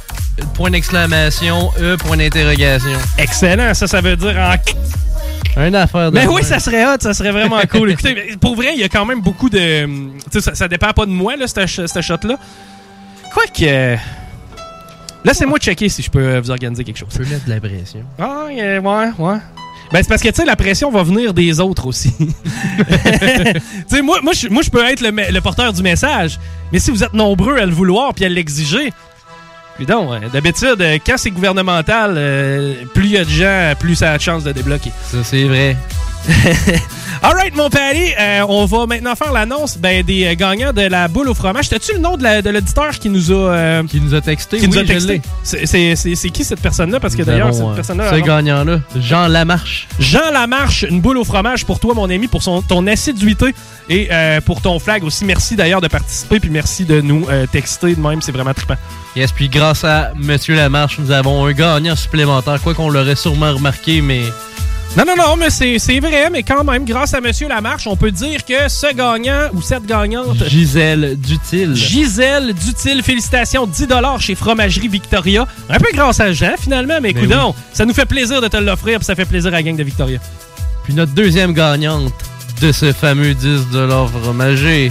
point 0.54 0.70
d'exclamation, 0.70 1.70
E, 1.80 1.96
point 1.96 2.16
d'interrogation. 2.16 2.98
Excellent, 3.18 3.74
ça, 3.74 3.86
ça 3.86 4.00
veut 4.00 4.16
dire 4.16 4.36
en... 4.36 4.54
Un 5.54 5.74
affaire 5.74 6.10
de 6.10 6.16
Mais 6.18 6.26
oui, 6.26 6.42
ça 6.42 6.58
serait 6.58 6.86
hot, 6.86 6.96
ça 7.00 7.12
serait 7.12 7.30
vraiment 7.30 7.60
cool. 7.70 7.90
Écoutez, 7.90 8.36
pour 8.40 8.56
vrai, 8.56 8.68
il 8.74 8.80
y 8.80 8.84
a 8.84 8.88
quand 8.88 9.04
même 9.04 9.20
beaucoup 9.20 9.50
de. 9.50 9.84
Tu 9.84 10.12
sais, 10.30 10.40
ça, 10.40 10.54
ça 10.54 10.66
dépend 10.66 10.92
pas 10.92 11.04
de 11.04 11.10
moi, 11.10 11.36
là, 11.36 11.46
cette, 11.46 11.66
shot-là. 11.68 12.36
Quoique. 13.34 13.62
euh, 13.62 13.96
Laissez-moi 15.24 15.58
checker 15.58 15.90
si 15.90 16.02
je 16.02 16.10
peux 16.10 16.38
vous 16.38 16.50
organiser 16.50 16.84
quelque 16.84 16.96
chose. 16.96 17.10
Tu 17.12 17.18
peux 17.18 17.26
mettre 17.28 17.44
de 17.44 17.50
la 17.50 17.60
pression. 17.60 18.00
Ah, 18.18 18.46
euh, 18.50 18.80
ouais, 18.80 19.08
ouais. 19.18 19.36
Ben, 19.92 20.02
c'est 20.02 20.08
parce 20.08 20.22
que, 20.22 20.28
tu 20.28 20.36
sais, 20.36 20.44
la 20.46 20.56
pression 20.56 20.90
va 20.90 21.02
venir 21.02 21.34
des 21.34 21.60
autres 21.60 21.86
aussi. 21.86 22.14
tu 22.18 22.24
sais, 23.88 24.00
moi, 24.00 24.20
moi, 24.22 24.32
je 24.32 24.48
moi, 24.48 24.62
je 24.62 24.70
peux 24.70 24.82
être 24.88 25.02
le, 25.02 25.10
le 25.10 25.40
porteur 25.42 25.72
du 25.74 25.82
message, 25.82 26.40
mais 26.72 26.78
si 26.78 26.90
vous 26.90 27.04
êtes 27.04 27.12
nombreux 27.12 27.58
à 27.58 27.66
le 27.66 27.72
vouloir 27.72 28.14
puis 28.14 28.24
à 28.24 28.28
l'exiger, 28.30 28.90
puis 29.74 29.86
donc, 29.86 30.10
euh, 30.12 30.28
d'habitude, 30.28 30.80
euh, 30.80 30.98
quand 31.04 31.16
c'est 31.16 31.30
gouvernemental, 31.30 32.14
euh, 32.16 32.84
plus 32.94 33.06
il 33.06 33.12
y 33.12 33.16
a 33.18 33.24
de 33.24 33.30
gens, 33.30 33.72
plus 33.78 33.94
ça 33.96 34.12
a 34.12 34.18
de 34.18 34.22
chance 34.22 34.44
de 34.44 34.52
débloquer. 34.52 34.92
Ça, 35.04 35.24
c'est 35.24 35.44
vrai. 35.44 35.76
Alright, 37.22 37.54
mon 37.54 37.70
pari, 37.70 38.12
euh, 38.18 38.40
on 38.48 38.64
va 38.66 38.86
maintenant 38.86 39.14
faire 39.14 39.32
l'annonce 39.32 39.76
ben, 39.78 40.02
des 40.02 40.24
euh, 40.26 40.34
gagnants 40.34 40.72
de 40.72 40.82
la 40.82 41.06
boule 41.08 41.28
au 41.28 41.34
fromage. 41.34 41.68
T'as-tu 41.68 41.92
le 41.94 41.98
nom 42.00 42.16
de 42.16 42.22
la- 42.22 42.42
de 42.42 42.50
l'auditeur 42.50 42.90
qui 42.98 43.08
nous 43.10 43.30
a. 43.30 43.34
euh, 43.54 43.82
Qui 43.84 44.00
nous 44.00 44.14
a 44.14 44.20
texté? 44.20 44.58
qui 44.58 44.68
nous 44.68 44.78
a 44.78 44.84
texté? 44.84 45.20
C'est- 45.44 46.30
qui 46.30 46.44
cette 46.44 46.60
personne-là? 46.60 46.98
Parce 47.00 47.14
que 47.14 47.22
d'ailleurs, 47.22 47.52
cette 47.54 47.62
euh, 47.64 47.74
personne-là. 47.74 48.10
Ce 48.10 48.20
gagnant-là, 48.20 48.80
Jean 48.96 49.28
Lamarche. 49.28 49.86
Jean 50.00 50.30
Lamarche, 50.32 50.84
une 50.88 51.00
boule 51.00 51.18
au 51.18 51.24
fromage 51.24 51.64
pour 51.64 51.78
toi, 51.78 51.94
mon 51.94 52.10
ami, 52.10 52.26
pour 52.26 52.42
son, 52.42 52.60
ton 52.62 52.86
assiduité 52.86 53.54
et 53.88 54.08
euh, 54.10 54.40
pour 54.40 54.60
ton 54.60 54.78
flag 54.80 55.04
aussi. 55.04 55.24
Merci 55.24 55.54
d'ailleurs 55.54 55.80
de 55.80 55.88
participer, 55.88 56.40
puis 56.40 56.50
merci 56.50 56.84
de 56.84 57.00
nous 57.00 57.26
texter 57.52 57.94
de 57.94 58.00
même, 58.00 58.20
c'est 58.20 58.32
vraiment 58.32 58.54
trippant. 58.54 58.76
Yes, 59.14 59.30
puis 59.30 59.48
grâce 59.48 59.84
à 59.84 60.12
Monsieur 60.16 60.54
Lamarche, 60.56 60.98
nous 60.98 61.10
avons 61.10 61.44
un 61.46 61.52
gagnant 61.52 61.94
supplémentaire. 61.94 62.60
Quoi 62.62 62.74
qu'on 62.74 62.88
l'aurait 62.90 63.16
sûrement 63.16 63.52
remarqué, 63.52 64.00
mais. 64.00 64.22
Non, 64.94 65.04
non, 65.06 65.16
non, 65.16 65.36
mais 65.36 65.48
c'est 65.48 66.00
vrai, 66.00 66.28
mais 66.30 66.42
quand 66.42 66.64
même, 66.64 66.84
grâce 66.84 67.14
à 67.14 67.20
Monsieur 67.22 67.48
Lamarche, 67.48 67.86
on 67.86 67.96
peut 67.96 68.10
dire 68.10 68.44
que 68.44 68.68
ce 68.68 68.94
gagnant 68.94 69.48
ou 69.54 69.62
cette 69.62 69.86
gagnante. 69.86 70.46
Gisèle 70.46 71.16
Dutil. 71.18 71.74
Gisèle 71.74 72.52
Dutil, 72.52 73.02
félicitations, 73.02 73.66
10 73.66 73.86
chez 74.18 74.34
Fromagerie 74.34 74.88
Victoria. 74.88 75.46
Un 75.70 75.78
peu 75.78 75.88
grâce 75.94 76.20
à 76.20 76.32
Jean, 76.32 76.56
finalement, 76.60 76.98
mais 77.00 77.14
Ben 77.14 77.22
coudonc, 77.22 77.54
ça 77.72 77.86
nous 77.86 77.94
fait 77.94 78.04
plaisir 78.04 78.42
de 78.42 78.48
te 78.48 78.58
l'offrir, 78.58 78.98
puis 78.98 79.06
ça 79.06 79.14
fait 79.14 79.24
plaisir 79.24 79.48
à 79.48 79.56
la 79.56 79.62
gang 79.62 79.76
de 79.76 79.82
Victoria. 79.82 80.18
Puis 80.84 80.92
notre 80.92 81.12
deuxième 81.12 81.54
gagnante 81.54 82.12
de 82.60 82.70
ce 82.70 82.92
fameux 82.92 83.32
10 83.32 83.60
fromager, 84.22 84.90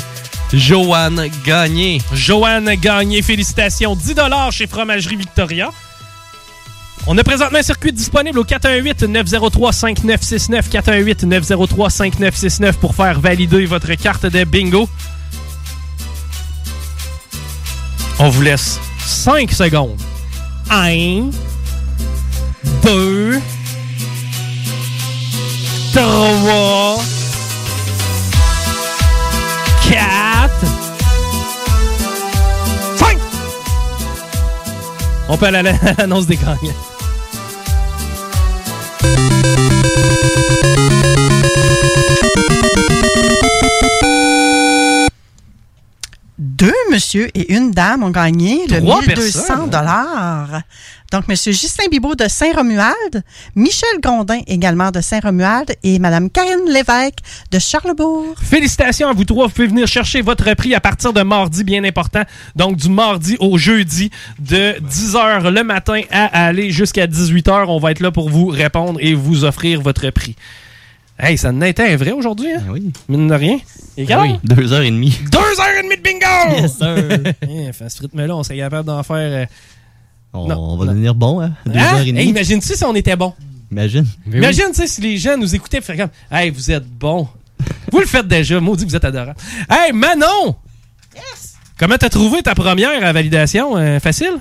Joanne 0.51 1.27
Gagné. 1.45 2.01
Joanne 2.11 2.73
Gagné, 2.73 3.21
félicitations, 3.21 3.95
10 3.95 4.15
chez 4.49 4.65
Fromagerie 4.65 5.15
Victoria. 5.15 5.69
On 7.07 7.17
a 7.17 7.23
présentement 7.23 7.57
un 7.59 7.63
circuit 7.63 7.91
disponible 7.91 8.37
au 8.39 8.43
418-903-5969, 8.45 10.69
418-903-5969 10.69 12.73
pour 12.73 12.93
faire 12.95 13.19
valider 13.19 13.65
votre 13.65 13.91
carte 13.95 14.25
de 14.27 14.43
bingo. 14.43 14.87
On 18.19 18.29
vous 18.29 18.41
laisse 18.43 18.79
5 19.05 19.51
secondes. 19.51 19.97
1, 20.69 21.31
2, 22.83 23.41
3, 25.93 26.99
4, 29.89 30.51
5. 32.97 33.17
On 35.29 35.37
peut 35.37 35.45
aller 35.47 35.57
à 35.57 35.63
la- 35.63 35.71
à 35.71 35.93
l'annonce 35.97 36.27
des 36.27 36.37
gagnants. 36.37 36.57
Thank 39.03 39.59
you. 39.59 39.70
Deux 46.61 46.71
monsieur 46.91 47.27
et 47.33 47.53
une 47.55 47.71
dame 47.71 48.03
ont 48.03 48.11
gagné 48.11 48.67
le 48.67 48.77
Trois 48.77 49.01
1200 49.01 49.07
personnes. 49.47 49.69
dollars. 49.71 50.61
Donc, 51.11 51.27
monsieur 51.27 51.51
Justin 51.51 51.85
Bibot 51.89 52.13
de 52.13 52.27
Saint-Romuald, 52.27 53.23
Michel 53.55 53.99
Grondin 53.99 54.41
également 54.45 54.91
de 54.91 55.01
Saint-Romuald 55.01 55.75
et 55.81 55.97
madame 55.97 56.29
Karine 56.29 56.67
Lévesque 56.67 57.17
de 57.49 57.57
Charlebourg. 57.57 58.35
Félicitations 58.39 59.07
à 59.09 59.13
vous 59.13 59.25
trois. 59.25 59.47
Vous 59.47 59.53
pouvez 59.53 59.69
venir 59.69 59.87
chercher 59.87 60.21
votre 60.21 60.53
prix 60.53 60.75
à 60.75 60.79
partir 60.79 61.13
de 61.13 61.23
mardi, 61.23 61.63
bien 61.63 61.83
important. 61.83 62.21
Donc, 62.55 62.75
du 62.75 62.89
mardi 62.89 63.37
au 63.39 63.57
jeudi, 63.57 64.11
de 64.37 64.75
10h 64.87 65.49
le 65.49 65.63
matin 65.63 66.01
à 66.11 66.45
aller 66.45 66.69
jusqu'à 66.69 67.07
18h. 67.07 67.65
On 67.69 67.79
va 67.79 67.89
être 67.89 68.01
là 68.01 68.11
pour 68.11 68.29
vous 68.29 68.45
répondre 68.45 68.99
et 69.01 69.15
vous 69.15 69.45
offrir 69.45 69.81
votre 69.81 70.11
prix. 70.11 70.35
Hey, 71.23 71.37
ça 71.37 71.51
n'était 71.51 71.83
un 71.93 71.95
vrai 71.97 72.11
aujourd'hui, 72.11 72.51
hein? 72.51 72.63
oui. 72.71 72.91
Mine 73.07 73.27
de 73.27 73.33
rien. 73.35 73.59
Et 73.95 74.11
Ah 74.11 74.21
oui, 74.21 74.39
deux 74.43 74.73
heures 74.73 74.81
et 74.81 74.89
demie. 74.89 75.15
Deux 75.31 75.37
heures 75.37 75.77
et 75.79 75.83
demie 75.83 75.97
de 75.97 76.01
bingo! 76.01 76.61
Yes, 76.61 76.77
sir. 76.77 77.73
Fait 77.73 77.89
ce 77.89 78.01
rythme-là, 78.01 78.35
on 78.35 78.43
serait 78.43 78.57
capable 78.57 78.87
d'en 78.87 79.03
faire. 79.03 79.17
euh, 79.17 79.45
On, 80.33 80.47
Non, 80.47 80.59
on 80.73 80.77
va 80.77 80.85
devenir 80.87 81.13
bon, 81.13 81.41
hein? 81.41 81.51
Deux 81.67 81.77
Hein? 81.77 81.93
heures 81.93 81.99
et 81.99 82.05
demie. 82.05 82.19
Hey, 82.21 82.29
Imagine-tu 82.29 82.73
si 82.75 82.83
on 82.85 82.95
était 82.95 83.15
bon? 83.15 83.33
Imagine. 83.71 84.07
Imagine, 84.33 84.65
tu 84.69 84.75
sais, 84.75 84.87
si 84.87 85.01
les 85.01 85.17
gens 85.17 85.37
nous 85.37 85.53
écoutaient 85.53 85.77
et 85.77 85.81
feraient 85.81 85.97
comme 85.99 86.09
Hey, 86.31 86.49
vous 86.49 86.71
êtes 86.71 86.87
bons. 86.87 87.27
vous 87.91 87.99
le 87.99 88.05
faites 88.07 88.27
déjà. 88.27 88.59
Maudit, 88.59 88.85
vous 88.85 88.95
êtes 88.95 89.05
adorable. 89.05 89.35
Hey, 89.69 89.91
Manon! 89.93 90.55
Yes! 91.15 91.53
Comment 91.77 91.97
t'as 91.97 92.09
trouvé 92.09 92.41
ta 92.41 92.55
première 92.55 93.05
à 93.05 93.13
validation? 93.13 93.77
Euh, 93.77 93.99
facile? 93.99 94.33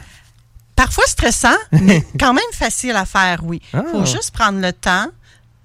Parfois 0.76 1.04
stressant, 1.06 1.56
mais 1.72 2.02
quand 2.18 2.32
même 2.32 2.42
facile 2.54 2.92
à 2.96 3.04
faire, 3.04 3.40
oui. 3.44 3.60
Il 3.74 3.80
Ah. 3.80 3.84
faut 3.92 4.04
juste 4.06 4.30
prendre 4.30 4.60
le 4.60 4.72
temps 4.72 5.06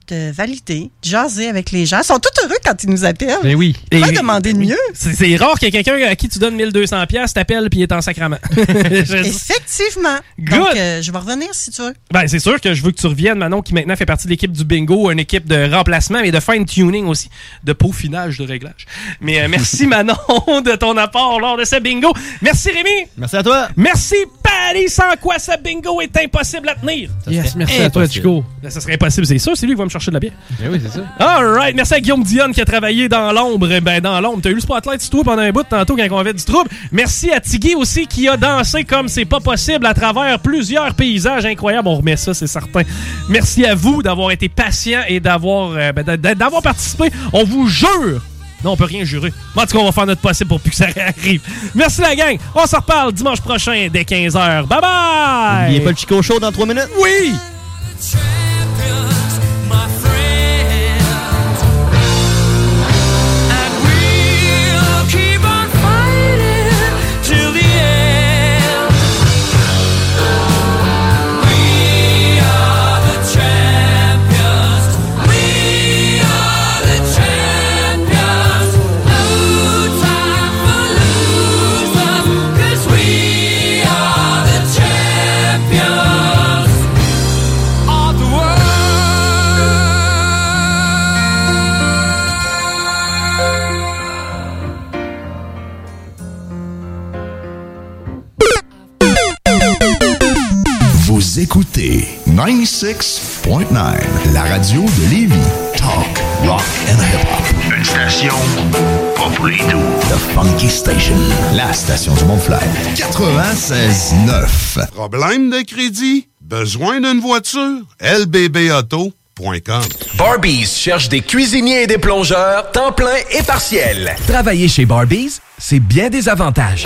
de 0.07 0.31
valider, 0.31 0.91
de 1.03 1.09
jaser 1.09 1.47
avec 1.47 1.71
les 1.71 1.85
gens. 1.85 1.99
Ils 1.99 2.05
sont 2.05 2.19
tous 2.19 2.43
heureux 2.43 2.55
quand 2.63 2.83
ils 2.83 2.89
nous 2.89 3.05
appellent. 3.05 3.37
Ben 3.43 3.55
oui. 3.55 3.75
Pas 3.91 4.11
demander 4.11 4.53
de 4.53 4.59
mieux. 4.59 4.77
C'est 4.93 5.13
c'est 5.13 5.35
rare 5.37 5.57
qu'il 5.57 5.67
y 5.73 5.77
ait 5.77 5.83
quelqu'un 5.83 6.07
à 6.07 6.15
qui 6.15 6.29
tu 6.29 6.39
donnes 6.39 6.57
1200$ 6.57 7.07
piastres, 7.07 7.33
t'appelles 7.33 7.69
puis 7.69 7.79
il 7.79 7.83
est 7.83 7.91
en 7.91 8.01
sacrament. 8.01 8.37
Effectivement. 8.57 10.17
Good. 10.39 10.59
Donc, 10.59 10.75
euh, 10.75 11.01
je 11.01 11.11
vais 11.11 11.17
revenir 11.17 11.49
si 11.53 11.71
tu 11.71 11.81
veux. 11.81 11.93
Ben, 12.11 12.27
c'est 12.27 12.39
sûr 12.39 12.59
que 12.61 12.73
je 12.73 12.83
veux 12.83 12.91
que 12.91 12.99
tu 12.99 13.07
reviennes, 13.07 13.37
Manon, 13.37 13.61
qui 13.61 13.73
maintenant 13.73 13.95
fait 13.95 14.05
partie 14.05 14.25
de 14.25 14.31
l'équipe 14.31 14.51
du 14.51 14.63
bingo, 14.63 15.11
une 15.11 15.19
équipe 15.19 15.47
de 15.47 15.71
remplacement, 15.73 16.19
mais 16.21 16.31
de 16.31 16.39
fine-tuning 16.39 17.07
aussi, 17.07 17.29
de 17.63 17.73
peaufinage, 17.73 18.37
de 18.37 18.45
réglage. 18.45 18.85
Mais 19.21 19.41
euh, 19.41 19.47
merci, 19.49 19.87
Manon, 19.87 20.15
de 20.63 20.75
ton 20.75 20.95
apport 20.97 21.39
lors 21.39 21.57
de 21.57 21.65
ce 21.65 21.79
bingo. 21.79 22.13
Merci, 22.41 22.69
Rémi. 22.69 23.07
Merci 23.17 23.37
à 23.37 23.43
toi. 23.43 23.67
Merci, 23.75 24.15
Paris, 24.43 24.89
sans 24.89 25.15
quoi 25.21 25.39
ce 25.39 25.51
bingo 25.61 26.01
est 26.01 26.15
impossible 26.17 26.69
à 26.69 26.75
tenir? 26.75 27.09
Yes, 27.27 27.55
merci 27.55 27.81
à 27.81 27.89
toi, 27.89 28.07
Chico. 28.07 28.43
Ben, 28.61 28.69
ça 28.69 28.79
serait 28.81 28.93
impossible, 28.93 29.25
c'est 29.25 29.39
sûr. 29.39 29.53
C'est 29.55 29.65
lui 29.65 29.73
qui 29.73 29.79
va 29.79 29.85
me 29.85 29.89
chercher 29.99 30.11
de 30.11 30.15
la 30.15 30.19
bière. 30.19 30.33
Ben 30.59 30.69
oui, 30.71 30.79
c'est 30.83 30.91
ça. 30.99 31.05
All 31.19 31.45
right. 31.57 31.75
Merci 31.75 31.93
à 31.95 31.99
Guillaume 31.99 32.23
Dionne 32.23 32.51
qui 32.51 32.61
a 32.61 32.65
travaillé 32.65 33.07
dans 33.09 33.31
l'ombre. 33.31 33.67
Ben, 33.79 33.99
dans 34.01 34.19
l'ombre. 34.21 34.39
T'as 34.43 34.49
eu 34.49 34.55
le 34.55 34.59
spotlight 34.61 35.01
sur 35.01 35.09
toi 35.11 35.23
pendant 35.23 35.41
un 35.41 35.51
bout 35.51 35.63
tantôt 35.63 35.95
quand 35.95 36.07
on 36.11 36.17
avait 36.17 36.33
du 36.33 36.43
trouble. 36.43 36.69
Merci 36.91 37.31
à 37.31 37.39
Tiggy 37.39 37.75
aussi 37.75 38.07
qui 38.07 38.27
a 38.27 38.37
dansé 38.37 38.83
comme 38.83 39.07
c'est 39.07 39.25
pas 39.25 39.39
possible 39.39 39.85
à 39.85 39.93
travers 39.93 40.39
plusieurs 40.39 40.93
paysages 40.93 41.45
incroyables. 41.45 41.87
On 41.87 41.95
remet 41.95 42.17
ça, 42.17 42.33
c'est 42.33 42.47
certain. 42.47 42.81
Merci 43.29 43.65
à 43.65 43.75
vous 43.75 44.01
d'avoir 44.03 44.31
été 44.31 44.49
patient 44.49 45.01
et 45.07 45.19
d'avoir 45.19 45.71
euh, 45.77 45.91
ben, 45.91 46.03
d'a- 46.17 46.35
d'avoir 46.35 46.61
participé. 46.61 47.11
On 47.33 47.43
vous 47.43 47.67
jure. 47.67 48.21
Non, 48.63 48.71
on 48.71 48.77
peut 48.77 48.85
rien 48.85 49.03
jurer. 49.03 49.31
Mais 49.55 49.61
En 49.61 49.65
tout 49.67 49.73
cas, 49.77 49.83
on 49.83 49.85
va 49.85 49.91
faire 49.91 50.07
notre 50.07 50.21
possible 50.21 50.47
pour 50.47 50.59
plus 50.59 50.71
que 50.71 50.75
ça 50.77 50.87
arrive. 51.19 51.41
Merci 51.75 52.01
la 52.01 52.15
gang. 52.15 52.37
On 52.55 52.65
se 52.65 52.75
reparle 52.75 53.13
dimanche 53.13 53.41
prochain 53.41 53.87
dès 53.93 54.01
15h. 54.03 54.65
Bye 54.65 54.81
bye! 54.81 55.61
N'oubliez 55.63 55.79
pas 55.81 55.91
le 55.91 55.95
Chico 55.95 56.21
Show 56.21 56.39
dans 56.39 56.51
3 56.51 56.65
minutes. 56.65 56.89
Oui! 56.99 57.33
Vous 101.36 101.41
écoutez 101.41 102.07
96.9, 102.29 103.73
la 104.33 104.43
radio 104.43 104.83
de 104.83 105.09
Lévis. 105.09 105.36
Talk, 105.75 106.23
rock 106.45 106.61
and 106.88 107.03
hip-hop. 107.03 107.43
Une 107.77 107.83
station 107.83 108.33
pas 109.17 109.29
pour 109.36 109.47
les 109.47 109.57
doux. 109.57 109.83
The 110.07 110.15
Funky 110.33 110.69
Station, 110.69 111.17
la 111.53 111.73
station 111.73 112.13
du 112.13 112.23
Mont-Fly. 112.23 112.55
96.9. 112.95 114.88
Problème 114.93 115.49
de 115.49 115.59
crédit? 115.65 116.29
Besoin 116.39 117.01
d'une 117.01 117.19
voiture? 117.19 117.81
lbbauto.com 117.99 119.83
Barbies 120.17 120.67
cherche 120.67 121.09
des 121.09 121.19
cuisiniers 121.19 121.83
et 121.83 121.88
des 121.88 121.97
plongeurs, 121.97 122.71
temps 122.71 122.93
plein 122.93 123.17
et 123.38 123.43
partiel. 123.43 124.15
Travailler 124.25 124.69
chez 124.69 124.86
Barbies, 124.86 125.41
c'est 125.57 125.81
bien 125.81 126.09
des 126.09 126.29
avantages. 126.29 126.86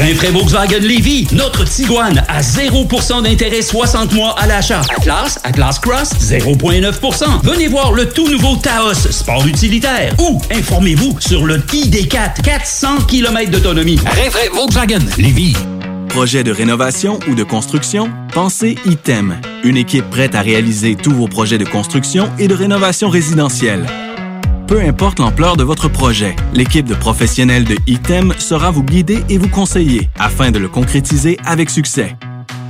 Rinfraie 0.00 0.30
Volkswagen 0.30 0.80
Lévy, 0.80 1.26
notre 1.32 1.64
Tiguan 1.64 2.22
à 2.28 2.42
0% 2.42 3.22
d'intérêt 3.22 3.62
60 3.62 4.12
mois 4.12 4.34
à 4.38 4.46
l'achat. 4.46 4.82
Atlas, 4.96 5.38
Atlas 5.42 5.78
Cross, 5.78 6.10
0,9%. 6.20 7.24
Venez 7.42 7.68
voir 7.68 7.92
le 7.92 8.08
tout 8.08 8.28
nouveau 8.28 8.56
Taos, 8.56 8.94
sport 8.94 9.46
utilitaire. 9.46 10.14
Ou 10.18 10.40
informez-vous 10.52 11.16
sur 11.20 11.46
le 11.46 11.58
ID4, 11.58 12.42
400 12.42 12.98
km 13.08 13.50
d'autonomie. 13.50 13.98
Rinfraie 14.04 14.50
Volkswagen 14.52 15.00
Lévy. 15.16 15.54
Projet 16.08 16.44
de 16.44 16.52
rénovation 16.52 17.18
ou 17.28 17.34
de 17.34 17.42
construction? 17.42 18.10
Pensez 18.32 18.76
ITEM, 18.86 19.40
une 19.64 19.76
équipe 19.76 20.08
prête 20.10 20.34
à 20.34 20.42
réaliser 20.42 20.94
tous 20.94 21.12
vos 21.12 21.28
projets 21.28 21.58
de 21.58 21.64
construction 21.64 22.30
et 22.38 22.48
de 22.48 22.54
rénovation 22.54 23.08
résidentielle. 23.08 23.86
Peu 24.66 24.80
importe 24.80 25.20
l'ampleur 25.20 25.56
de 25.56 25.62
votre 25.62 25.88
projet, 25.88 26.34
l'équipe 26.52 26.86
de 26.86 26.94
professionnels 26.94 27.64
de 27.64 27.76
ITEM 27.86 28.34
sera 28.36 28.72
vous 28.72 28.82
guider 28.82 29.22
et 29.28 29.38
vous 29.38 29.48
conseiller 29.48 30.10
afin 30.18 30.50
de 30.50 30.58
le 30.58 30.68
concrétiser 30.68 31.38
avec 31.44 31.70
succès. 31.70 32.16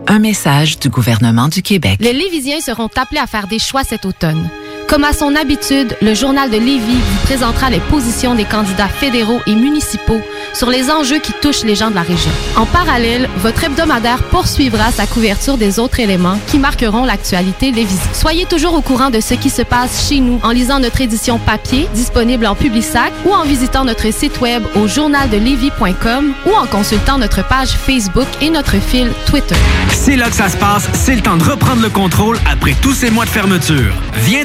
Un 0.09 0.18
message 0.18 0.78
du 0.78 0.91
gouvernement 0.91 1.49
du 1.49 1.62
Québec. 1.62 1.97
Les 2.01 2.12
Lévisiens 2.12 2.61
seront 2.61 2.91
appelés 2.97 3.20
à 3.20 3.26
faire 3.26 3.47
des 3.47 3.59
choix 3.59 3.82
cet 3.82 4.05
automne. 4.05 4.51
Comme 4.89 5.03
à 5.03 5.12
son 5.12 5.34
habitude, 5.34 5.97
le 6.01 6.14
journal 6.14 6.49
de 6.49 6.57
Lévis 6.57 6.95
vous 6.95 7.24
présentera 7.24 7.70
les 7.70 7.80
positions 7.80 8.34
des 8.37 8.45
candidats 8.45 8.89
fédéraux 8.89 9.41
et 9.47 9.55
municipaux 9.55 10.20
sur 10.55 10.70
les 10.70 10.91
enjeux 10.91 11.18
qui 11.18 11.32
touchent 11.32 11.64
les 11.64 11.74
gens 11.74 11.91
de 11.91 11.97
la 11.97 12.03
région. 12.03 12.30
En 12.57 12.66
parallèle, 12.66 13.28
votre 13.39 13.64
hebdomadaire 13.64 14.22
poursuivra 14.24 14.93
sa 14.93 15.07
couverture 15.07 15.59
des 15.59 15.80
autres 15.80 15.99
éléments 15.99 16.39
qui 16.47 16.59
marqueront 16.59 17.05
l'actualité 17.05 17.72
lévisienne. 17.72 18.14
Soyez 18.14 18.47
toujours 18.47 18.74
au 18.74 18.80
courant 18.80 19.11
de 19.11 19.20
ce 19.20 19.34
qui 19.34 19.51
se 19.51 19.62
passe 19.62 20.09
chez 20.09 20.20
nous 20.20 20.39
en 20.45 20.51
lisant 20.51 20.78
notre 20.78 21.01
édition 21.01 21.39
papier 21.39 21.89
disponible 21.93 22.47
en 22.47 22.55
Publisac 22.55 23.12
ou 23.24 23.32
en 23.32 23.45
visitant 23.45 23.84
notre 23.84 24.12
site 24.12 24.41
web 24.41 24.62
au 24.76 24.87
journaldelevis.com 24.87 26.32
ou 26.47 26.55
en 26.55 26.66
consultant 26.66 27.18
notre 27.18 27.47
page 27.47 27.70
Facebook 27.70 28.28
et 28.41 28.51
notre 28.51 28.80
fil 28.80 29.11
Twitter. 29.26 29.57
C'est 29.91 30.16
là 30.16 30.30
que 30.30 30.37
ça 30.37 30.49
se 30.49 30.57
passe, 30.57 30.89
c'est 30.95 31.16
le 31.16 31.22
temps 31.22 31.37
de 31.37 31.45
reprendre 31.45 31.82
le 31.82 31.91
contrôle 31.91 32.39
après 32.51 32.74
tous 32.80 32.95
ces 32.95 33.11
mois 33.11 33.24
de 33.24 33.30
fermeture. 33.30 33.93
Viens 34.24 34.45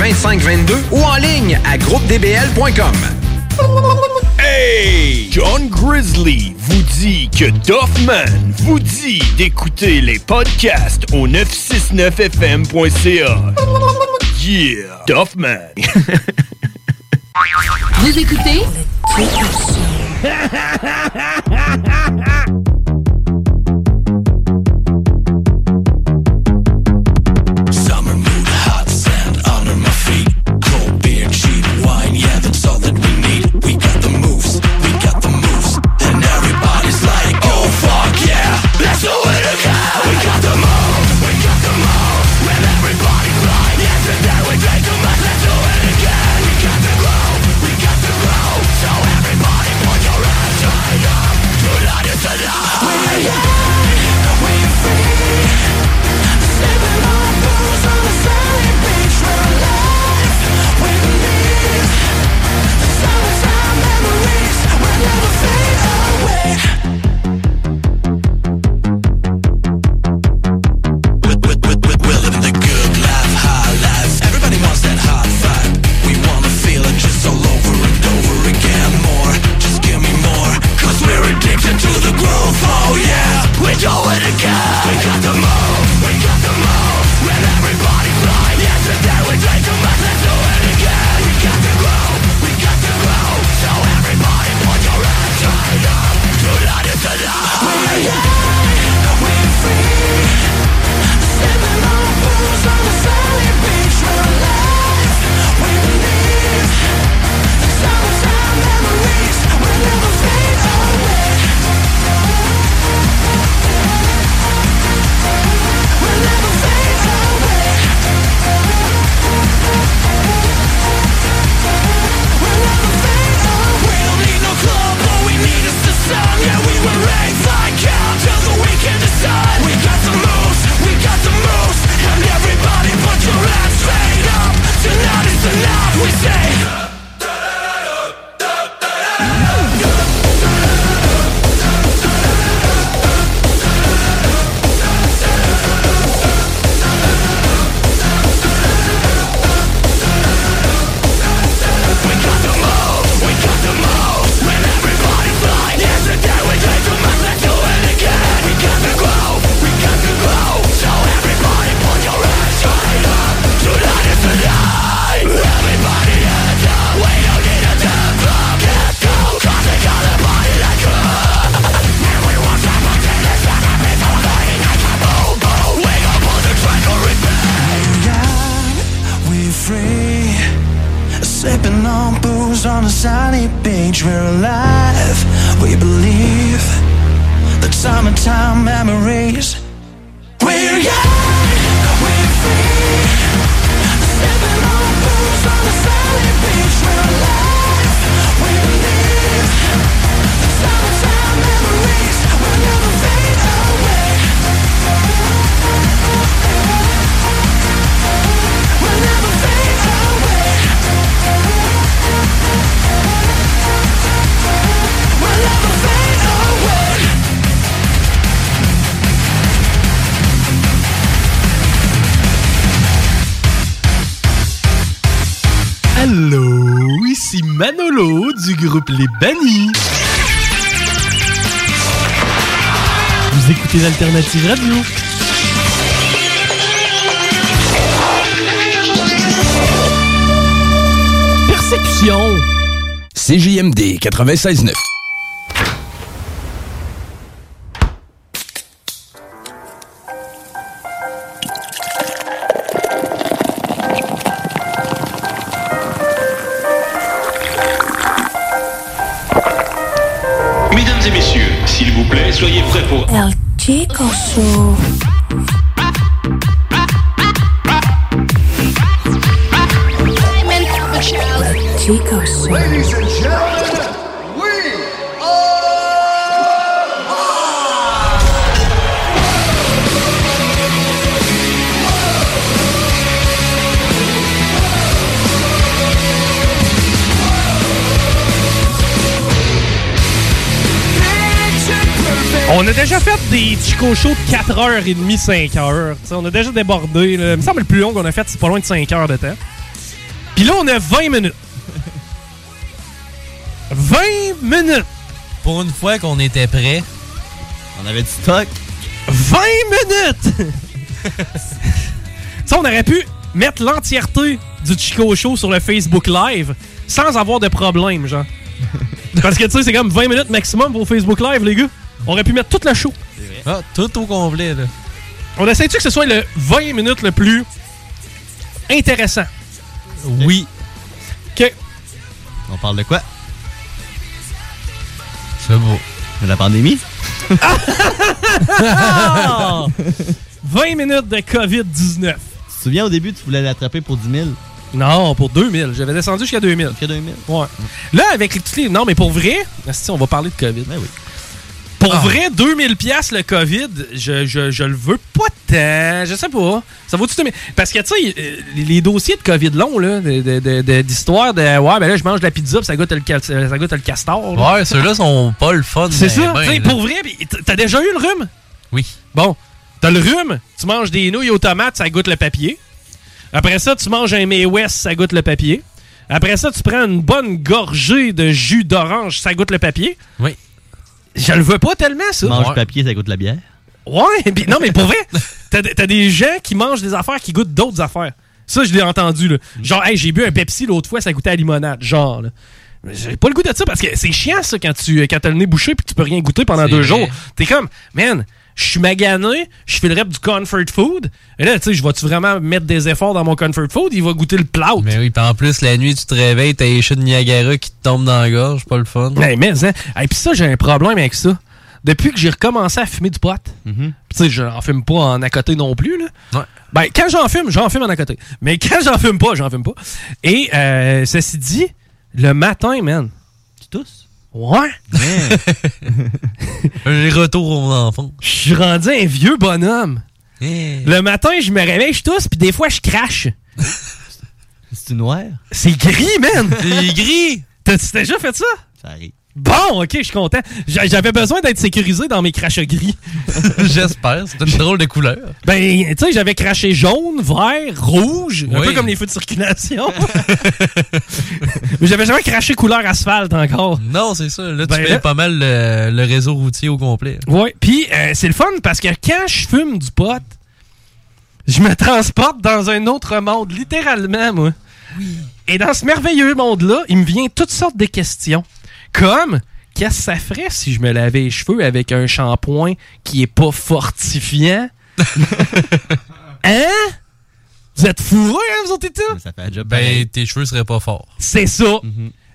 2522 0.00 0.74
ou 0.92 1.02
en 1.02 1.16
ligne 1.16 1.60
à 1.70 1.76
groupedbl.com. 1.76 2.94
Hey! 4.38 5.28
John 5.30 5.68
Grizzly 5.68 6.54
vous 6.56 6.82
dit 6.98 7.28
que 7.28 7.50
Doffman 7.66 8.24
vous 8.60 8.80
dit 8.80 9.22
d'écouter 9.36 10.00
les 10.00 10.18
podcasts 10.18 11.04
au 11.12 11.28
969fm.ca. 11.28 13.36
Yeah! 14.42 15.04
Doffman! 15.06 15.68
Vous 17.98 18.18
écoutez? 18.18 18.62
Les 228.88 229.06
Bannis. 229.20 229.70
Vous 233.32 233.50
écoutez 233.50 233.78
l'Alternative 233.78 234.48
Radio. 234.48 234.74
Perception. 241.48 242.36
CJMD 243.14 243.98
96.9. 244.00 244.89
des 293.40 293.56
Chico 293.56 293.94
Show 293.94 294.10
de 294.10 294.36
4h30, 294.36 295.18
5h. 295.18 295.94
T'sais, 296.04 296.14
on 296.14 296.24
a 296.26 296.30
déjà 296.30 296.52
débordé. 296.52 297.16
là. 297.16 297.32
Il 297.32 297.36
me 297.38 297.42
semble 297.42 297.60
le 297.60 297.64
plus 297.64 297.78
long 297.78 297.92
qu'on 297.94 298.04
a 298.04 298.12
fait, 298.12 298.28
c'est 298.28 298.38
pas 298.38 298.48
loin 298.48 298.58
de 298.60 298.64
5 298.64 298.92
heures 298.92 299.08
de 299.08 299.16
temps. 299.16 299.34
Puis 300.34 300.44
là, 300.44 300.52
on 300.60 300.68
a 300.68 300.78
20 300.78 301.08
minutes. 301.08 301.34
20 303.70 303.98
minutes! 304.42 304.84
Pour 305.42 305.62
une 305.62 305.70
fois 305.70 305.98
qu'on 305.98 306.18
était 306.18 306.46
prêt. 306.48 306.82
On 307.82 307.88
avait 307.88 308.02
du 308.02 308.08
stock. 308.08 308.46
20 309.08 309.38
minutes! 309.70 310.52
Ça, 312.44 312.58
on 312.58 312.60
aurait 312.60 312.82
pu 312.82 313.06
mettre 313.34 313.62
l'entièreté 313.62 314.38
du 314.66 314.78
Chico 314.78 315.16
Show 315.16 315.36
sur 315.36 315.50
le 315.50 315.60
Facebook 315.60 316.08
Live 316.08 316.54
sans 316.86 317.16
avoir 317.16 317.40
de 317.40 317.48
problème, 317.48 318.06
genre. 318.06 318.26
Parce 319.22 319.38
que, 319.38 319.44
tu 319.44 319.50
sais, 319.52 319.62
c'est 319.62 319.72
comme 319.72 319.88
20 319.88 320.08
minutes 320.08 320.30
maximum 320.30 320.72
pour 320.72 320.86
Facebook 320.86 321.20
Live, 321.20 321.42
les 321.42 321.54
gars. 321.54 321.68
On 322.06 322.12
aurait 322.12 322.24
pu 322.24 322.34
mettre 322.34 322.50
toute 322.50 322.66
la 322.66 322.74
show. 322.74 322.92
Ah, 323.46 323.60
tout 323.74 323.98
au 323.98 324.06
complet, 324.06 324.54
là. 324.54 324.64
On 325.38 325.46
essaie-tu 325.46 325.76
que 325.76 325.82
ce 325.82 325.90
soit 325.90 326.06
le 326.06 326.24
20 326.36 326.72
minutes 326.74 327.02
le 327.02 327.12
plus 327.12 327.44
intéressant? 328.70 329.24
Oui. 330.04 330.46
OK. 331.38 331.52
On 332.52 332.56
parle 332.58 332.76
de 332.76 332.82
quoi? 332.82 333.00
C'est 335.46 335.56
beau. 335.56 335.78
De 336.22 336.26
la 336.28 336.36
pandémie? 336.36 336.78
Ah! 338.58 339.66
20 340.44 340.76
minutes 340.76 341.08
de 341.08 341.18
COVID-19. 341.18 341.64
Tu 341.98 341.98
te 342.00 342.62
souviens, 342.62 342.84
au 342.84 342.88
début, 342.88 343.12
tu 343.12 343.24
voulais 343.24 343.42
l'attraper 343.42 343.80
pour 343.80 343.96
10 343.96 344.10
000? 344.10 344.26
Non, 344.74 345.14
pour 345.14 345.28
2000. 345.30 345.72
J'avais 345.76 345.92
descendu 345.94 346.20
jusqu'à 346.24 346.40
2000. 346.40 346.68
Jusqu'à 346.70 346.86
2000? 346.86 347.14
Ouais. 347.28 347.46
Là, 347.92 348.04
avec 348.14 348.34
les, 348.34 348.40
toutes 348.40 348.56
les- 348.56 348.68
Non, 348.68 348.84
mais 348.84 348.94
pour 348.94 349.10
vrai, 349.10 349.36
on 349.88 349.96
va 349.96 350.06
parler 350.06 350.30
de 350.30 350.34
COVID. 350.46 350.62
Ben 350.62 350.76
oui. 350.78 350.86
Pour 351.80 351.94
Ah. 351.94 351.98
vrai, 352.00 352.28
2000 352.30 352.76
pièces 352.76 353.10
le 353.10 353.22
COVID, 353.22 353.68
je, 353.94 354.26
je, 354.26 354.50
je 354.50 354.64
le 354.64 354.74
veux 354.76 354.98
pas 355.14 355.24
tant. 355.48 356.04
Je 356.04 356.14
sais 356.14 356.28
pas. 356.28 356.62
Ça 356.86 356.96
vaut-tu... 356.98 357.14
Parce 357.56 357.72
que, 357.72 357.78
tu 357.80 357.86
sais, 357.86 358.14
euh, 358.18 358.36
les, 358.54 358.80
dossiers 358.82 359.16
de 359.16 359.22
COVID 359.22 359.50
longs, 359.50 359.78
là, 359.78 359.98
de- 360.00 360.20
de- 360.20 360.38
de- 360.40 360.60
de- 360.62 360.82
d'histoire 360.82 361.32
de, 361.34 361.40
Ouais, 361.40 361.80
ben 361.80 361.88
là, 361.88 361.96
je 361.96 362.04
mange 362.04 362.20
de 362.20 362.24
la 362.24 362.30
pizza, 362.30 362.58
puis 362.58 362.66
ça 362.66 362.76
goûte 362.76 362.92
le, 362.92 363.00
ça 363.18 363.58
goûte 363.58 363.72
le 363.72 363.78
castor. 363.78 364.36
là. 364.36 364.52
Ouais, 364.54 364.64
ceux-là 364.66 364.94
sont 364.94 365.34
pas 365.40 365.52
le 365.52 365.62
fun. 365.62 365.88
C'est 365.90 366.10
ça. 366.10 366.32
ben, 366.34 366.44
sais, 366.46 366.60
pour 366.60 366.82
vrai, 366.82 366.96
t'as 367.46 367.56
déjà 367.56 367.80
eu 367.80 367.92
le 367.92 367.98
rhume? 367.98 368.28
Oui. 368.72 368.84
Bon, 369.14 369.34
t'as 369.80 369.90
le 369.90 370.00
rhume, 370.00 370.38
tu 370.58 370.66
manges 370.66 370.90
des 370.90 371.10
nouilles 371.10 371.30
aux 371.30 371.38
tomates, 371.38 371.78
ça 371.78 371.88
goûte 371.88 372.06
le 372.08 372.16
papier. 372.16 372.58
Après 373.32 373.58
ça, 373.58 373.74
tu 373.74 373.88
manges 373.88 374.12
un 374.12 374.26
May 374.26 374.44
West, 374.44 374.76
ça 374.76 374.94
goûte 374.94 375.12
le 375.12 375.22
papier. 375.22 375.62
Après 376.10 376.36
ça, 376.36 376.50
tu 376.50 376.62
prends 376.62 376.84
une 376.84 377.00
bonne 377.00 377.36
gorgée 377.38 378.12
de 378.12 378.30
jus 378.32 378.64
d'orange, 378.64 379.20
ça 379.20 379.32
goûte 379.32 379.50
le 379.50 379.58
papier. 379.60 379.96
Oui. 380.18 380.36
Je 381.14 381.32
le 381.32 381.42
veux 381.42 381.58
pas 381.58 381.74
tellement, 381.74 382.04
ça. 382.12 382.26
Mange 382.26 382.48
Ouais. 382.48 382.54
papier, 382.54 382.84
ça 382.84 382.94
goûte 382.94 383.08
la 383.08 383.16
bière. 383.16 383.36
Ouais, 383.86 384.32
pis 384.34 384.46
non, 384.48 384.58
mais 384.60 384.72
pour 384.72 384.84
vrai, 384.84 384.96
t'as 385.50 385.86
des 385.86 386.10
gens 386.10 386.38
qui 386.42 386.54
mangent 386.54 386.82
des 386.82 386.94
affaires 386.94 387.16
qui 387.20 387.32
goûtent 387.32 387.52
d'autres 387.54 387.80
affaires. 387.80 388.12
Ça, 388.46 388.64
je 388.64 388.72
l'ai 388.72 388.82
entendu, 388.82 389.28
là. 389.28 389.36
Genre, 389.62 389.84
hey, 389.84 389.96
j'ai 389.96 390.12
bu 390.12 390.24
un 390.24 390.32
Pepsi 390.32 390.66
l'autre 390.66 390.88
fois, 390.88 391.00
ça 391.00 391.12
goûtait 391.12 391.30
à 391.30 391.36
limonade. 391.36 391.82
Genre, 391.82 392.22
là. 392.22 392.30
Mais 392.82 392.94
J'ai 392.94 393.16
pas 393.16 393.28
le 393.28 393.34
goût 393.34 393.42
de 393.42 393.52
ça 393.54 393.64
parce 393.66 393.80
que 393.80 393.88
c'est 393.94 394.10
chiant, 394.10 394.42
ça, 394.42 394.58
quand 394.58 394.72
tu 394.72 395.02
quand 395.02 395.20
t'as 395.20 395.28
le 395.28 395.34
nez 395.34 395.46
bouché 395.46 395.74
puis 395.74 395.84
que 395.84 395.88
tu 395.90 395.94
peux 395.94 396.02
rien 396.02 396.20
goûter 396.20 396.44
pendant 396.46 396.66
deux 396.66 396.78
vrai. 396.78 396.86
jours. 396.86 397.08
T'es 397.36 397.44
comme, 397.46 397.68
man, 397.94 398.24
je 398.54 398.64
suis 398.64 398.80
magané, 398.80 399.48
je 399.66 399.78
fais 399.78 399.88
le 399.88 399.94
rep 399.94 400.08
du 400.08 400.18
comfort 400.18 400.60
food. 400.72 401.10
Et 401.38 401.44
là, 401.44 401.58
tu 401.58 401.64
sais, 401.64 401.74
je 401.74 401.82
vais-tu 401.82 402.06
vraiment 402.06 402.40
mettre 402.40 402.66
des 402.66 402.88
efforts 402.88 403.14
dans 403.14 403.24
mon 403.24 403.36
comfort 403.36 403.66
food? 403.70 403.92
Il 403.92 404.02
va 404.02 404.12
goûter 404.12 404.36
le 404.36 404.44
plat. 404.44 404.72
Mais 404.82 404.98
oui, 404.98 405.10
pis 405.10 405.20
en 405.20 405.34
plus, 405.34 405.60
la 405.62 405.76
nuit, 405.76 405.94
tu 405.94 406.06
te 406.06 406.14
réveilles, 406.14 406.54
t'as 406.54 406.66
les 406.66 406.82
chutes 406.82 406.98
de 406.98 407.04
Niagara 407.04 407.56
qui 407.56 407.70
te 407.70 407.82
tombent 407.82 408.04
dans 408.04 408.20
la 408.20 408.30
gorge, 408.30 408.64
pas 408.66 408.78
le 408.78 408.84
fun. 408.84 409.14
Hey, 409.16 409.36
mais, 409.36 409.64
hein. 409.64 409.72
Hey, 409.96 410.08
puis 410.08 410.18
ça, 410.18 410.34
j'ai 410.34 410.46
un 410.46 410.56
problème 410.56 410.98
avec 410.98 411.14
ça. 411.14 411.38
Depuis 411.82 412.12
que 412.12 412.18
j'ai 412.18 412.28
recommencé 412.28 412.78
à 412.78 412.86
fumer 412.86 413.08
du 413.08 413.18
pot. 413.18 413.40
Puis, 413.64 413.74
tu 413.74 414.16
sais, 414.16 414.30
j'en 414.30 414.60
fume 414.60 414.84
pas 414.84 414.94
en 414.94 415.22
à 415.22 415.30
côté 415.30 415.56
non 415.56 415.74
plus, 415.74 415.98
là. 415.98 416.46
Ben, 416.72 416.84
quand 416.94 417.08
j'en 417.08 417.26
fume, 417.28 417.50
j'en 417.50 417.68
fume 417.68 417.82
en 417.82 417.88
à 417.88 417.96
côté. 417.96 418.18
Mais 418.40 418.58
quand 418.62 418.80
j'en 418.84 418.98
fume 418.98 419.18
pas, 419.18 419.34
j'en 419.34 419.48
fume 419.50 419.62
pas. 419.62 419.74
Et, 420.22 420.50
euh, 420.54 421.04
ceci 421.06 421.38
dit, 421.38 421.66
le 422.14 422.32
matin, 422.34 422.82
man. 422.82 423.08
Tu 423.60 423.68
tousses? 423.68 423.99
Ouais. 424.32 424.70
Les 426.86 427.10
retours 427.10 427.48
aux 427.48 427.72
enfants. 427.72 428.12
Je 428.20 428.28
suis 428.28 428.54
rendu 428.54 428.88
un 428.88 429.06
vieux 429.06 429.36
bonhomme. 429.36 430.02
Le 430.40 431.00
matin, 431.00 431.30
je 431.42 431.50
me 431.50 431.60
réveille, 431.60 431.92
je 431.92 432.02
tousse, 432.02 432.28
puis 432.28 432.38
des 432.38 432.52
fois, 432.52 432.68
je 432.68 432.80
crache. 432.80 433.28
C'est 434.72 434.94
noir? 434.94 435.24
C'est 435.50 435.76
gris, 435.76 436.18
man! 436.20 436.48
C'est 436.60 436.94
gris! 436.94 437.42
T'as-tu 437.64 437.86
déjà 437.92 438.18
fait 438.18 438.34
ça? 438.34 438.46
Ça 438.80 438.88
arrive. 438.88 439.12
Bon, 439.36 439.82
ok, 439.82 439.90
je 439.98 440.02
suis 440.02 440.12
content. 440.12 440.40
J'a- 440.66 440.86
J'avais 440.86 441.12
besoin 441.12 441.40
d'être 441.40 441.58
sécurisé 441.58 442.08
dans 442.08 442.20
mes 442.20 442.32
crachats 442.32 442.64
gris. 442.64 442.96
J'espère. 443.58 444.24
C'est 444.26 444.40
une 444.44 444.58
drôle 444.58 444.78
de 444.78 444.86
couleur. 444.86 445.18
Ben, 445.46 445.94
tu 445.96 446.04
sais, 446.04 446.12
j'avais 446.12 446.34
craché 446.34 446.74
jaune, 446.74 447.22
vert, 447.22 447.80
rouge, 447.80 448.46
un 448.52 448.58
Oui. 448.60 448.66
peu 448.66 448.72
comme 448.74 448.88
les 448.88 448.96
feux 448.96 449.06
de 449.06 449.10
circulation. 449.10 449.86
Mais 451.80 451.86
j'avais 451.86 452.06
jamais 452.06 452.22
craché 452.22 452.54
couleur 452.54 452.84
asphalte 452.84 453.32
encore. 453.32 453.78
Non, 453.80 454.14
c'est 454.14 454.30
ça. 454.30 454.42
Là, 454.50 454.66
tu 454.66 454.74
Ben 454.74 454.82
fais 454.84 454.90
là- 454.90 454.98
pas 454.98 455.14
mal 455.14 455.38
le, 455.38 455.90
le 455.92 456.02
réseau 456.04 456.34
routier 456.34 456.68
au 456.68 456.76
complet. 456.78 457.18
Ouais, 457.28 457.54
puis 457.60 457.86
euh, 457.92 458.10
c'est 458.14 458.28
le 458.28 458.34
fun 458.34 458.44
parce 458.62 458.80
que 458.80 458.88
quand 458.88 459.26
je 459.28 459.46
fume 459.46 459.78
du 459.78 459.90
pot, 459.92 460.20
je 461.46 461.60
me 461.60 461.74
transporte 461.74 462.40
dans 462.42 462.68
un 462.70 462.86
autre 462.88 463.18
monde, 463.20 463.52
littéralement, 463.52 464.32
moi. 464.32 464.50
Et 465.46 465.56
dans 465.58 465.72
ce 465.72 465.84
merveilleux 465.84 466.34
monde-là, 466.34 466.82
il 466.88 466.98
me 466.98 467.04
vient 467.04 467.26
toutes 467.32 467.50
sortes 467.52 467.76
de 467.76 467.86
questions. 467.86 468.42
Comme, 468.92 469.40
qu'est-ce 469.74 469.98
que 469.98 470.02
ça 470.04 470.16
ferait 470.16 470.50
si 470.50 470.72
je 470.72 470.80
me 470.80 470.92
lavais 470.92 471.20
les 471.20 471.30
cheveux 471.30 471.64
avec 471.64 471.92
un 471.92 472.06
shampoing 472.06 472.74
qui 473.04 473.22
est 473.22 473.26
pas 473.26 473.52
fortifiant? 473.52 474.68
hein? 476.44 476.64
Vous 477.76 477.86
êtes 477.86 478.00
fourrés, 478.00 478.34
hein, 478.34 478.62
vous 478.66 478.72
autres 478.72 478.86
et 478.86 478.92
tout? 478.92 479.18
Ça 479.18 479.32
fait 479.32 479.42
un 479.42 479.52
job 479.52 479.66
Ben, 479.66 480.06
tes 480.06 480.26
cheveux 480.26 480.44
seraient 480.44 480.64
pas 480.64 480.80
forts. 480.80 481.08
C'est 481.18 481.46
ça. 481.46 481.80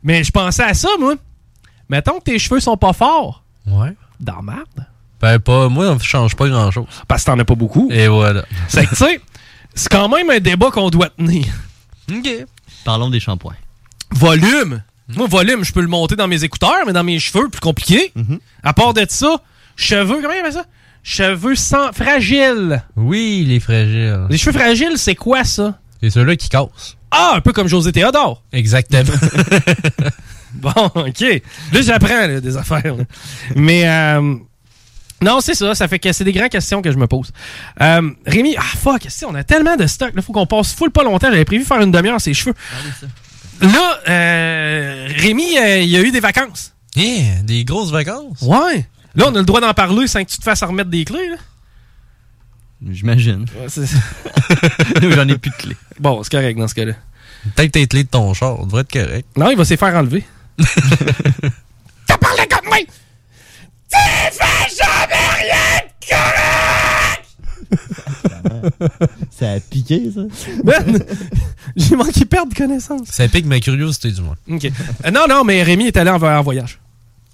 Mais 0.02 0.24
je 0.24 0.32
pensais 0.32 0.64
à 0.64 0.74
ça, 0.74 0.90
moi. 1.00 1.16
Mettons 1.90 2.20
que 2.20 2.24
tes 2.24 2.40
cheveux 2.40 2.60
sont 2.60 2.78
pas 2.78 2.94
forts. 2.94 3.44
Ouais. 3.68 3.94
Dans 4.20 4.38
la 4.38 4.42
merde. 4.42 4.88
Ben, 5.22 5.40
pas, 5.40 5.70
moi, 5.70 5.98
je 6.00 6.06
change 6.06 6.36
pas 6.36 6.48
grand 6.48 6.72
chose. 6.72 6.86
Parce 7.08 7.24
que 7.24 7.32
t'en 7.32 7.40
as 7.40 7.46
pas 7.46 7.56
beaucoup. 7.56 7.90
Et 7.92 8.08
voilà. 8.08 8.46
C'est 8.68 8.86
que, 8.86 8.96
tu 8.96 8.96
sais, 8.96 9.22
c'est 9.74 9.90
quand 9.90 10.10
même 10.10 10.30
un 10.30 10.40
débat 10.40 10.72
qu'on 10.72 10.90
doit 10.90 11.10
tenir. 11.10 11.46
OK. 12.12 12.30
Parlons 12.84 13.10
des 13.10 13.20
shampoings. 13.20 13.56
Volume. 14.12 14.84
Moi, 15.10 15.28
volume, 15.28 15.64
je 15.64 15.72
peux 15.72 15.82
le 15.82 15.88
monter 15.88 16.16
dans 16.16 16.28
mes 16.28 16.44
écouteurs, 16.44 16.84
mais 16.86 16.94
dans 16.94 17.04
mes 17.04 17.20
cheveux, 17.20 17.48
plus 17.50 17.62
compliqué. 17.62 18.12
À 18.64 18.74
part 18.74 18.94
de 18.94 19.06
ça, 19.08 19.38
cheveux, 19.76 20.22
comment 20.22 20.34
il 20.34 20.40
appelle 20.40 20.54
ça? 20.54 20.66
Cheveux 21.04 21.56
sans 21.56 21.92
fragiles. 21.94 22.84
Oui, 22.96 23.46
les 23.48 23.60
fragiles. 23.60 24.26
Les 24.30 24.38
cheveux 24.38 24.58
fragiles, 24.58 24.98
c'est 24.98 25.14
quoi 25.16 25.44
ça? 25.44 25.80
C'est 26.02 26.10
ceux-là 26.10 26.36
qui 26.36 26.50
cassent. 26.50 26.98
Ah, 27.12 27.34
un 27.36 27.42
peu 27.42 27.54
comme 27.54 27.68
José 27.68 27.92
Théodore. 27.92 28.44
Exactement. 28.52 29.14
Bon, 30.56 30.72
OK. 30.96 31.22
Là, 31.74 31.82
j'apprends 31.82 32.40
des 32.40 32.58
affaires. 32.58 32.96
là. 32.96 33.04
Mais 33.56 33.88
euh, 33.88 34.36
non, 35.22 35.42
c'est 35.42 35.54
ça. 35.54 35.76
Ça 35.76 35.88
fait 35.88 36.00
que 36.00 36.12
c'est 36.14 36.24
des 36.24 36.32
grandes 36.32 36.50
questions 36.50 36.82
que 36.82 36.92
je 36.92 36.98
me 36.98 37.08
pose. 37.08 37.32
Euh, 37.82 38.10
Rémi, 38.26 38.56
ah 38.58 38.62
fuck, 38.64 39.06
on 39.28 39.36
a 39.36 39.44
tellement 39.44 39.76
de 39.76 39.86
stock. 39.86 40.12
Il 40.16 40.22
faut 40.22 40.34
qu'on 40.34 40.46
passe 40.46 40.74
full 40.74 40.92
pas 40.92 41.04
longtemps. 41.04 41.28
J'avais 41.30 41.46
prévu 41.46 41.66
faire 41.66 41.82
une 41.82 41.92
demi-heure 41.92 42.22
ses 42.22 42.34
cheveux. 42.34 42.56
Là, 43.62 44.00
euh, 44.08 45.08
Rémi, 45.18 45.58
euh, 45.58 45.80
il 45.80 45.96
a 45.96 46.02
eu 46.02 46.12
des 46.12 46.20
vacances. 46.20 46.74
Yeah, 46.96 47.42
des 47.44 47.64
grosses 47.66 47.92
vacances. 47.92 48.42
Ouais. 48.42 48.88
Là, 49.16 49.26
on 49.28 49.36
a 49.36 49.40
le 49.40 49.46
droit 49.46 49.62
d'en 49.62 49.74
parler 49.74 50.08
sans 50.08 50.24
que 50.24 50.30
tu 50.30 50.38
te 50.38 50.44
fasses 50.44 50.64
remettre 50.64 50.90
des 50.90 51.06
clés. 51.06 51.30
Là. 51.30 51.38
J'imagine. 52.92 53.46
c'est- 53.68 53.86
J'en 55.02 55.28
ai 55.28 55.38
plus 55.38 55.52
de 55.52 55.56
clés. 55.56 55.78
Bon, 56.00 56.22
c'est 56.24 56.32
correct 56.32 56.58
dans 56.58 56.68
ce 56.68 56.76
cas-là. 56.76 56.94
Peut-être 57.56 57.72
tes 57.72 57.88
clés 57.88 58.04
de 58.04 58.10
ton 58.10 58.34
char, 58.34 58.58
ça 58.60 58.66
devrait 58.66 58.82
être 58.82 58.92
correct. 58.92 59.28
Non, 59.38 59.50
il 59.52 59.58
va 59.58 59.66
se 59.66 59.76
faire 59.76 59.96
enlever. 59.96 60.24
T'as 62.08 62.18
parlé 62.18 62.48
comme 62.50 62.68
moi! 62.68 62.78
Tu 62.80 63.98
fais 64.32 64.76
jamais 64.76 65.30
rien 65.42 65.80
de 65.82 66.08
correct! 66.10 67.26
Ça 69.32 69.52
a 69.54 69.60
piqué, 69.60 70.10
ça? 70.14 70.22
Ben, 70.64 71.00
j'ai 71.76 71.96
manqué 71.96 72.26
perdre 72.26 72.56
connaissance. 72.56 73.08
Ça 73.10 73.28
pique 73.28 73.46
ma 73.46 73.60
curiosité, 73.60 74.12
du 74.12 74.22
moins. 74.22 74.36
OK. 74.50 74.66
Euh, 75.06 75.12
non, 75.12 75.26
non, 75.30 75.44
mais 75.44 75.64
Rémi 75.64 75.86
est 75.88 75.98
allé 75.98 76.10
en, 76.10 76.22
en 76.22 76.42
voyage. 76.42 76.80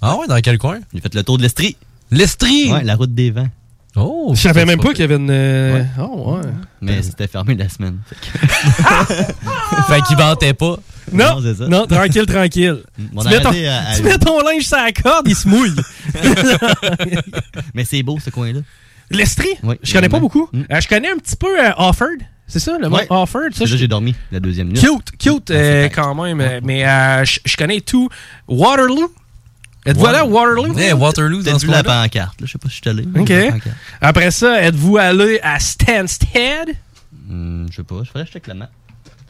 Ah 0.01 0.17
ouais, 0.17 0.27
dans 0.27 0.39
quel 0.41 0.57
coin? 0.57 0.79
J'ai 0.93 1.01
fait 1.01 1.13
le 1.13 1.23
tour 1.23 1.37
de 1.37 1.43
l'Estrie. 1.43 1.75
L'Estrie? 2.11 2.71
Ouais, 2.71 2.83
la 2.83 2.95
route 2.95 3.13
des 3.13 3.31
vents. 3.31 3.47
Oh! 3.95 4.31
Je 4.35 4.39
savais 4.41 4.65
même 4.65 4.79
pas 4.79 4.89
qu'il 4.91 5.01
y 5.01 5.03
avait 5.03 5.17
une... 5.17 5.29
euh, 5.29 5.83
Oh, 5.99 6.35
ouais. 6.37 6.49
Mais 6.81 7.03
c'était 7.03 7.27
fermé 7.27 7.55
la 7.55 7.67
semaine. 7.69 7.97
fait 8.07 10.01
qu'il 10.07 10.15
vantait 10.17 10.53
pas. 10.53 10.77
Non, 11.11 11.35
Non, 11.35 11.41
c'est 11.41 11.55
ça. 11.55 11.67
non, 11.67 11.85
tranquille, 11.87 12.25
tranquille. 12.25 12.77
On 13.13 13.21
tu, 13.21 13.27
a 13.27 13.31
mets 13.31 13.41
ton, 13.41 13.49
à- 13.49 13.95
tu 13.97 14.03
mets 14.03 14.17
ton 14.17 14.39
linge 14.47 14.63
sur 14.63 14.77
la 14.77 14.91
corde, 14.93 15.27
il 15.27 15.35
se 15.35 15.47
mouille. 15.47 15.75
Mais 17.73 17.83
c'est 17.85 18.01
beau, 18.03 18.17
ce 18.23 18.29
coin-là. 18.29 18.59
L'Estrie? 19.15 19.49
Oui, 19.63 19.75
je 19.83 19.93
connais 19.93 20.09
pas 20.09 20.19
beaucoup. 20.19 20.49
Euh, 20.53 20.79
je 20.81 20.87
connais 20.87 21.09
un 21.09 21.17
petit 21.17 21.35
peu 21.35 21.59
euh, 21.59 21.71
Offord. 21.77 22.07
C'est 22.47 22.59
ça, 22.59 22.77
le 22.77 22.89
mot 22.89 22.97
Ouais. 22.97 23.07
Offord? 23.09 23.53
Ça, 23.53 23.65
j'ai 23.65 23.87
dormi 23.87 24.13
la 24.31 24.39
deuxième 24.41 24.67
nuit. 24.69 24.79
Cute, 24.79 25.11
cute 25.17 25.51
euh, 25.51 25.87
quand 25.89 26.13
même. 26.15 26.59
Mais 26.63 26.85
euh, 26.87 27.23
je 27.23 27.39
je 27.45 27.55
connais 27.55 27.79
tout. 27.81 28.09
Waterloo? 28.47 29.13
Êtes-vous 29.85 30.05
allé 30.05 30.17
à 30.19 30.25
Waterloo? 30.25 30.73
Ouais, 30.73 30.93
Waterloo, 30.93 31.41
dans 31.41 31.57
ce 31.57 31.65
la 31.65 31.83
pancarte. 31.83 32.37
Je 32.41 32.45
sais 32.51 32.57
pas 32.57 32.69
si 32.69 32.75
je 32.75 32.81
suis 32.81 32.89
allé. 32.89 33.07
OK. 33.17 33.71
Après 34.01 34.31
ça, 34.31 34.61
êtes-vous 34.61 34.97
allé 34.97 35.39
à 35.41 35.59
Stansted? 35.59 36.75
Hmm, 37.27 37.67
je 37.71 37.77
sais 37.77 37.83
pas. 37.83 38.01
Je 38.03 38.09
ferais 38.11 38.23
que 38.23 38.27
je 38.27 38.33
check 38.33 38.47
la 38.47 38.53
map. 38.53 38.69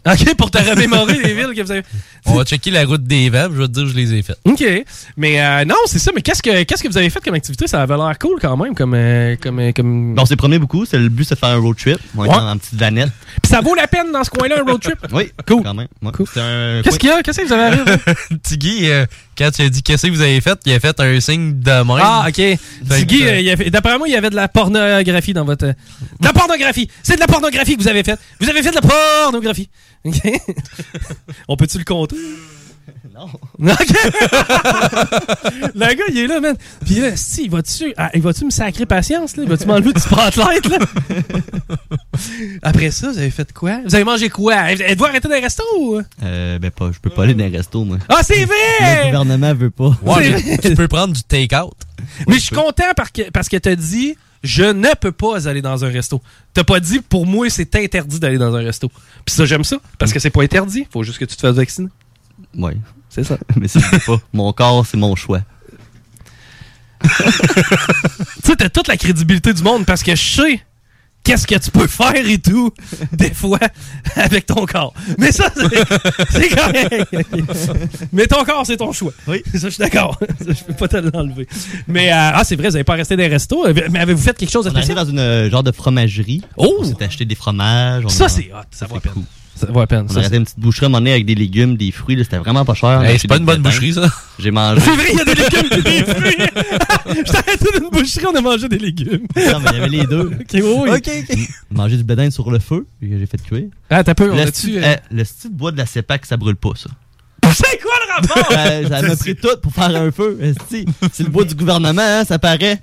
OK, 0.03 0.35
pour 0.35 0.49
te 0.49 0.57
remémorer 0.57 1.19
les 1.19 1.33
villes 1.33 1.53
que 1.55 1.61
vous 1.61 1.71
avez. 1.71 1.83
On 2.25 2.33
va 2.33 2.43
checker 2.43 2.71
la 2.71 2.85
route 2.85 3.03
des 3.03 3.29
puis 3.29 3.39
je 3.39 3.61
vais 3.61 3.67
te 3.67 3.71
dire 3.71 3.83
que 3.83 3.89
je 3.89 3.95
les 3.95 4.13
ai 4.15 4.21
faites. 4.23 4.39
OK. 4.45 4.63
Mais 5.15 5.39
euh, 5.41 5.63
non, 5.65 5.75
c'est 5.85 5.99
ça. 5.99 6.11
Mais 6.15 6.21
qu'est-ce 6.21 6.41
que 6.41 6.63
qu'est-ce 6.63 6.81
que 6.81 6.87
vous 6.87 6.97
avez 6.97 7.09
fait 7.11 7.19
comme 7.23 7.35
activité? 7.35 7.67
Ça 7.67 7.83
avait 7.83 7.95
l'air 7.97 8.17
cool 8.19 8.39
quand 8.41 8.57
même. 8.57 8.73
Comme, 8.73 8.93
euh, 8.95 9.35
comme, 9.39 9.59
euh, 9.59 9.71
comme... 9.71 10.15
Bon, 10.15 10.23
on 10.23 10.25
s'est 10.25 10.35
promené 10.35 10.57
beaucoup. 10.57 10.85
C'est 10.85 10.97
le 10.97 11.09
but, 11.09 11.23
c'est 11.23 11.35
de 11.35 11.39
faire 11.39 11.49
un 11.49 11.59
road 11.59 11.77
trip. 11.77 11.99
On 12.17 12.25
est 12.25 12.29
Ouais. 12.29 12.35
en, 12.35 12.57
petite 12.57 12.75
vanette. 12.75 13.11
Puis 13.43 13.51
ça 13.51 13.61
vaut 13.61 13.75
la 13.75 13.87
peine 13.87 14.11
dans 14.11 14.23
ce 14.23 14.31
coin-là, 14.31 14.61
un 14.61 14.71
road 14.71 14.81
trip? 14.81 14.97
Oui, 15.11 15.31
cool. 15.47 15.63
Quand 15.63 15.73
même. 15.73 15.87
Ouais. 16.01 16.11
C'est 16.33 16.41
un 16.41 16.81
Qu'est-ce 16.83 16.97
qu'il 16.97 17.09
y 17.09 17.11
a? 17.11 17.21
Qu'est-ce 17.21 17.41
que 17.41 17.45
vous 17.45 17.53
avez 17.53 17.63
arrivé? 17.63 17.91
Tiggy, 18.43 18.89
euh, 18.89 19.05
quand 19.37 19.51
tu 19.51 19.61
as 19.61 19.69
dit 19.69 19.81
qu'est-ce 19.83 20.07
que 20.07 20.11
vous 20.11 20.21
avez 20.21 20.41
fait, 20.41 20.59
il 20.65 20.73
a 20.73 20.79
fait 20.79 20.99
un 20.99 21.19
signe 21.19 21.59
de 21.59 21.71
même. 21.71 21.97
Ah, 22.01 22.25
OK. 22.27 22.35
Que, 22.35 23.23
euh, 23.23 23.39
il 23.39 23.45
y 23.45 23.49
avait- 23.51 23.69
d'après 23.69 23.97
moi, 23.97 24.07
il 24.07 24.11
y 24.13 24.17
avait 24.17 24.29
de 24.29 24.35
la 24.35 24.47
pornographie 24.47 25.33
dans 25.33 25.45
votre. 25.45 25.65
euh, 25.65 25.73
De 26.19 26.25
la 26.25 26.33
pornographie! 26.33 26.89
C'est 27.03 27.15
de 27.15 27.19
la 27.19 27.27
pornographie 27.27 27.75
que 27.77 27.81
vous 27.81 27.87
avez 27.87 28.03
faite! 28.03 28.19
Vous 28.39 28.49
avez 28.49 28.61
fait 28.61 28.69
de 28.71 28.75
la 28.75 28.81
pornographie! 28.81 29.69
OK? 30.05 30.15
On 31.47 31.55
peut-tu 31.57 31.77
le 31.77 31.83
compter? 31.83 32.15
Non. 33.13 33.25
OK! 33.73 33.93
le 35.75 35.93
gars, 35.95 36.03
il 36.09 36.17
est 36.17 36.27
là, 36.27 36.39
man. 36.39 36.55
Puis 36.85 36.95
là, 36.95 37.15
si, 37.15 37.43
il 37.43 37.51
va-tu 37.51 37.93
ah, 37.97 38.09
il 38.13 38.21
va-tu 38.21 38.45
me 38.45 38.49
sacrer 38.49 38.85
patience, 38.85 39.35
là? 39.35 39.43
Il 39.43 39.49
va-tu 39.49 39.65
m'enlever 39.65 39.93
du 39.93 39.99
spotlight, 39.99 40.65
là? 40.67 40.77
Après 42.61 42.91
ça, 42.91 43.11
vous 43.11 43.17
avez 43.17 43.29
fait 43.31 43.51
quoi? 43.53 43.79
Vous 43.85 43.93
avez 43.95 44.03
mangé 44.03 44.29
quoi? 44.29 44.71
Êtes-vous 44.71 45.05
arrêté 45.05 45.27
dans 45.27 45.35
les 45.35 45.41
restos 45.41 45.63
ou? 45.77 46.01
Euh, 46.23 46.59
ben 46.59 46.71
pas, 46.71 46.91
je 46.91 46.99
peux 46.99 47.09
pas 47.09 47.23
aller 47.23 47.33
dans 47.33 47.45
les 47.45 47.57
restos, 47.57 47.83
moi. 47.83 47.97
Ah, 48.09 48.21
c'est 48.23 48.41
Le 48.41 48.45
vrai! 48.45 49.05
gouvernement 49.05 49.53
veut 49.53 49.71
pas. 49.71 49.97
Ouais, 50.03 50.57
tu 50.61 50.73
peux 50.73 50.87
prendre 50.87 51.13
du 51.13 51.23
take-out. 51.23 51.75
Mais 52.27 52.35
je 52.35 52.41
suis 52.41 52.55
content 52.55 52.93
parce 52.95 53.11
que, 53.11 53.29
parce 53.29 53.49
que 53.49 53.57
t'as 53.57 53.75
dit 53.75 54.15
je 54.43 54.63
ne 54.63 54.89
peux 54.99 55.11
pas 55.11 55.47
aller 55.47 55.61
dans 55.61 55.85
un 55.85 55.89
resto. 55.89 56.21
T'as 56.53 56.63
pas 56.63 56.79
dit 56.79 56.99
pour 56.99 57.25
moi 57.27 57.49
c'est 57.49 57.75
interdit 57.75 58.19
d'aller 58.19 58.37
dans 58.37 58.55
un 58.55 58.61
resto. 58.61 58.89
Puis 59.25 59.35
ça 59.35 59.45
j'aime 59.45 59.63
ça 59.63 59.77
parce 59.99 60.11
que 60.11 60.19
c'est 60.19 60.31
pas 60.31 60.41
interdit. 60.41 60.87
Faut 60.91 61.03
juste 61.03 61.19
que 61.19 61.25
tu 61.25 61.35
te 61.35 61.41
fasses 61.41 61.55
vacciner. 61.55 61.89
Ouais. 62.57 62.77
C'est 63.09 63.23
ça. 63.23 63.37
Mais 63.59 63.67
c'est 63.67 63.81
pas. 64.05 64.17
Mon 64.33 64.51
corps, 64.53 64.85
c'est 64.85 64.97
mon 64.97 65.15
choix. 65.15 65.41
tu 67.03 67.07
sais 68.43 68.55
t'as 68.55 68.69
toute 68.69 68.87
la 68.87 68.95
crédibilité 68.97 69.53
du 69.53 69.63
monde 69.63 69.85
parce 69.87 70.03
que 70.03 70.15
je 70.15 70.21
sais 70.35 70.61
qu'est-ce 71.23 71.47
que 71.47 71.55
tu 71.55 71.71
peux 71.71 71.87
faire 71.87 72.13
et 72.15 72.37
tout 72.37 72.71
des 73.11 73.33
fois 73.33 73.57
avec 74.15 74.45
ton 74.45 74.65
corps. 74.67 74.93
Mais 75.17 75.31
ça 75.31 75.51
c'est 76.29 76.49
correct. 76.49 77.15
Mais 78.13 78.27
ton 78.27 78.43
corps 78.43 78.65
c'est 78.67 78.77
ton 78.77 78.91
choix. 78.91 79.13
Oui. 79.27 79.41
Ça 79.53 79.59
je 79.61 79.69
suis 79.69 79.79
d'accord. 79.79 80.19
Ça, 80.39 80.53
je 80.53 80.63
peux 80.63 80.73
pas 80.73 80.87
te 80.87 80.97
l'enlever. 80.97 81.47
Mais 81.87 82.11
euh, 82.11 82.15
ah 82.35 82.43
c'est 82.43 82.55
vrai 82.55 82.69
vous 82.69 82.75
avez 82.75 82.83
pas 82.83 82.93
resté 82.93 83.15
dans 83.15 83.23
les 83.23 83.29
restos. 83.29 83.65
Mais 83.91 83.99
avez-vous 83.99 84.21
fait 84.21 84.37
quelque 84.37 84.51
chose 84.51 84.65
de 84.65 84.69
On 84.69 84.73
est 84.73 84.83
spécial? 84.83 84.97
dans 84.97 85.09
une 85.09 85.19
euh, 85.19 85.49
genre 85.49 85.63
de 85.63 85.71
fromagerie. 85.71 86.43
Oh! 86.57 86.77
On 86.81 86.83
s'est 86.83 87.03
acheté 87.03 87.25
des 87.25 87.35
fromages. 87.35 88.05
on 88.05 88.09
Ça 88.09 88.25
a- 88.25 88.29
c'est 88.29 88.51
hot. 88.53 88.61
Ça 88.69 88.85
vaut 88.85 88.99
cool. 88.99 89.23
Ça 89.55 89.67
vaut 89.67 89.79
la 89.79 89.87
peine. 89.87 90.05
On 90.09 90.13
Ça, 90.13 90.15
a 90.17 90.19
arrêté 90.21 90.37
une 90.37 90.43
petite 90.43 90.59
boucherie 90.59 90.85
à 90.85 90.87
un 90.87 90.89
moment 90.89 90.99
donné 90.99 91.11
avec 91.11 91.25
des 91.25 91.35
légumes, 91.35 91.77
des 91.77 91.91
fruits. 91.91 92.15
là, 92.15 92.23
C'était 92.23 92.37
vraiment 92.37 92.65
pas 92.65 92.73
cher. 92.73 93.01
Hey, 93.03 93.19
c'est 93.19 93.27
pas 93.27 93.37
une 93.37 93.45
bonne 93.45 93.61
boucherie, 93.61 93.93
ça. 93.93 94.09
J'ai 94.39 94.49
mangé. 94.51 94.81
C'est 94.81 94.91
vrai, 94.95 95.05
il 95.11 95.17
y 95.17 95.21
a 95.21 95.25
des 95.25 95.35
légumes 95.35 95.69
et 95.71 95.81
des 95.81 96.13
fruits. 96.13 96.35
Je 97.25 97.31
t'ai 97.31 97.37
arrêté 97.37 97.79
d'une 97.79 97.89
boucherie, 97.89 98.25
on 98.31 98.35
a 98.35 98.41
mangé 98.41 98.67
des 98.69 98.79
légumes. 98.79 99.27
Non, 99.35 99.59
mais 99.59 99.69
il 99.71 99.77
y 99.77 99.79
avait 99.81 99.89
les 99.89 100.05
deux. 100.07 100.31
Ok, 100.39 100.49
oui, 100.53 100.61
oui. 100.63 100.89
OK, 100.89 101.09
OK. 101.29 101.37
Manger 101.71 101.97
du 101.97 102.03
bédin 102.03 102.31
sur 102.31 102.49
le 102.49 102.59
feu, 102.59 102.87
que 103.01 103.07
j'ai 103.19 103.25
fait 103.25 103.41
cuire. 103.43 103.67
Ah, 103.89 104.03
t'as 104.03 104.15
peu, 104.15 104.31
on 104.31 104.35
Le 104.35 104.41
a-tu... 104.41 104.51
style 104.53 104.81
euh, 104.83 104.95
le 105.11 105.23
style 105.23 105.51
de 105.51 105.55
bois 105.57 105.71
de 105.71 105.77
la 105.77 105.85
CEPAC, 105.85 106.25
ça 106.25 106.37
brûle 106.37 106.55
pas, 106.55 106.71
ça. 106.75 106.89
C'est 107.53 107.79
quoi 107.81 107.91
le 108.07 108.13
rapport? 108.27 108.51
Euh, 108.57 108.87
ça 108.87 109.01
m'a 109.01 109.15
pris 109.15 109.35
tout 109.35 109.49
pour 109.61 109.73
faire 109.73 109.93
un 109.95 110.11
feu. 110.11 110.37
esti. 110.41 110.85
C'est 111.11 111.23
le 111.23 111.29
bois 111.29 111.43
du 111.43 111.55
gouvernement, 111.55 112.01
hein, 112.01 112.23
ça 112.23 112.39
paraît. 112.39 112.79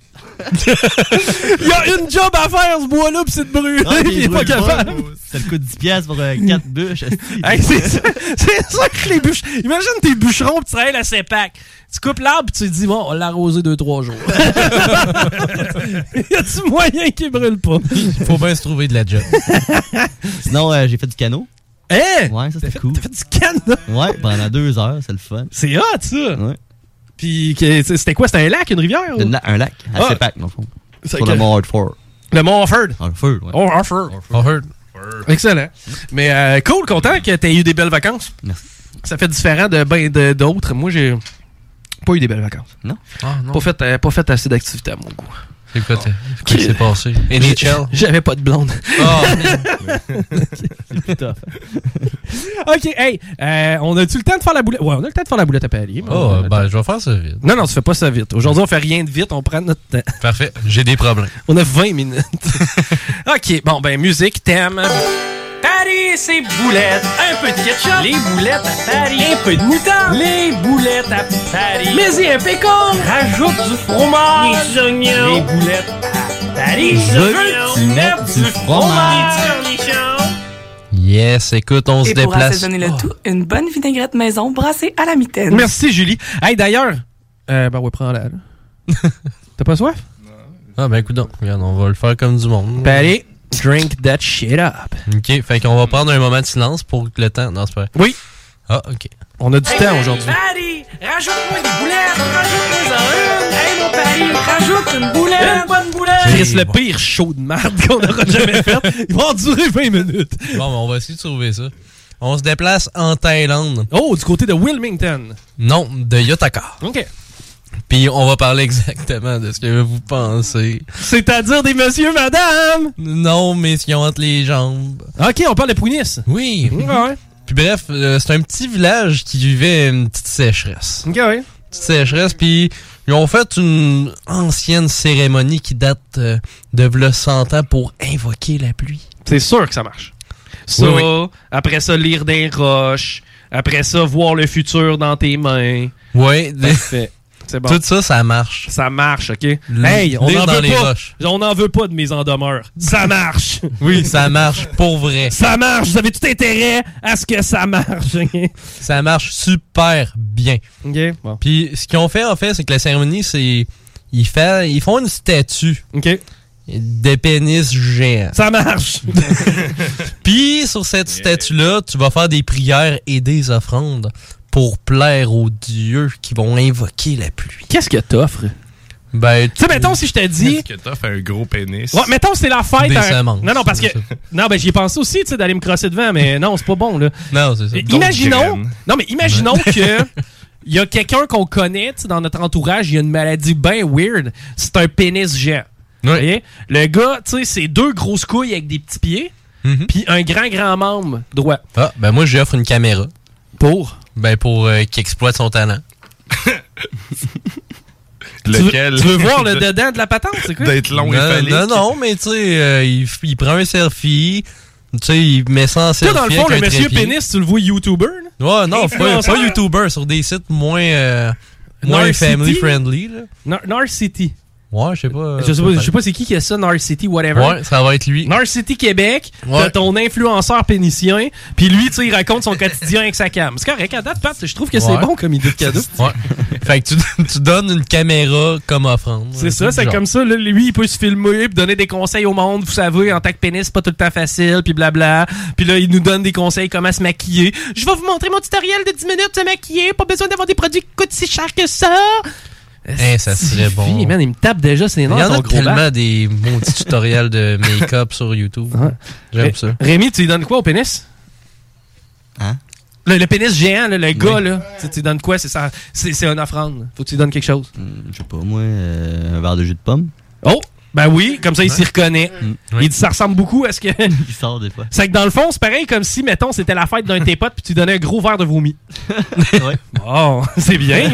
Il 1.60 1.66
y 1.66 1.72
a 1.72 1.86
une 1.88 2.10
job 2.10 2.30
à 2.32 2.48
faire, 2.48 2.78
ce 2.82 2.88
bois-là, 2.88 3.22
pis 3.24 3.32
c'est 3.32 3.44
de 3.44 3.52
brûler, 3.52 3.82
Ah, 3.86 4.02
pis 4.04 4.10
il 4.12 4.22
est 4.24 4.28
pas 4.28 4.44
capable. 4.44 4.92
Ça 5.30 5.38
le 5.38 5.44
coûte 5.48 5.60
10 5.60 5.76
piastres 5.76 6.06
pour 6.06 6.16
4 6.16 6.38
bûches. 6.66 7.02
esti. 7.02 7.16
Hey, 7.44 7.62
c'est 7.62 7.80
ça, 7.88 8.00
que 8.88 9.08
les 9.10 9.20
bûches. 9.20 9.42
Imagine 9.62 9.90
tes 10.02 10.14
bûcherons 10.14 10.58
pis 10.60 10.64
tu 10.66 10.72
travailles 10.76 10.92
la 10.92 11.04
CEPAC. 11.04 11.52
Tu 11.92 12.00
coupes 12.00 12.18
l'arbre 12.20 12.46
pis 12.46 12.52
tu 12.52 12.68
te 12.70 12.74
dis, 12.74 12.86
bon, 12.86 13.04
on 13.08 13.12
l'a 13.12 13.26
arrosé 13.28 13.60
2-3 13.60 14.02
jours. 14.04 14.14
y 16.30 16.34
a-tu 16.34 16.68
moyen 16.70 17.10
qu'il 17.10 17.30
brûle 17.30 17.58
pas? 17.58 17.78
Faut 18.26 18.38
bien 18.38 18.54
se 18.54 18.62
trouver 18.62 18.88
de 18.88 18.94
la 18.94 19.04
job. 19.04 19.22
Sinon, 20.42 20.72
euh, 20.72 20.86
j'ai 20.88 20.96
fait 20.98 21.06
du 21.06 21.16
canot. 21.16 21.46
Hein? 21.90 22.28
Ouais, 22.30 22.50
ça 22.50 22.58
c'était 22.60 22.78
cool. 22.78 22.92
T'as 22.92 23.02
fait 23.02 23.08
du 23.08 23.24
canot? 23.38 23.78
Ouais, 23.88 24.12
pendant 24.20 24.48
deux 24.50 24.78
heures, 24.78 24.98
c'est 25.04 25.12
le 25.12 25.18
fun. 25.18 25.46
C'est 25.50 25.76
hot, 25.78 25.82
ça! 26.00 26.16
Ouais. 26.16 26.56
Pis 27.18 27.54
que- 27.58 27.82
c'était 27.82 28.14
quoi? 28.14 28.28
C'était 28.28 28.46
un 28.46 28.48
lac, 28.48 28.70
une 28.70 28.80
rivière? 28.80 29.02
ou? 29.16 29.20
Une 29.20 29.32
la- 29.32 29.42
un 29.44 29.58
lac, 29.58 29.74
à 29.94 29.98
Ah. 30.04 30.08
CEPAC, 30.08 30.38
dans 30.38 30.46
le 30.46 30.50
fond. 30.50 30.64
C'est 31.02 31.16
Sur 31.18 31.26
que- 31.26 31.30
le 31.32 31.36
mont 31.36 31.54
Hartford. 31.56 31.94
Le 32.32 32.42
Mont. 32.42 32.62
Hartford, 32.62 32.88
ouais. 33.00 33.50
Oh. 33.52 33.70
Offord. 33.74 34.10
Excellent. 35.28 35.68
Mais 36.12 36.30
euh, 36.32 36.60
cool, 36.60 36.84
content 36.86 37.20
que 37.20 37.34
t'aies 37.36 37.54
eu 37.54 37.62
des 37.62 37.74
belles 37.74 37.88
vacances. 37.88 38.32
Merci. 38.42 38.64
Ça 39.04 39.16
fait 39.16 39.28
différent 39.28 39.68
de 39.68 39.84
ben 39.84 40.10
de- 40.10 40.32
d'autres. 40.32 40.74
Moi, 40.74 40.90
j'ai 40.90 41.14
pas 42.04 42.14
eu 42.14 42.20
des 42.20 42.26
belles 42.28 42.40
vacances. 42.40 42.76
Non? 42.84 42.96
Ah, 43.22 43.36
non. 43.44 43.52
Pas 43.52 43.60
fait, 43.60 43.82
euh, 43.82 43.98
pas 43.98 44.10
fait 44.10 44.28
assez 44.30 44.48
d'activités 44.48 44.90
à 44.90 44.96
mon 44.96 45.02
goût. 45.08 45.24
T'as- 45.86 45.94
c'est 46.36 46.44
quoi 46.44 46.56
qui 46.56 46.62
s'est 46.64 46.74
passé? 46.74 47.14
NHL? 47.30 47.86
J'avais 47.92 48.20
pas 48.20 48.34
de 48.34 48.40
blonde. 48.40 48.70
Ah, 49.00 49.22
C'est 50.88 51.00
plus 51.02 51.16
tough. 51.16 51.34
ok, 52.66 52.86
hey, 52.96 53.20
euh, 53.40 53.78
on 53.82 53.96
a-tu 53.96 54.18
le 54.18 54.22
temps 54.22 54.36
de 54.36 54.42
faire 54.42 54.54
la 54.54 54.62
boulette? 54.62 54.80
Ouais, 54.80 54.94
on 54.98 55.04
a 55.04 55.06
le 55.06 55.12
temps 55.12 55.22
de 55.22 55.28
faire 55.28 55.38
la 55.38 55.44
boulette 55.46 55.64
à 55.64 55.68
mais 55.72 56.02
on 56.08 56.40
Oh, 56.40 56.42
ben, 56.48 56.68
je 56.68 56.76
vais 56.76 56.82
faire 56.82 57.00
ça 57.00 57.14
vite. 57.14 57.42
Non, 57.42 57.56
non, 57.56 57.64
tu 57.66 57.72
fais 57.72 57.82
pas 57.82 57.94
ça 57.94 58.10
vite. 58.10 58.32
Aujourd'hui, 58.34 58.62
on 58.62 58.66
fait 58.66 58.78
rien 58.78 59.04
de 59.04 59.10
vite, 59.10 59.32
on 59.32 59.42
prend 59.42 59.60
notre 59.60 59.80
temps. 59.90 60.02
Parfait. 60.20 60.52
J'ai 60.66 60.84
des 60.84 60.96
problèmes. 60.96 61.28
On 61.46 61.56
a 61.56 61.62
20 61.62 61.92
minutes. 61.94 62.24
ok, 63.26 63.62
bon, 63.64 63.80
ben, 63.80 64.00
musique, 64.00 64.42
thème. 64.42 64.80
Paris, 65.62 66.16
c'est 66.16 66.40
boulettes. 66.40 67.04
Un 67.30 67.36
peu 67.40 67.48
de 67.48 67.64
ketchup. 67.64 68.02
Les 68.02 68.12
boulettes 68.30 68.54
à 68.64 68.90
Paris. 68.90 69.22
Un 69.32 69.44
peu 69.44 69.56
de 69.56 69.62
moutarde. 69.62 70.14
Les 70.16 70.52
boulettes 70.62 71.10
à 71.12 71.24
Paris. 71.52 71.88
Mais 71.96 72.24
y 72.24 72.30
un 72.30 72.38
pécan. 72.38 72.92
Rajoute 73.06 73.68
du 73.68 73.76
fromage. 73.76 74.74
Des 74.74 74.80
oignons. 74.80 75.34
Les 75.34 75.40
boulettes 75.40 75.94
à 76.02 76.54
Paris. 76.54 76.96
Je 77.12 77.18
veux 77.18 77.32
que 77.32 77.74
tu 77.74 77.86
mettes 77.86 78.24
du 78.34 78.44
fromage. 78.44 79.34
Yes, 80.92 81.54
écoute, 81.54 81.88
on 81.88 82.04
se 82.04 82.10
Et 82.10 82.14
pour 82.14 82.32
déplace. 82.32 82.62
le 82.68 82.96
tout, 82.98 83.12
une 83.24 83.44
bonne 83.44 83.68
vinaigrette 83.72 84.14
maison 84.14 84.50
brassée 84.50 84.92
à 84.98 85.06
la 85.06 85.16
mitaine. 85.16 85.54
Merci, 85.54 85.90
Julie. 85.90 86.18
Hey, 86.42 86.54
d'ailleurs, 86.54 86.92
euh, 87.50 87.70
ben, 87.70 87.78
ouais, 87.78 87.90
prends-la. 87.90 88.24
là. 88.24 88.28
T'as 89.56 89.64
pas 89.64 89.74
soif? 89.76 89.96
Ah, 90.76 90.86
ben, 90.86 90.98
écoute 90.98 91.16
donc. 91.16 91.30
Regarde, 91.40 91.62
on 91.62 91.74
va 91.76 91.88
le 91.88 91.94
faire 91.94 92.14
comme 92.16 92.36
du 92.36 92.46
monde. 92.46 92.84
Paris, 92.84 93.24
drink 93.50 94.00
that 94.02 94.18
shit 94.20 94.58
up. 94.58 94.94
OK, 95.14 95.42
fait 95.42 95.60
qu'on 95.60 95.76
va 95.76 95.86
prendre 95.86 96.10
un 96.12 96.18
moment 96.18 96.40
de 96.40 96.46
silence 96.46 96.82
pour 96.82 97.04
que 97.12 97.20
le 97.20 97.30
temps... 97.30 97.50
Non, 97.50 97.66
c'est 97.66 97.74
pas 97.74 97.82
vrai. 97.82 97.90
Oui. 97.96 98.16
Ah, 98.68 98.82
OK. 98.90 99.08
On 99.40 99.52
a 99.52 99.60
du 99.60 99.70
temps 99.70 99.98
aujourd'hui. 100.00 100.26
Rajoute-moi 101.00 101.60
des 101.62 101.68
boulettes, 101.80 102.18
rajoute-moi 102.34 102.80
une. 102.88 103.54
Hey 103.54 103.80
mon 103.80 103.90
Paris, 103.90 104.32
rajoute 104.32 104.94
une 105.00 105.12
boulette, 105.12 105.40
une 105.40 105.68
bonne 105.68 105.90
boulette. 105.92 106.14
Chris, 106.26 106.54
le 106.54 106.64
pire 106.64 106.98
show 106.98 107.32
de 107.32 107.40
merde 107.40 107.72
qu'on 107.86 107.96
aura 107.96 108.24
jamais 108.26 108.62
fait. 108.62 109.06
Il 109.08 109.14
va 109.14 109.26
en 109.28 109.34
durer 109.34 109.68
20 109.68 109.90
minutes. 109.90 110.32
Bon, 110.56 110.70
ben, 110.70 110.76
on 110.76 110.88
va 110.88 110.96
essayer 110.96 111.14
de 111.14 111.20
sauver 111.20 111.52
ça. 111.52 111.68
On 112.20 112.36
se 112.36 112.42
déplace 112.42 112.90
en 112.96 113.14
Thaïlande. 113.14 113.86
Oh, 113.92 114.16
du 114.16 114.24
côté 114.24 114.44
de 114.44 114.52
Wilmington. 114.52 115.36
Non, 115.56 115.88
de 115.92 116.18
Yotaka. 116.18 116.64
OK. 116.82 117.06
Puis 117.88 118.08
on 118.10 118.26
va 118.26 118.36
parler 118.36 118.64
exactement 118.64 119.38
de 119.38 119.50
ce 119.50 119.60
que 119.60 119.80
vous 119.80 120.00
pensez. 120.00 120.82
C'est-à-dire 121.00 121.62
des 121.62 121.72
monsieur, 121.74 122.12
madame? 122.12 122.92
Non, 122.98 123.54
mais 123.54 123.76
ce 123.78 123.84
qu'ils 123.86 123.94
ont 123.94 124.02
entre 124.04 124.20
les 124.20 124.44
jambes. 124.44 125.02
OK, 125.18 125.42
on 125.48 125.54
parle 125.54 125.70
de 125.70 125.74
Pounis. 125.74 126.16
Oui. 126.26 126.68
Ouais. 126.70 127.16
Puis 127.46 127.54
bref, 127.54 127.84
euh, 127.88 128.18
c'est 128.18 128.34
un 128.34 128.42
petit 128.42 128.68
village 128.68 129.24
qui 129.24 129.38
vivait 129.38 129.88
une 129.88 130.10
petite 130.10 130.26
sécheresse. 130.28 131.04
OK, 131.06 131.16
ouais. 131.16 131.42
Petite 131.70 131.82
sécheresse, 131.84 132.34
puis 132.34 132.68
ils 133.06 133.14
ont 133.14 133.26
fait 133.26 133.56
une 133.56 134.12
ancienne 134.26 134.88
cérémonie 134.88 135.60
qui 135.60 135.74
date 135.74 135.98
euh, 136.18 136.36
de 136.74 136.84
v'là 136.84 137.10
100 137.12 137.54
ans 137.54 137.62
pour 137.62 137.94
invoquer 138.02 138.58
la 138.58 138.74
pluie. 138.74 139.00
C'est 139.24 139.40
sûr 139.40 139.66
que 139.66 139.72
ça 139.72 139.82
marche. 139.82 140.12
Ça, 140.66 140.90
Oui, 140.90 141.02
oui. 141.02 141.26
après 141.50 141.80
ça, 141.80 141.96
lire 141.96 142.26
des 142.26 142.50
roches. 142.50 143.22
Après 143.50 143.82
ça, 143.82 144.04
voir 144.04 144.34
le 144.34 144.46
futur 144.46 144.98
dans 144.98 145.16
tes 145.16 145.38
mains. 145.38 145.88
Ouais, 146.14 146.52
Parfait. 146.60 147.10
C'est 147.50 147.60
bon. 147.60 147.68
Tout 147.68 147.80
ça, 147.82 148.02
ça 148.02 148.22
marche. 148.22 148.66
Ça 148.68 148.90
marche, 148.90 149.30
OK? 149.30 149.44
L- 149.44 149.58
Hey, 149.84 150.16
on 150.18 150.30
n'en 150.30 150.44
dans 150.46 150.52
veut 150.54 150.60
les 150.60 150.70
pas. 150.70 150.80
roches. 150.90 151.14
On 151.24 151.38
n'en 151.38 151.54
veut 151.54 151.68
pas 151.70 151.88
de 151.88 151.94
mes 151.94 152.12
en 152.12 152.22
demeure. 152.24 152.62
Ça 152.78 153.06
marche. 153.06 153.60
Oui, 153.80 154.04
ça 154.04 154.28
marche 154.28 154.66
pour 154.76 154.98
vrai. 154.98 155.30
Ça 155.30 155.56
marche. 155.56 155.88
Vous 155.88 155.98
avez 155.98 156.10
tout 156.10 156.26
intérêt 156.26 156.82
à 157.02 157.16
ce 157.16 157.24
que 157.26 157.40
ça 157.42 157.66
marche. 157.66 158.14
OK? 158.14 158.50
Ça 158.80 159.00
marche 159.02 159.32
super 159.32 160.12
bien. 160.16 160.58
OK, 160.84 160.98
bon. 161.24 161.36
Puis 161.38 161.70
ce 161.74 161.86
qu'ils 161.88 161.98
ont 161.98 162.08
fait, 162.08 162.24
en 162.24 162.36
fait, 162.36 162.54
c'est 162.54 162.64
que 162.64 162.72
la 162.72 162.78
cérémonie, 162.78 163.22
c'est. 163.22 163.66
Ils, 164.12 164.26
fait, 164.26 164.70
ils 164.70 164.80
font 164.80 164.98
une 164.98 165.08
statue. 165.08 165.84
OK. 165.94 166.08
De 166.68 167.14
pénis 167.14 167.72
géant. 167.72 168.30
Ça 168.34 168.50
marche. 168.50 169.00
Puis 170.22 170.66
sur 170.66 170.84
cette 170.84 171.08
statue-là, 171.08 171.80
tu 171.82 171.96
vas 171.98 172.10
faire 172.10 172.28
des 172.28 172.42
prières 172.42 172.98
et 173.06 173.20
des 173.20 173.50
offrandes 173.50 174.10
pour 174.50 174.78
plaire 174.78 175.32
aux 175.32 175.50
dieux 175.50 176.10
qui 176.22 176.34
vont 176.34 176.56
invoquer 176.56 177.16
la 177.16 177.30
pluie. 177.30 177.64
Qu'est-ce 177.68 177.90
que 177.90 177.98
t'offres? 177.98 178.44
Ben, 179.14 179.48
Tu 179.48 179.62
sais, 179.62 179.68
mettons, 179.68 179.94
si 179.94 180.06
je 180.06 180.12
te 180.12 180.26
dis. 180.26 180.56
Est-ce 180.56 180.74
que 180.74 180.94
fait 180.94 181.06
un 181.08 181.20
gros 181.20 181.46
pénis? 181.46 181.92
Ouais, 181.94 182.02
mettons, 182.08 182.34
c'est 182.34 182.48
la 182.50 182.62
fête. 182.62 182.90
Des 182.90 182.96
à- 182.96 183.02
semences. 183.02 183.42
Non, 183.42 183.54
non, 183.54 183.64
parce 183.64 183.80
que. 183.80 183.86
Non, 184.32 184.46
ben, 184.48 184.58
j'y 184.58 184.68
ai 184.68 184.72
pensé 184.72 184.98
aussi, 185.00 185.20
tu 185.20 185.28
sais, 185.28 185.36
d'aller 185.36 185.54
me 185.54 185.60
crosser 185.60 185.88
devant, 185.88 186.12
mais 186.12 186.38
non, 186.38 186.56
c'est 186.58 186.66
pas 186.66 186.74
bon, 186.74 186.98
là. 186.98 187.08
Non, 187.32 187.54
c'est 187.56 187.68
ça. 187.68 187.76
Et 187.78 187.84
Imaginons. 187.88 188.62
Non, 188.86 188.96
mais 188.96 189.04
imaginons 189.08 189.54
que. 189.56 189.98
Il 190.66 190.74
y 190.74 190.78
a 190.78 190.84
quelqu'un 190.84 191.24
qu'on 191.26 191.46
connaît, 191.46 191.94
tu 191.96 192.02
sais, 192.02 192.08
dans 192.08 192.20
notre 192.20 192.42
entourage, 192.42 192.90
il 192.90 192.94
y 192.94 192.96
a 192.98 193.00
une 193.00 193.08
maladie 193.10 193.54
bien 193.54 193.86
weird. 193.86 194.32
C'est 194.56 194.76
un 194.76 194.86
pénis 194.88 195.34
géant. 195.34 195.62
Voyez? 196.02 196.42
Le 196.68 196.84
gars, 196.86 197.20
tu 197.24 197.38
sais, 197.38 197.44
c'est 197.46 197.68
deux 197.68 197.92
grosses 197.94 198.26
couilles 198.26 198.52
avec 198.52 198.66
des 198.66 198.78
petits 198.78 198.98
pieds, 198.98 199.32
puis 199.88 200.04
un 200.08 200.20
grand, 200.22 200.48
grand 200.48 200.76
membre 200.76 201.22
droit. 201.32 201.58
Ah, 201.76 201.92
ben 201.96 202.12
moi, 202.12 202.26
j'offre 202.26 202.54
une 202.54 202.64
caméra. 202.64 203.06
Pour? 203.58 203.97
Ben 204.18 204.36
pour 204.36 204.66
euh, 204.66 204.84
qu'il 204.84 205.00
exploite 205.00 205.36
son 205.36 205.50
talent. 205.50 205.78
Tu 208.44 208.52
veux, 208.52 208.70
tu 208.70 209.06
veux 209.06 209.16
voir 209.16 209.44
le 209.44 209.54
dedans 209.60 209.92
de 209.92 209.98
la 209.98 210.06
patente, 210.06 210.36
c'est 210.46 210.54
quoi? 210.54 210.66
non, 210.66 211.10
Non, 211.50 211.66
non, 211.66 211.96
mais 211.96 212.14
tu 212.14 212.30
sais, 212.30 212.60
euh, 212.60 212.84
il, 213.22 213.36
prend 213.36 213.52
un 213.52 213.64
selfie, 213.64 214.44
tu 214.92 214.98
sais, 215.02 215.18
il 215.18 215.44
met 215.48 215.66
ça 215.66 215.90
en 215.90 215.92
selfie. 215.92 216.14
dans 216.14 216.24
le 216.26 216.30
fond, 216.30 216.46
le 216.48 216.60
monsieur 216.60 216.86
trépied. 216.86 217.06
pénis, 217.06 217.28
tu 217.28 217.38
le 217.38 217.44
vois 217.44 217.60
YouTuber, 217.60 218.06
là? 218.06 218.60
Ouais, 218.60 218.66
non, 218.66 218.88
pas, 218.98 219.20
pas 219.22 219.36
YouTuber, 219.36 219.90
sur 219.90 220.06
des 220.06 220.22
sites 220.22 220.48
moins, 220.48 220.80
euh, 220.80 221.32
moins 221.82 222.06
Narcity? 222.06 222.24
family 222.24 222.54
friendly. 222.54 223.10
Ouais, 224.70 224.94
je 224.94 225.00
sais 225.00 225.08
pas. 225.08 225.38
Je 225.46 225.50
sais 225.52 225.62
pas, 225.62 225.72
je 225.72 225.80
sais 225.80 225.90
pas 225.90 226.02
c'est 226.02 226.12
qui 226.12 226.26
qui 226.26 226.36
a 226.36 226.40
ça, 226.40 226.58
Narcity, 226.58 227.08
whatever. 227.08 227.40
Ouais, 227.40 227.64
ça 227.64 227.82
va 227.82 227.94
être 227.94 228.06
lui. 228.06 228.26
Narcity 228.26 228.76
Québec, 228.76 229.32
Ouais. 229.46 229.60
t'as 229.62 229.70
ton 229.70 229.96
influenceur 229.96 230.62
pénicien, 230.66 231.28
puis 231.56 231.70
lui, 231.70 231.86
tu 231.86 231.94
sais, 231.94 232.06
il 232.06 232.14
raconte 232.14 232.42
son 232.44 232.54
quotidien 232.54 233.00
avec 233.00 233.14
sa 233.14 233.30
cam. 233.30 233.54
C'est 233.56 233.70
correct, 233.70 233.94
à 233.94 234.02
date, 234.02 234.20
Pat, 234.20 234.36
je 234.44 234.54
trouve 234.54 234.68
que 234.68 234.78
c'est 234.78 234.90
Ouais. 234.92 235.00
bon 235.00 235.16
comme 235.16 235.32
idée 235.32 235.48
de 235.50 235.54
cadeau. 235.54 235.80
Ouais. 235.98 236.10
fait 236.64 236.82
que 236.82 236.88
tu, 236.88 236.96
tu 237.32 237.40
donnes 237.40 237.70
une 237.70 237.84
caméra 237.84 238.56
comme 238.66 238.84
offrande. 238.84 239.28
C'est 239.32 239.50
ça, 239.50 239.72
c'est 239.72 239.86
comme 239.86 240.04
ça. 240.04 240.22
là, 240.22 240.36
lui, 240.36 240.66
il 240.66 240.72
peut 240.74 240.86
se 240.86 240.98
filmer 240.98 241.46
puis 241.48 241.54
donner 241.54 241.74
des 241.76 241.86
conseils 241.86 242.26
au 242.26 242.34
monde. 242.34 242.64
Vous 242.64 242.72
savez, 242.72 243.10
en 243.12 243.20
tant 243.22 243.30
que 243.32 243.38
pénis, 243.38 243.64
c'est 243.64 243.72
pas 243.72 243.80
tout 243.80 243.90
le 243.90 243.96
temps 243.96 244.10
facile, 244.10 244.60
puis 244.62 244.74
blabla. 244.74 245.24
Puis 245.56 245.64
là, 245.64 245.78
il 245.78 245.88
nous 245.90 246.00
donne 246.00 246.22
des 246.22 246.32
conseils 246.32 246.68
comment 246.68 246.92
se 246.92 247.02
maquiller. 247.02 247.54
Je 247.74 247.86
vais 247.86 247.94
vous 247.94 248.04
montrer 248.06 248.28
mon 248.28 248.40
tutoriel 248.40 248.82
de 248.86 248.92
10 248.92 249.04
minutes 249.06 249.30
se 249.34 249.44
maquiller. 249.44 249.94
Pas 249.94 250.04
besoin 250.04 250.28
d'avoir 250.28 250.46
des 250.46 250.54
produits 250.54 250.80
qui 250.82 250.86
coûtent 250.94 251.12
si 251.12 251.26
cher 251.26 251.46
que 251.56 251.66
ça. 251.66 251.96
Eh, 252.88 253.18
ça 253.18 253.36
serait 253.36 253.68
bon. 253.70 254.06
Man, 254.06 254.20
il 254.20 254.28
me 254.28 254.34
tape 254.34 254.60
déjà, 254.60 254.88
c'est 254.88 255.00
Il 255.00 255.04
y 255.04 255.06
énorme. 255.06 255.20
en 255.32 255.38
a 255.40 255.42
tellement 255.42 255.90
des 255.90 256.28
maudits 256.28 256.72
tutoriels 256.72 257.28
de 257.28 257.58
make-up 257.80 258.12
sur 258.12 258.34
YouTube. 258.34 258.74
J'aime 259.32 259.54
ça. 259.54 259.68
Rémi, 259.80 260.10
tu 260.10 260.22
lui 260.22 260.28
donnes 260.28 260.44
quoi 260.46 260.58
au 260.58 260.62
pénis? 260.62 261.06
Hein? 262.40 262.56
Le, 263.06 263.16
le 263.18 263.26
pénis 263.26 263.54
géant, 263.54 263.88
là, 263.88 263.98
le 263.98 264.12
gars, 264.12 264.40
là. 264.40 264.60
Tu, 264.80 264.88
tu 264.88 264.94
lui 264.96 265.02
donnes 265.02 265.20
quoi? 265.20 265.38
C'est 265.38 265.48
ça- 265.48 265.70
C'est 265.92 266.12
c'est 266.12 266.26
une 266.26 266.38
offrande. 266.38 266.88
Faut 266.94 267.02
que 267.04 267.08
tu 267.08 267.14
lui 267.14 267.18
donnes 267.18 267.30
quelque 267.30 267.44
chose. 267.44 267.70
Je 268.12 268.16
sais 268.16 268.24
pas, 268.24 268.36
moi, 268.38 268.60
euh, 268.60 269.38
un 269.38 269.40
verre 269.40 269.56
de 269.56 269.64
jus 269.64 269.74
de 269.74 269.78
pomme. 269.82 270.08
Oh! 270.44 270.60
Ben 270.94 271.06
oui, 271.08 271.38
comme 271.42 271.54
ça, 271.54 271.64
il 271.64 271.70
s'y 271.70 271.84
reconnaît. 271.84 272.32
Il 272.80 272.88
dit 272.88 272.96
ça 272.96 273.10
ressemble 273.10 273.34
beaucoup 273.36 273.64
à 273.66 273.72
ce 273.72 273.80
que. 273.80 273.88
Il 273.98 274.34
sort 274.34 274.58
des 274.58 274.70
fois. 274.70 274.86
C'est 274.90 275.06
que 275.08 275.12
dans 275.12 275.24
le 275.24 275.30
fond, 275.30 275.48
c'est 275.50 275.60
pareil 275.60 275.86
comme 275.86 276.02
si, 276.02 276.22
mettons, 276.22 276.50
c'était 276.52 276.74
la 276.74 276.86
fête 276.86 277.04
d'un 277.04 277.18
de 277.18 277.24
tes 277.24 277.36
potes 277.36 277.52
puis 277.54 277.62
tu 277.62 277.74
donnais 277.74 277.94
un 277.94 277.98
gros 277.98 278.20
verre 278.20 278.38
de 278.38 278.44
vomi. 278.44 278.74
ouais. 279.52 279.76
Bon, 279.92 280.42
c'est 280.56 280.78
bien. 280.78 281.12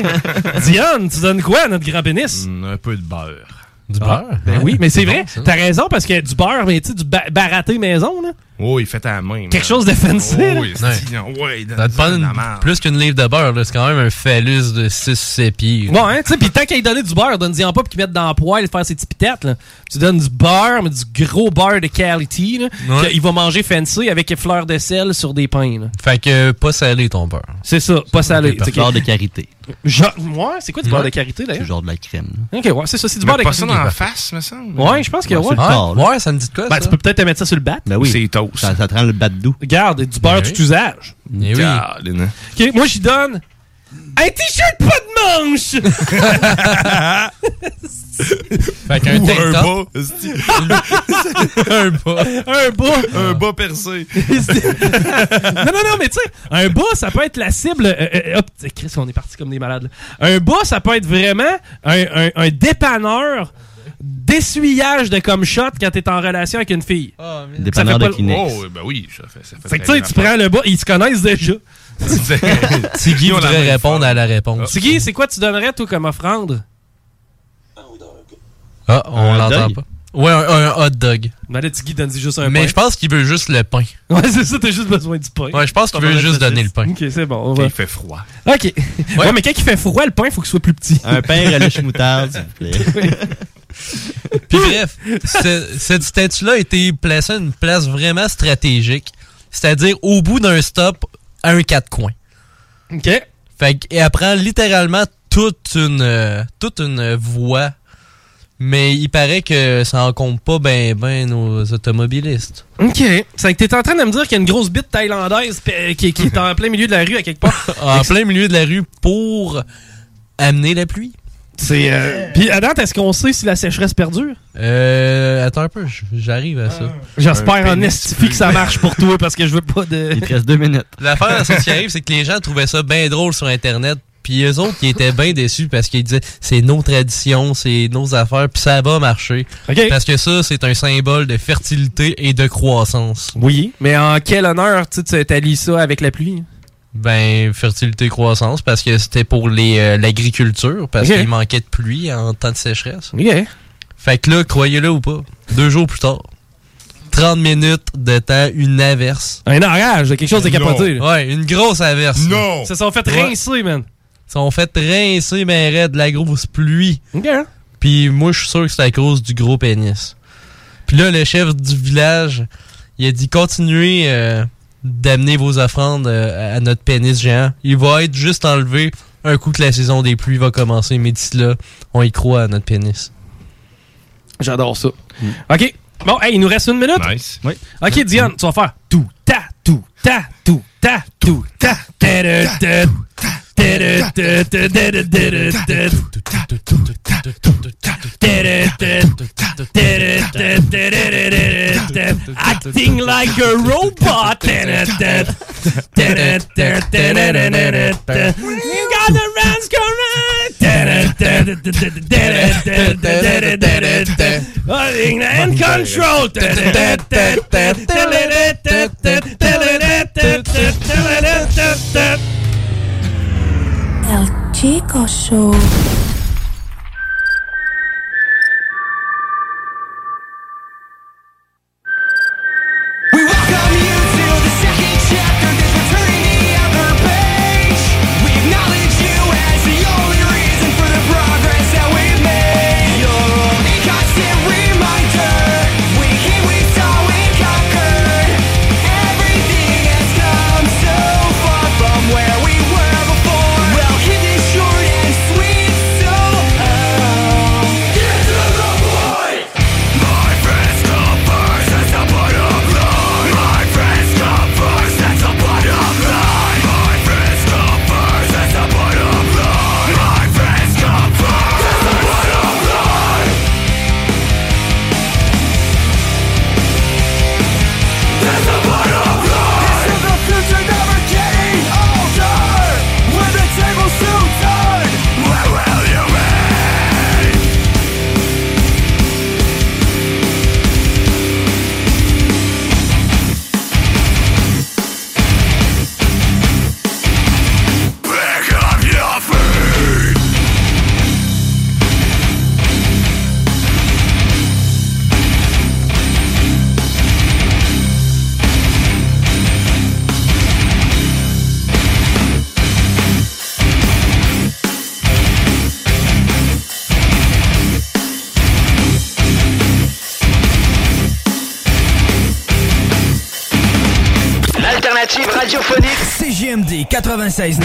Diane, 0.64 1.09
tu 1.09 1.20
donnes 1.20 1.42
quoi 1.42 1.64
à 1.64 1.68
notre 1.68 1.84
grand 1.90 2.02
pénis? 2.02 2.46
un 2.64 2.76
peu 2.76 2.96
de 2.96 3.02
beurre. 3.02 3.66
Du 3.88 3.98
Ah, 4.01 4.06
beurre? 4.28 4.38
Ben 4.46 4.60
oui, 4.62 4.76
mais 4.80 4.88
c'est 4.88 5.01
C'est 5.01 5.06
vrai. 5.06 5.24
bon. 5.36 5.42
T'as 5.42 5.55
raison 5.55 5.86
parce 5.90 6.06
que 6.06 6.20
du 6.20 6.34
beurre, 6.34 6.64
mais 6.66 6.80
tu 6.80 6.88
sais, 6.88 6.94
du 6.94 7.05
ba- 7.05 7.24
baraté 7.30 7.76
maison, 7.78 8.22
là. 8.22 8.30
Oh, 8.59 8.78
il 8.78 8.86
fait 8.86 9.05
à 9.05 9.14
la 9.16 9.22
main. 9.22 9.48
Quelque 9.48 9.66
chose 9.66 9.85
de 9.85 9.93
fancy, 9.93 10.36
Oh, 10.39 10.43
oui, 10.60 10.74
Ouais. 10.81 10.93
c'est- 10.93 11.18
ouais, 11.18 11.66
Ça 11.76 11.89
te 11.89 11.94
prend 11.94 12.05
donne 12.09 12.20
une- 12.20 12.26
la 12.28 12.32
merde. 12.32 12.60
plus 12.60 12.78
qu'une 12.78 12.97
livre 12.98 13.16
de 13.16 13.26
beurre, 13.26 13.52
là. 13.52 13.64
c'est 13.64 13.72
quand 13.72 13.86
même 13.89 13.98
un 13.98 14.10
phallus 14.10 14.72
de 14.72 14.89
6-7 14.89 15.56
pieds. 15.56 15.89
Bon, 15.93 16.05
hein, 16.06 16.18
tu 16.24 16.32
sais, 16.32 16.39
pis 16.39 16.51
tant 16.51 16.64
qu'il 16.64 16.82
donné 16.82 17.02
du 17.02 17.14
beurre, 17.14 17.36
donne-y 17.39 17.64
en 17.64 17.72
pas 17.72 17.82
pis 17.82 17.90
qu'il 17.90 18.01
mette 18.01 18.12
dans 18.12 18.28
le 18.28 18.35
poêle 18.35 18.64
et 18.64 18.68
faire 18.68 18.86
ses 18.86 18.94
petites 18.94 19.09
pitettes, 19.09 19.43
là. 19.44 19.55
Tu 19.90 19.98
donnes 19.98 20.18
du 20.18 20.28
beurre, 20.31 20.82
mais 20.85 20.90
du 20.90 21.24
gros 21.24 21.51
beurre 21.51 21.81
de 21.81 21.89
quality, 21.89 22.59
là. 22.59 22.68
Ouais. 23.02 23.10
qu'il 23.10 23.20
va 23.20 23.32
manger 23.32 23.62
fancy 23.64 24.09
avec 24.09 24.32
fleurs 24.39 24.66
de 24.66 24.78
sel 24.78 25.14
sur 25.14 25.35
des 25.35 25.48
pains, 25.48 25.78
là. 25.81 25.86
Fait 26.02 26.18
que 26.20 26.52
pas 26.52 26.72
salé 26.72 27.09
ton 27.09 27.26
beurre. 27.26 27.43
C'est 27.62 27.81
ça, 27.81 28.02
pas 28.12 28.22
salé. 28.22 28.56
C'est 28.64 28.74
beurre 28.74 28.93
de 28.93 29.01
karité. 29.01 29.48
Genre, 29.82 30.12
ouais, 30.18 30.47
c'est 30.60 30.72
quoi 30.72 30.82
du 30.82 30.90
beurre 30.90 31.01
Ouais. 31.01 31.06
de 31.06 31.10
karité, 31.14 31.44
C'est 31.44 31.52
d'ailleurs? 31.52 31.64
genre 31.66 31.81
de 31.81 31.86
la 31.86 31.97
crème. 31.97 32.28
là. 32.52 32.59
Ok, 32.59 32.66
ouais, 32.66 32.82
c'est 32.86 32.98
ça, 32.98 33.09
c'est 33.09 33.18
du 33.18 33.24
beurre 33.24 33.39
de 33.39 33.44
pas 33.44 33.51
karité. 33.51 33.66
ça 33.66 33.74
dans 33.78 33.82
la 33.82 33.90
face, 33.90 34.32
me 34.35 34.40
semble. 34.43 34.78
Ouais, 34.78 35.02
je 35.02 35.10
pense 35.10 35.26
que 35.26 35.35
Ouais, 35.35 35.40
ouais. 35.40 35.56
c'est. 35.56 36.02
Ouais, 36.02 36.18
ça 36.18 36.32
me 36.32 36.39
dit 36.39 36.48
de 36.48 36.55
quoi, 36.55 36.68
Ben, 36.68 36.78
tu 36.81 36.89
peux 36.90 36.98
peut-être 36.98 37.16
te 37.16 37.22
mettre 37.22 37.39
ça 37.39 37.47
sur 37.47 37.56
le 37.56 37.62
bat. 37.62 37.78
Ben 37.86 37.97
oui. 37.97 38.10
C'est 38.10 38.36
Ça, 38.54 38.74
ça 38.76 38.88
te 38.88 38.94
rend 38.94 39.02
le 39.02 39.12
bat 39.12 39.28
doux. 39.28 39.54
Regarde, 39.60 40.02
du 40.04 40.20
beurre 40.20 40.42
tout 40.42 40.60
usage. 40.60 41.14
Eh 41.42 41.54
oui. 41.54 41.62
Ok, 42.58 42.74
moi, 42.74 42.86
j'y 42.86 43.00
donne 43.00 43.40
un 44.16 44.28
t-shirt 44.28 44.76
pas 44.78 44.86
de 44.86 45.50
manche! 45.50 45.76
Fait 48.86 49.00
qu'un 49.00 49.18
Ou 49.18 49.28
un 49.30 49.50
bas. 49.50 49.84
un 51.70 51.90
bas. 51.90 52.24
un 52.46 52.70
bas! 52.70 53.02
Un 53.14 53.32
bas 53.34 53.52
percé. 53.52 54.06
non, 54.14 55.64
non, 55.64 55.72
non, 55.72 55.96
mais 55.98 56.08
tu 56.08 56.18
sais, 56.22 56.30
un 56.50 56.68
bas, 56.68 56.82
ça 56.94 57.10
peut 57.10 57.24
être 57.24 57.36
la 57.36 57.50
cible. 57.50 57.86
euh, 57.86 57.94
euh, 58.14 58.38
hop, 58.38 58.46
Chris, 58.74 58.92
on 58.96 59.08
est 59.08 59.12
parti 59.12 59.36
comme 59.36 59.50
des 59.50 59.58
malades. 59.58 59.84
là. 60.20 60.28
Un 60.28 60.38
bas, 60.38 60.58
ça 60.64 60.80
peut 60.80 60.94
être 60.96 61.06
vraiment 61.06 61.42
un, 61.84 62.02
un- 62.02 62.30
un 62.36 62.48
dépanneur 62.50 63.52
d'essuyage 64.06 65.09
de 65.09 65.18
comme 65.18 65.44
shot 65.44 65.70
quand 65.81 65.90
t'es 65.90 66.06
en 66.09 66.20
relation 66.20 66.59
avec 66.59 66.70
une 66.70 66.82
fille. 66.82 67.14
Dépanneur 67.59 67.94
Ça 67.94 67.98
fait 68.01 68.05
de 68.06 68.10
pas 68.10 68.16
Kleenex. 68.16 68.52
Oh, 68.56 68.64
ben 68.70 68.81
oui, 68.85 69.09
ça 69.16 69.24
fait 69.28 69.44
ça 69.44 69.56
fait 69.62 69.68
Fait 69.68 69.78
que 69.78 69.86
tu 69.86 69.93
sais, 69.93 70.02
tu 70.02 70.12
prends 70.12 70.36
le 70.36 70.48
bas, 70.48 70.60
ils 70.66 70.78
se 70.78 70.85
connaissent 70.85 71.22
déjà. 71.22 71.52
Tiggy 72.98 73.28
la 73.28 73.35
voudrait 73.35 73.70
répondre 73.72 74.05
à 74.05 74.12
la 74.14 74.26
réponse. 74.26 74.70
Tiggy, 74.72 75.01
c'est 75.01 75.12
quoi 75.12 75.26
tu 75.26 75.40
donnerais, 75.40 75.72
toi, 75.72 75.86
comme 75.86 76.05
offrande? 76.05 76.62
Ah, 78.86 79.02
on 79.06 79.35
l'entend 79.35 79.70
pas. 79.70 79.82
Ouais, 80.12 80.31
un, 80.31 80.36
un 80.39 80.86
hot 80.86 80.90
dog. 80.90 81.31
Ben 81.48 81.60
là, 81.60 81.70
Tiggy 81.70 81.94
donne 81.94 82.12
juste 82.12 82.39
un 82.39 82.48
Mais 82.48 82.62
pain. 82.62 82.66
je 82.68 82.72
pense 82.72 82.94
qu'il 82.97 83.10
veut 83.10 83.24
juste 83.24 83.48
le 83.48 83.64
pain. 83.64 83.82
Ouais, 84.10 84.20
c'est 84.31 84.44
ça, 84.44 84.59
t'as 84.60 84.70
juste 84.70 84.86
besoin 84.89 85.18
du 85.18 85.28
pain. 85.31 85.48
Ouais, 85.52 85.66
je 85.66 85.72
pense 85.72 85.90
qu'il 85.90 86.01
veut 86.02 86.18
juste 86.18 86.40
la 86.40 86.51
donner 86.51 86.62
le 86.62 86.68
pain. 86.68 86.89
Ok, 86.89 87.02
c'est 87.10 87.26
bon. 87.26 87.36
on 87.36 87.55
va- 87.55 87.64
Il 87.64 87.70
fait 87.70 87.86
froid. 87.86 88.20
Ok. 88.47 88.72
Ouais. 89.18 89.32
mais 89.32 89.43
quand 89.43 89.51
il 89.56 89.62
fait 89.64 89.76
froid, 89.76 90.05
le 90.05 90.12
pain, 90.12 90.24
il 90.26 90.31
faut 90.31 90.40
qu'il 90.43 90.51
soit 90.51 90.60
plus 90.60 90.74
petit. 90.74 91.01
Un 91.05 91.20
pain 91.22 91.51
relâche 91.51 91.81
moutarde, 91.81 92.31
s'il 92.32 92.43
vous 92.43 92.93
plaît. 92.93 93.10
Puis 94.48 94.59
bref, 94.59 94.96
ce- 95.24 95.66
cette 95.78 96.02
statue-là 96.02 96.52
a 96.52 96.56
été 96.59 96.92
placée 96.92 97.32
à 97.34 97.36
une 97.36 97.52
place 97.52 97.88
vraiment 97.88 98.28
stratégique, 98.28 99.09
c'est-à-dire 99.51 99.96
au 100.02 100.22
bout 100.22 100.40
d'un 100.40 100.60
stop 100.62 101.05
à 101.42 101.51
un 101.51 101.62
quatre 101.62 101.88
coins. 101.90 102.12
Ok. 102.92 103.09
Fait 103.59 103.74
qu'elle 103.76 104.10
prend 104.10 104.34
littéralement 104.34 105.05
toute 105.30 105.72
une 105.74 106.01
euh, 106.02 106.42
toute 106.60 106.80
une 106.80 107.14
voie, 107.14 107.72
mais 108.59 108.94
il 108.96 109.09
paraît 109.09 109.42
que 109.42 109.82
ça 109.84 110.05
en 110.05 110.12
compte 110.12 110.40
pas 110.40 110.59
ben 110.59 110.94
ben 110.94 111.28
nos 111.28 111.64
automobilistes. 111.72 112.64
Ok. 112.78 113.02
C'est 113.36 113.55
que 113.55 113.64
t'es 113.64 113.74
en 113.74 113.82
train 113.82 113.94
de 113.96 114.05
me 114.05 114.10
dire 114.10 114.22
qu'il 114.22 114.32
y 114.32 114.34
a 114.36 114.38
une 114.38 114.44
grosse 114.48 114.70
bite 114.70 114.90
thaïlandaise 114.90 115.60
p- 115.60 115.94
qui, 115.96 116.12
qui 116.12 116.22
est 116.22 116.38
en 116.38 116.55
plein 116.55 116.68
milieu 116.68 116.86
de 116.86 116.92
la 116.92 117.05
rue 117.05 117.16
à 117.16 117.22
quelque 117.22 117.40
part. 117.40 117.66
En 117.82 118.01
plein 118.02 118.24
milieu 118.24 118.48
de 118.48 118.52
la 118.52 118.64
rue 118.64 118.82
pour 119.01 119.62
amener 120.38 120.74
la 120.74 120.86
pluie. 120.86 121.12
C'est. 121.56 121.93
euh, 121.93 122.28
Puis, 122.35 122.51
à 122.51 122.60
date, 122.60 122.78
est-ce 122.78 122.94
qu'on 122.94 123.12
sait 123.12 123.32
si 123.32 123.47
la 123.47 123.56
sécheresse 123.56 123.94
perdure? 123.94 124.35
Euh, 124.56 125.47
attends 125.47 125.62
un 125.62 125.68
peu, 125.68 125.85
j'arrive 126.12 126.59
à 126.60 126.70
ça. 126.70 126.93
J'espère 127.18 127.66
en 127.66 127.81
estifie 127.81 128.28
que 128.28 128.35
ça 128.35 128.52
marche 128.52 128.78
pour 128.78 128.94
toi 128.97 129.18
parce 129.18 129.35
que 129.36 129.47
je 129.47 129.55
veux 129.55 129.60
pas 129.60 129.85
de. 129.85 130.10
Il 130.14 130.20
te 130.20 130.32
reste 130.35 130.47
deux 130.47 130.56
minutes. 130.56 130.86
L'affaire, 131.01 131.44
c'est 131.44 131.59
ce 131.59 131.64
qui 131.64 131.70
arrive, 131.70 131.89
c'est 131.90 132.01
que 132.01 132.12
les 132.12 132.24
gens 132.24 132.39
trouvaient 132.40 132.66
ça 132.66 132.82
bien 132.82 133.09
drôle 133.09 133.32
sur 133.32 133.47
Internet. 133.47 133.98
Puis 134.22 134.43
eux 134.44 134.59
autres, 134.59 134.78
qui 134.78 134.89
étaient 134.89 135.12
bien 135.12 135.35
déçus 135.35 135.68
parce 135.68 135.89
qu'ils 135.89 136.02
disaient 136.02 136.22
c'est 136.40 136.62
nos 136.62 136.81
traditions, 136.82 137.52
c'est 137.52 137.90
nos 137.93 138.14
affaires, 138.14 138.48
puis 138.48 138.62
ça 138.62 138.81
va 138.81 138.98
marcher. 138.98 139.47
Parce 139.90 140.05
que 140.06 140.16
ça, 140.16 140.43
c'est 140.43 140.64
un 140.64 140.72
symbole 140.72 141.26
de 141.26 141.36
fertilité 141.36 142.14
et 142.26 142.32
de 142.32 142.47
croissance. 142.47 143.32
Oui, 143.36 143.72
mais 143.81 143.98
en 143.98 144.16
quel 144.24 144.47
honneur, 144.47 144.89
tu 144.89 145.02
sais, 145.06 145.18
tu 145.20 145.26
t'allies 145.26 145.56
ça 145.56 145.78
avec 145.78 146.01
la 146.01 146.10
pluie? 146.10 146.43
Ben, 146.94 147.52
fertilité, 147.52 148.08
croissance, 148.08 148.62
parce 148.62 148.82
que 148.82 148.98
c'était 148.98 149.24
pour 149.24 149.48
les 149.48 149.78
euh, 149.78 149.96
l'agriculture, 149.98 150.88
parce 150.88 151.08
qu'il 151.08 151.26
manquait 151.28 151.60
de 151.60 151.64
pluie 151.64 152.12
en 152.12 152.34
temps 152.34 152.52
de 152.52 152.56
sécheresse. 152.56 153.10
Ok. 153.12 153.44
Fait 153.96 154.18
que 154.18 154.30
là, 154.30 154.44
croyez-le 154.44 154.90
ou 154.90 155.00
pas, 155.00 155.22
deux 155.52 155.70
jours 155.70 155.86
plus 155.86 155.98
tard, 155.98 156.22
30 157.10 157.38
minutes 157.38 157.88
de 157.96 158.18
temps, 158.18 158.48
une 158.54 158.80
averse. 158.80 159.42
Un 159.46 159.62
orage, 159.62 160.10
quelque 160.10 160.26
chose 160.26 160.42
de 160.42 160.50
capoté. 160.50 160.94
là. 160.94 161.12
Ouais, 161.12 161.32
une 161.32 161.44
grosse 161.46 161.80
averse. 161.80 162.20
Non. 162.28 162.62
Ils 162.62 162.66
se 162.66 162.74
sont 162.74 162.90
fait 162.90 163.08
rincer, 163.08 163.62
man. 163.62 163.82
Ils 163.86 164.28
se 164.28 164.32
sont 164.34 164.50
fait 164.50 164.70
rincer, 164.76 165.44
mais 165.44 165.70
raide, 165.70 165.92
de 165.92 165.98
la 165.98 166.10
grosse 166.12 166.46
pluie. 166.46 167.00
OK. 167.12 167.26
Puis 167.80 168.08
moi, 168.08 168.32
je 168.32 168.40
suis 168.40 168.48
sûr 168.48 168.62
que 168.62 168.68
c'est 168.68 168.82
à 168.82 168.90
cause 168.90 169.22
du 169.22 169.34
gros 169.34 169.58
pénis. 169.58 170.16
Puis 170.86 170.96
là, 170.96 171.10
le 171.10 171.24
chef 171.24 171.54
du 171.56 171.76
village, 171.76 172.44
il 172.98 173.06
a 173.06 173.12
dit 173.12 173.28
continuez 173.28 174.04
euh, 174.06 174.44
d'amener 174.85 175.36
vos 175.36 175.59
offrandes 175.59 176.06
euh, 176.06 176.56
à 176.56 176.61
notre 176.61 176.82
pénis 176.82 177.19
géant. 177.20 177.52
Il 177.65 177.77
va 177.77 178.05
être 178.05 178.15
juste 178.15 178.44
enlevé 178.44 178.93
un 179.24 179.39
coup 179.39 179.51
que 179.51 179.62
la 179.62 179.73
saison 179.73 180.02
des 180.02 180.15
pluies 180.15 180.36
va 180.36 180.51
commencer. 180.51 180.98
Mais 180.98 181.12
d'ici 181.12 181.39
là, 181.39 181.55
on 181.94 182.02
y 182.02 182.12
croit 182.12 182.43
à 182.43 182.48
notre 182.48 182.66
pénis. 182.66 183.12
J'adore 184.40 184.77
ça. 184.77 184.89
OK. 185.51 185.74
Bon, 186.05 186.20
hey, 186.20 186.35
il 186.35 186.40
nous 186.40 186.48
reste 186.48 186.69
une 186.69 186.78
minute. 186.78 186.98
Nice. 187.09 187.40
Oui. 187.44 187.55
OK, 187.81 188.05
Diane, 188.05 188.32
tu 188.36 188.44
vas 188.44 188.52
faire 188.52 188.74
tout, 188.90 189.06
ta, 189.24 189.44
tout, 189.62 189.82
ta, 190.02 190.24
tout, 190.44 190.62
ta, 190.81 191.02
tout, 191.19 191.44
ta. 191.59 191.77
ta-da, 191.98 192.47
ta, 192.59 192.86
Acting 202.36 202.98
like 202.98 203.36
a 203.38 203.56
robot. 203.59 204.40
you 208.38 208.88
got 208.90 209.12
the 209.12 209.26
rounds 209.36 209.68
going. 209.68 209.94
Holding 214.66 215.22
and 215.22 215.59
control. 215.59 216.28
El 224.06 224.52
Chico 224.52 225.06
Show. 225.06 226.13
We 233.14 233.24
welcome 233.24 233.74
you 233.78 234.13
96. 326.94 327.58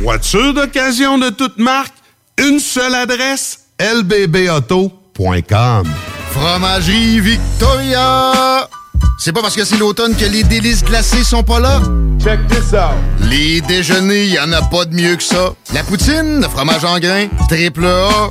Voiture 0.00 0.54
d'occasion 0.54 1.18
de 1.18 1.28
toute 1.28 1.58
marque, 1.58 1.92
une 2.38 2.60
seule 2.60 2.94
adresse, 2.94 3.66
lbbauto.com. 3.78 5.86
Fromagerie 6.30 7.20
Victoria! 7.20 8.66
C'est 9.18 9.32
pas 9.32 9.42
parce 9.42 9.54
que 9.54 9.66
c'est 9.66 9.76
l'automne 9.76 10.16
que 10.16 10.24
les 10.24 10.44
délices 10.44 10.82
glacées 10.82 11.24
sont 11.24 11.42
pas 11.42 11.60
là? 11.60 11.82
Check 12.24 12.40
this 12.48 12.72
out! 12.72 12.96
Les 13.28 13.60
déjeuners, 13.60 14.28
y 14.28 14.40
en 14.40 14.50
a 14.52 14.62
pas 14.62 14.86
de 14.86 14.94
mieux 14.94 15.16
que 15.16 15.22
ça. 15.22 15.52
La 15.74 15.82
poutine, 15.82 16.40
le 16.40 16.48
fromage 16.48 16.86
en 16.86 16.98
grains, 16.98 17.26
triple 17.50 17.84
A. 17.84 18.30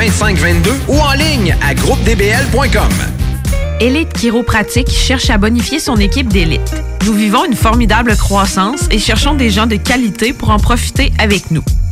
418-681-2522 0.00 0.70
ou 0.88 0.98
en 0.98 1.12
ligne 1.12 1.56
à 1.62 1.74
groupedbl.com. 1.74 2.92
Élite 3.80 4.12
Chiropratique 4.12 4.90
cherche 4.90 5.30
à 5.30 5.38
bonifier 5.38 5.78
son 5.78 5.96
équipe 5.96 6.28
d'élite. 6.28 6.74
Nous 7.06 7.14
vivons 7.14 7.44
une 7.44 7.54
formidable 7.54 8.16
croissance 8.16 8.86
et 8.90 8.98
cherchons 8.98 9.34
des 9.34 9.50
gens 9.50 9.66
de 9.66 9.76
qualité 9.76 10.32
pour 10.32 10.50
en 10.50 10.58
profiter 10.58 11.12
avec 11.18 11.50
nous. 11.50 11.64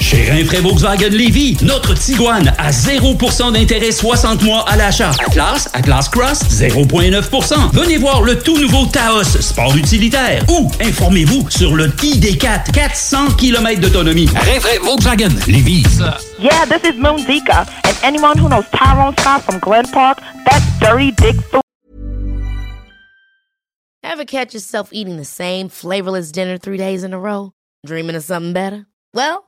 Chez 0.00 0.30
Rinfraie 0.30 0.60
Volkswagen 0.60 1.10
Lévy, 1.10 1.56
notre 1.62 1.94
Tiguan 1.94 2.52
à 2.56 2.70
0% 2.70 3.52
d'intérêt 3.52 3.92
60 3.92 4.42
mois 4.42 4.64
à 4.68 4.76
l'achat. 4.76 5.10
Atlas, 5.26 5.68
Atlas 5.74 6.08
Cross, 6.08 6.40
0,9%. 6.50 7.70
Venez 7.72 7.98
voir 7.98 8.22
le 8.22 8.38
tout 8.38 8.58
nouveau 8.58 8.86
Taos, 8.86 9.24
sport 9.24 9.76
utilitaire. 9.76 10.42
Ou 10.48 10.70
informez-vous 10.80 11.50
sur 11.50 11.74
le 11.74 11.88
ID4, 11.88 12.70
400 12.72 13.32
km 13.36 13.80
d'autonomie. 13.80 14.28
Rinfraie 14.34 14.78
Volkswagen 14.78 15.30
Lévy. 15.46 15.82
Yeah, 16.38 16.64
this 16.66 16.90
is 16.90 16.96
Moon 16.98 17.18
Zika. 17.18 17.66
And 17.84 17.96
anyone 18.02 18.38
who 18.38 18.48
knows 18.48 18.64
Tyrone 18.72 19.14
Scott 19.18 19.42
from 19.42 19.58
Glen 19.58 19.86
Park, 19.92 20.18
that's 20.46 20.64
dirty 20.80 21.10
dick 21.12 21.36
food. 21.50 21.60
Ever 24.04 24.24
catch 24.24 24.54
yourself 24.54 24.88
eating 24.92 25.16
the 25.16 25.24
same 25.24 25.68
flavorless 25.68 26.32
dinner 26.32 26.56
three 26.56 26.78
days 26.78 27.02
in 27.04 27.12
a 27.12 27.18
row? 27.18 27.52
Dreaming 27.84 28.16
of 28.16 28.22
something 28.22 28.52
better? 28.52 28.86
Well, 29.12 29.47